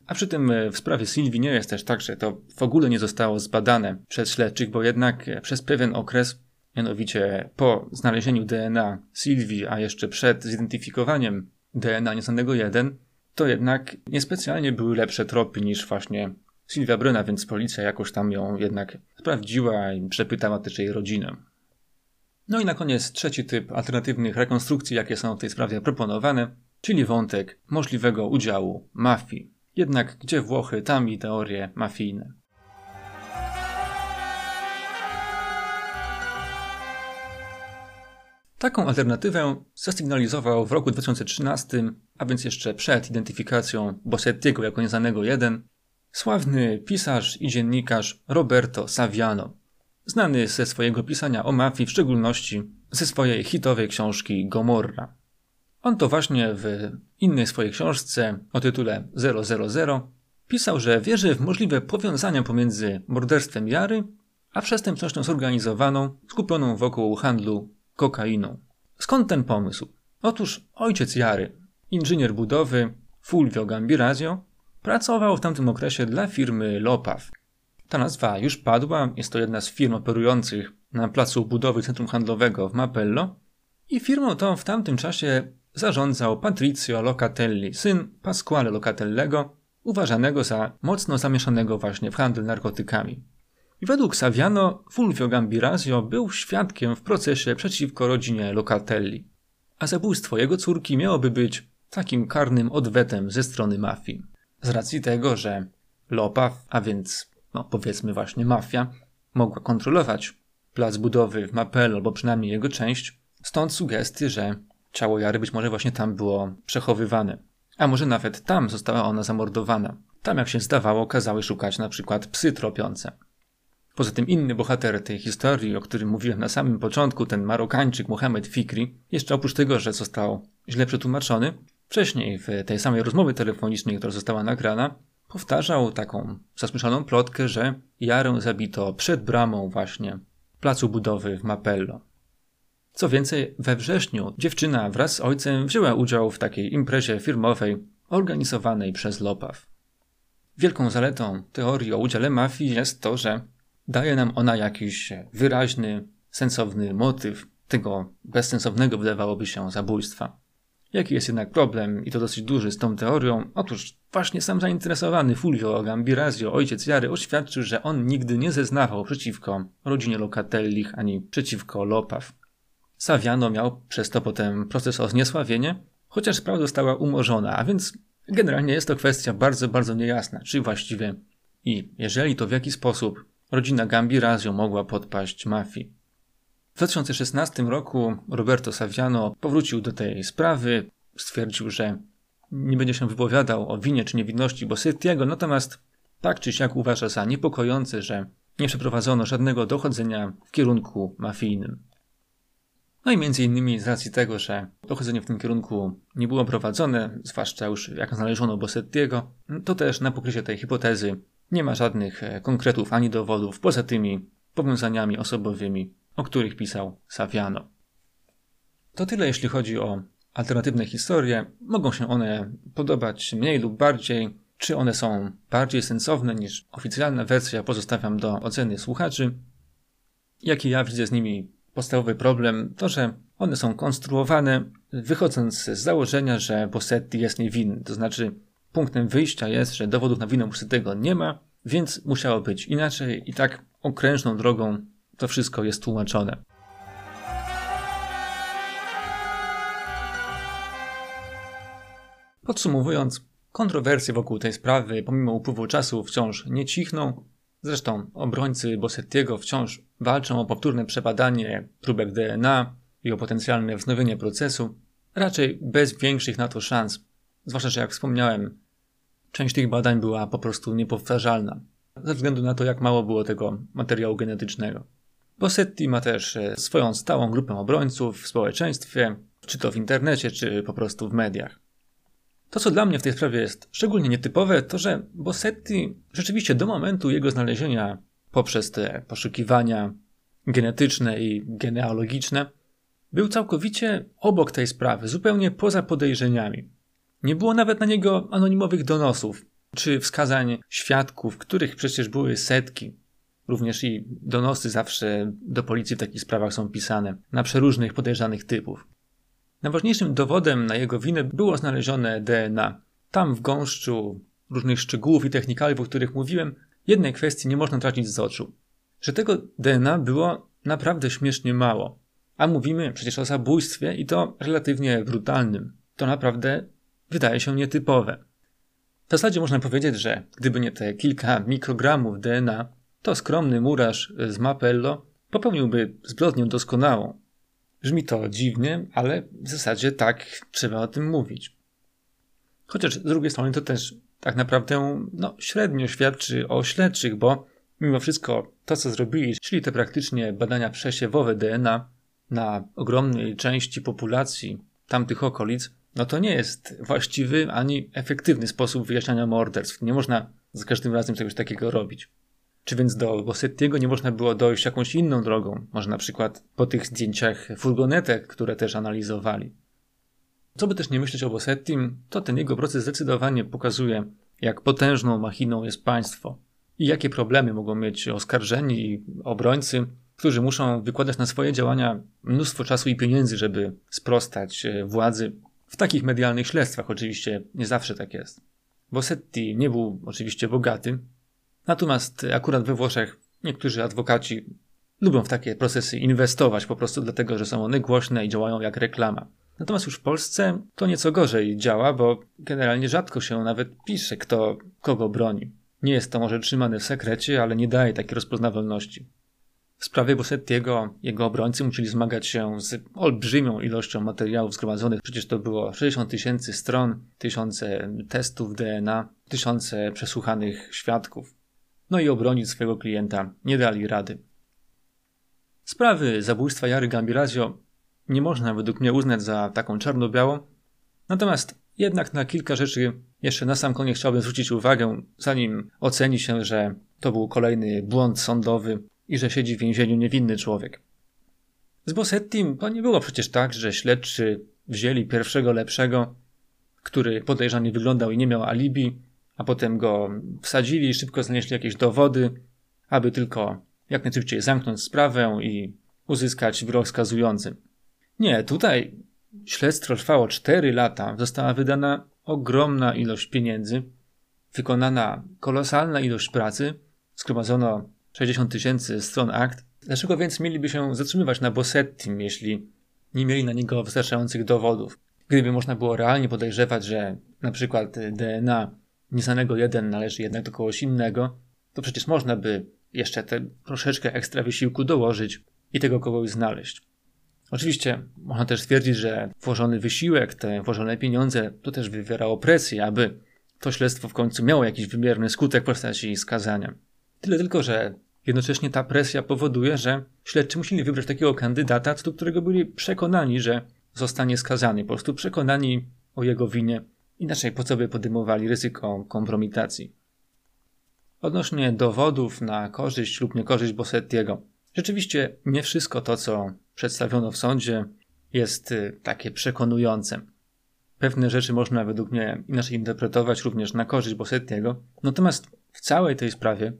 [0.07, 2.89] A przy tym e, w sprawie Sylwii nie jest też tak, że to w ogóle
[2.89, 6.39] nie zostało zbadane przez śledczych, bo jednak e, przez pewien okres,
[6.75, 12.97] mianowicie po znalezieniu DNA Sylwii, a jeszcze przed zidentyfikowaniem DNA nieznanego 1,
[13.39, 16.33] to jednak niespecjalnie były lepsze tropy niż właśnie
[16.67, 21.35] Sylwia Bryna, więc policja jakoś tam ją jednak sprawdziła i przepytała też jej rodzinę.
[22.47, 26.47] No i na koniec trzeci typ alternatywnych rekonstrukcji, jakie są w tej sprawie proponowane,
[26.81, 29.51] czyli wątek możliwego udziału mafii.
[29.75, 32.33] Jednak gdzie Włochy, tam i teorie mafijne.
[38.59, 41.83] Taką alternatywę zasygnalizował w roku 2013,
[42.17, 45.63] a więc jeszcze przed identyfikacją Bossettiego jako nieznanego jeden,
[46.11, 49.53] sławny pisarz i dziennikarz Roberto Saviano,
[50.05, 55.13] znany ze swojego pisania o mafii, w szczególności ze swojej hitowej książki Gomorra.
[55.81, 60.01] On to właśnie w innej swojej książce o tytule 000
[60.47, 64.03] pisał, że wierzy w możliwe powiązania pomiędzy morderstwem Jary
[64.53, 68.57] a przestępczością zorganizowaną skupioną wokół handlu kokainą.
[68.99, 69.93] Skąd ten pomysł?
[70.21, 71.57] Otóż ojciec Jary,
[71.91, 74.43] inżynier budowy Fulvio Gambirazio,
[74.81, 77.31] pracował w tamtym okresie dla firmy Lopaw.
[77.89, 82.69] Ta nazwa już padła, jest to jedna z firm operujących na placu budowy centrum handlowego
[82.69, 83.35] w Mapello
[83.89, 91.17] i firmą tą w tamtym czasie zarządzał Patrizio Locatelli, syn Pasquale Locatellego, uważanego za mocno
[91.17, 93.23] zamieszanego właśnie w handel narkotykami.
[93.81, 99.27] I według Saviano Fulvio Gambirazio był świadkiem w procesie przeciwko rodzinie Locatelli,
[99.79, 104.23] a zabójstwo jego córki miałoby być takim karnym odwetem ze strony mafii.
[104.61, 105.65] Z racji tego, że
[106.09, 108.91] Lopaw, a więc no powiedzmy właśnie mafia,
[109.33, 110.37] mogła kontrolować
[110.73, 114.55] plac budowy w Mapel albo przynajmniej jego część, stąd sugestie, że
[114.91, 117.37] ciało Jary być może właśnie tam było przechowywane.
[117.77, 119.97] A może nawet tam została ona zamordowana.
[120.21, 123.11] Tam, jak się zdawało, kazały szukać na przykład psy tropiące.
[123.99, 128.47] Poza tym inny bohater tej historii, o którym mówiłem na samym początku, ten Marokańczyk Mohamed
[128.47, 131.53] Fikri, jeszcze oprócz tego, że został źle przetłumaczony,
[131.87, 134.95] wcześniej w tej samej rozmowie telefonicznej, która została nagrana,
[135.27, 140.19] powtarzał taką zasłyszaną plotkę, że Jarę zabito przed bramą właśnie
[140.59, 142.01] placu budowy w Mapello.
[142.93, 147.77] Co więcej, we wrześniu dziewczyna wraz z ojcem wzięła udział w takiej imprezie firmowej
[148.09, 149.67] organizowanej przez Lopaw.
[150.57, 153.41] Wielką zaletą teorii o udziale mafii jest to, że
[153.89, 160.37] daje nam ona jakiś wyraźny, sensowny motyw tego bezsensownego wydawałoby się zabójstwa.
[160.93, 163.51] Jaki jest jednak problem, i to dosyć duży, z tą teorią?
[163.55, 169.65] Otóż właśnie sam zainteresowany Fulvio Gambirazio, ojciec Jary, oświadczył, że on nigdy nie zeznawał przeciwko
[169.85, 172.33] rodzinie Locatellich ani przeciwko Lopaw.
[172.97, 175.75] Saviano miał przez to potem proces o zniesławienie,
[176.07, 177.93] chociaż sprawa została umorzona, a więc
[178.27, 181.13] generalnie jest to kwestia bardzo, bardzo niejasna, czy właściwie
[181.65, 185.93] i jeżeli to w jaki sposób rodzina Gambirazio mogła podpaść mafii.
[186.73, 191.97] W 2016 roku Roberto Saviano powrócił do tej sprawy, stwierdził, że
[192.51, 195.79] nie będzie się wypowiadał o winie czy niewinności Bossettiego, natomiast
[196.21, 198.25] tak czy siak uważa za niepokojące, że
[198.59, 201.79] nie przeprowadzono żadnego dochodzenia w kierunku mafijnym.
[203.05, 207.19] No i między innymi z racji tego, że dochodzenie w tym kierunku nie było prowadzone,
[207.23, 209.31] zwłaszcza już jak znaleziono Bossettiego,
[209.65, 211.19] to też na pokrycie tej hipotezy
[211.51, 217.67] nie ma żadnych e, konkretów ani dowodów poza tymi powiązaniami osobowymi, o których pisał Saviano.
[218.95, 220.01] To tyle jeśli chodzi o
[220.33, 221.45] alternatywne historie.
[221.61, 224.37] Mogą się one podobać mniej lub bardziej.
[224.57, 229.33] Czy one są bardziej sensowne niż oficjalna wersja, pozostawiam do oceny słuchaczy.
[230.41, 234.63] Jaki ja widzę z nimi podstawowy problem, to że one są konstruowane
[234.93, 237.81] wychodząc z założenia, że Bossetti jest niewinny.
[237.83, 238.31] To znaczy,
[238.71, 243.33] punktem wyjścia jest, że dowodów na winę Bossettiego nie ma, więc musiało być inaczej i
[243.33, 244.77] tak okrężną drogą
[245.17, 246.43] to wszystko jest tłumaczone.
[252.43, 253.21] Podsumowując,
[253.51, 257.25] kontrowersje wokół tej sprawy, pomimo upływu czasu, wciąż nie cichną.
[257.61, 264.77] Zresztą obrońcy Bossettiego wciąż walczą o powtórne przebadanie próbek DNA i o potencjalne wznowienie procesu,
[265.15, 267.08] raczej bez większych na to szans.
[267.45, 268.59] Zwłaszcza, że jak wspomniałem,
[269.31, 271.59] część tych badań była po prostu niepowtarzalna,
[272.03, 274.83] ze względu na to, jak mało było tego materiału genetycznego.
[275.37, 280.63] Bossetti ma też e, swoją stałą grupę obrońców w społeczeństwie, czy to w internecie, czy
[280.63, 281.59] po prostu w mediach.
[282.49, 286.65] To, co dla mnie w tej sprawie jest szczególnie nietypowe, to że Bossetti rzeczywiście do
[286.65, 287.97] momentu jego znalezienia
[288.31, 289.93] poprzez te poszukiwania
[290.47, 292.45] genetyczne i genealogiczne
[293.13, 296.69] był całkowicie obok tej sprawy, zupełnie poza podejrzeniami.
[297.23, 302.95] Nie było nawet na niego anonimowych donosów czy wskazań świadków, których przecież były setki.
[303.47, 308.87] Również i donosy zawsze do policji w takich sprawach są pisane na przeróżnych podejrzanych typów.
[309.61, 312.81] Najważniejszym dowodem na jego winę było znalezione DNA.
[313.11, 316.55] Tam w gąszczu różnych szczegółów i technikaliów, o których mówiłem,
[316.87, 318.51] jednej kwestii nie można tracić z oczu.
[319.01, 321.99] Że tego DNA było naprawdę śmiesznie mało.
[322.37, 325.73] A mówimy przecież o zabójstwie i to relatywnie brutalnym.
[325.95, 326.65] To naprawdę
[327.11, 328.23] wydaje się nietypowe.
[329.07, 332.69] W zasadzie można powiedzieć, że gdyby nie te kilka mikrogramów DNA,
[333.01, 337.19] to skromny murarz z Mapello popełniłby zbrodnię doskonałą.
[337.81, 341.55] Brzmi to dziwnie, ale w zasadzie tak trzeba o tym mówić.
[342.67, 347.47] Chociaż z drugiej strony to też tak naprawdę no, średnio świadczy o śledczych, bo
[347.81, 351.89] mimo wszystko to, co zrobili, czyli te praktycznie badania przesiewowe DNA
[352.31, 359.27] na ogromnej części populacji tamtych okolic, no to nie jest właściwy ani efektywny sposób wyjaśniania
[359.27, 359.81] morderstw.
[359.81, 362.09] Nie można za każdym razem czegoś takiego robić.
[362.63, 365.67] Czy więc do Bossettiego nie można było dojść jakąś inną drogą?
[365.73, 369.53] Może na przykład po tych zdjęciach furgonetek, które też analizowali.
[370.57, 374.03] Co by też nie myśleć o Bossettim, to ten jego proces zdecydowanie pokazuje,
[374.41, 376.37] jak potężną machiną jest państwo
[376.79, 379.85] i jakie problemy mogą mieć oskarżeni i obrońcy,
[380.15, 385.31] którzy muszą wykładać na swoje działania mnóstwo czasu i pieniędzy, żeby sprostać e, władzy.
[385.69, 388.41] W takich medialnych śledztwach oczywiście nie zawsze tak jest.
[388.91, 390.99] Bossetti nie był oczywiście bogaty,
[391.67, 394.45] natomiast akurat we Włoszech niektórzy adwokaci
[395.01, 398.77] lubią w takie procesy inwestować po prostu dlatego, że są one głośne i działają jak
[398.77, 399.27] reklama.
[399.59, 404.57] Natomiast już w Polsce to nieco gorzej działa, bo generalnie rzadko się nawet pisze, kto
[404.81, 405.51] kogo broni.
[405.83, 409.05] Nie jest to może trzymane w sekrecie, ale nie daje takiej rozpoznawalności.
[409.79, 415.01] W sprawie Bossettiego jego obrońcy musieli zmagać się z olbrzymią ilością materiałów zgromadzonych.
[415.01, 421.35] Przecież to było 60 tysięcy stron, tysiące testów DNA, tysiące przesłuchanych świadków.
[421.89, 424.17] No i obronić swojego klienta nie dali rady.
[425.63, 427.57] Sprawy zabójstwa Jary Gambirazio
[428.09, 430.39] nie można według mnie uznać za taką czarno-białą.
[431.09, 436.45] Natomiast jednak na kilka rzeczy jeszcze na sam koniec chciałbym zwrócić uwagę, zanim oceni się,
[436.45, 440.81] że to był kolejny błąd sądowy i że siedzi w więzieniu niewinny człowiek.
[441.85, 446.15] Z Bossettim to nie było przecież tak, że śledczy wzięli pierwszego lepszego,
[446.83, 448.97] który podejrzanie wyglądał i nie miał alibi,
[449.37, 450.09] a potem go
[450.41, 452.31] wsadzili, szybko znaleźli jakieś dowody,
[452.89, 455.73] aby tylko jak najszybciej zamknąć sprawę i
[456.07, 457.55] uzyskać wyrok skazujący.
[458.19, 458.91] Nie, tutaj
[459.45, 463.83] śledztwo trwało 4 lata, została wydana ogromna ilość pieniędzy,
[464.53, 466.73] wykonana kolosalna ilość pracy,
[467.15, 469.65] zgromadzono 60 tysięcy stron akt.
[469.81, 472.67] Dlaczego więc mieliby się zatrzymywać na Bossettim, jeśli
[473.13, 474.99] nie mieli na niego wystarczających dowodów?
[475.27, 478.71] Gdyby można było realnie podejrzewać, że na przykład DNA
[479.11, 481.37] nieznanego jeden należy jednak do kogoś innego,
[481.73, 486.81] to przecież można by jeszcze te troszeczkę ekstra wysiłku dołożyć i tego kogoś znaleźć.
[487.51, 493.19] Oczywiście można też stwierdzić, że włożony wysiłek, te włożone pieniądze, to też wywierało presję, aby
[493.59, 496.73] to śledztwo w końcu miało jakiś wymierny skutek w postaci skazania.
[497.21, 497.93] Tyle tylko, że
[498.25, 503.39] jednocześnie ta presja powoduje, że śledczy musieli wybrać takiego kandydata, co do którego byli przekonani,
[503.39, 503.61] że
[503.93, 505.85] zostanie skazany, po prostu przekonani
[506.15, 506.81] o jego winie,
[507.19, 509.93] inaczej po co by podejmowali ryzyko kompromitacji.
[511.21, 514.41] Odnośnie dowodów na korzyść lub niekorzyść Bossettiego.
[514.73, 517.85] Rzeczywiście nie wszystko to, co przedstawiono w sądzie,
[518.33, 520.21] jest y, takie przekonujące.
[520.99, 526.31] Pewne rzeczy można według mnie inaczej interpretować również na korzyść Bossettiego, natomiast w całej tej
[526.31, 526.73] sprawie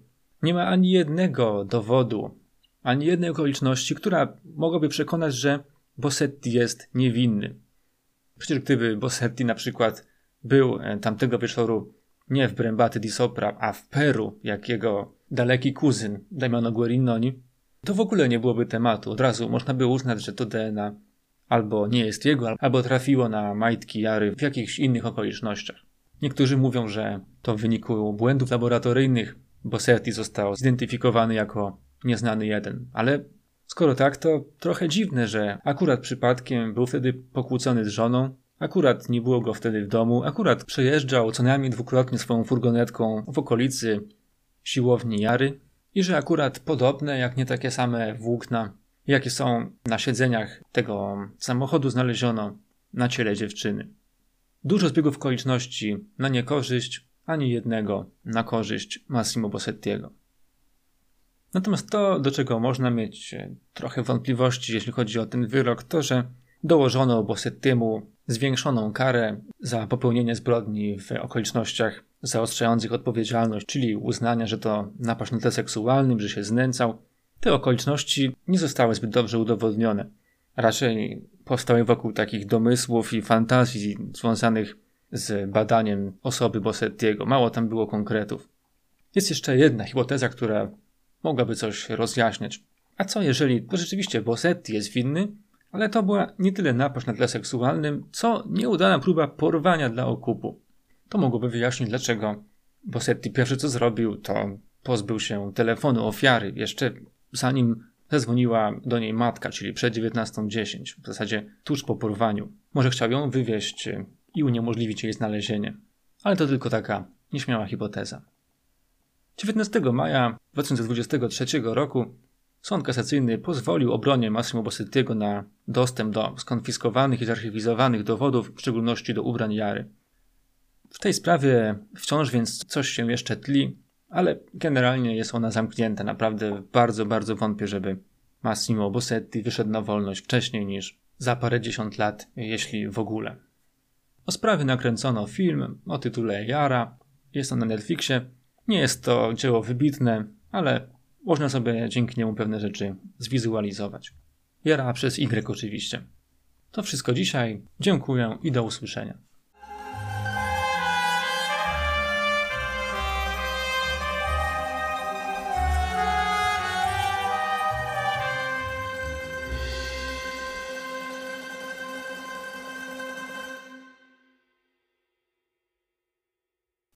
[0.43, 2.37] nie ma ani jednego dowodu,
[2.83, 5.59] ani jednej okoliczności, która mogłaby przekonać, że
[5.97, 7.55] Bossetti jest niewinny.
[8.37, 10.07] Przecież gdyby Bossetti na przykład
[10.43, 11.93] był e, tamtego wieczoru
[12.29, 17.33] nie w Brembate di Sopra, a w Peru, jak jego daleki kuzyn Damiano Guerinoni,
[17.85, 19.11] to w ogóle nie byłoby tematu.
[19.11, 20.95] Od razu można by uznać, że to DNA
[21.49, 25.77] albo nie jest jego, albo trafiło na majtki Jary w jakichś innych okolicznościach.
[26.21, 33.23] Niektórzy mówią, że to w wyniku błędów laboratoryjnych Bossetti został zidentyfikowany jako nieznany jeden, ale
[33.65, 39.21] skoro tak, to trochę dziwne, że akurat przypadkiem był wtedy pokłócony z żoną, akurat nie
[39.21, 43.99] było go wtedy w domu, akurat przejeżdżał co najmniej dwukrotnie swoją furgonetką w okolicy
[44.63, 45.59] siłowni Jary,
[45.95, 48.73] i że akurat podobne, jak nie takie same włókna,
[49.07, 52.57] jakie są na siedzeniach tego samochodu, znaleziono
[52.93, 53.87] na ciele dziewczyny.
[54.63, 60.11] Dużo zbiegów okoliczności na niekorzyść, ani jednego na korzyść Massimo Bossettiego.
[61.53, 63.35] Natomiast to, do czego można mieć
[63.73, 66.23] trochę wątpliwości, jeśli chodzi o ten wyrok, to, że
[66.63, 74.91] dołożono Bossettiemu zwiększoną karę za popełnienie zbrodni w okolicznościach zaostrzających odpowiedzialność, czyli uznania, że to
[74.99, 77.01] napaść na tle seksualnym, że się znęcał.
[77.39, 80.09] Te okoliczności nie zostały zbyt dobrze udowodnione.
[80.55, 84.77] Raczej powstały wokół takich domysłów i fantazji związanych
[85.11, 87.25] z badaniem osoby Bossettiego.
[87.25, 88.49] Mało tam było konkretów.
[89.15, 90.71] Jest jeszcze jedna hipoteza, która
[91.23, 92.63] mogłaby coś rozjaśniać.
[92.97, 95.27] A co jeżeli to rzeczywiście Bossetti jest winny,
[95.71, 100.59] Ale to była nie tyle napaść na tle seksualnym, co nieudana próba porwania dla okupu.
[101.09, 102.43] To mogłoby wyjaśnić, dlaczego
[102.83, 106.91] Bossetti pierwsze co zrobił, to pozbył się telefonu ofiary, jeszcze
[107.31, 112.51] zanim zadzwoniła do niej matka, czyli przed 19.10, w zasadzie tuż po porwaniu.
[112.73, 113.89] Może chciał ją wywieźć
[114.35, 115.73] i uniemożliwić jej znalezienie.
[116.23, 118.21] Ale to tylko taka nieśmiała hipoteza.
[119.37, 122.05] 19 maja 2023 roku
[122.61, 129.13] Sąd kasacyjny pozwolił obronie Massimo Bossettiego na dostęp do skonfiskowanych i zarchiwizowanych dowodów, w szczególności
[129.13, 129.85] do ubrań Jary.
[130.89, 133.77] W tej sprawie wciąż więc coś się jeszcze tli,
[134.09, 136.03] ale generalnie jest ona zamknięta.
[136.03, 137.97] Naprawdę bardzo, bardzo wątpię, żeby
[138.43, 143.35] Massimo Bossetti wyszedł na wolność wcześniej niż za parę dziesiąt lat, jeśli w ogóle.
[144.29, 146.97] O sprawie nakręcono film o tytule Jara.
[147.33, 148.21] Jest on na Netflixie.
[148.67, 150.89] Nie jest to dzieło wybitne, ale
[151.25, 154.13] można sobie dzięki niemu pewne rzeczy zwizualizować.
[154.65, 156.01] Jara przez Y oczywiście.
[156.71, 157.61] To wszystko dzisiaj.
[157.79, 159.17] Dziękuję i do usłyszenia.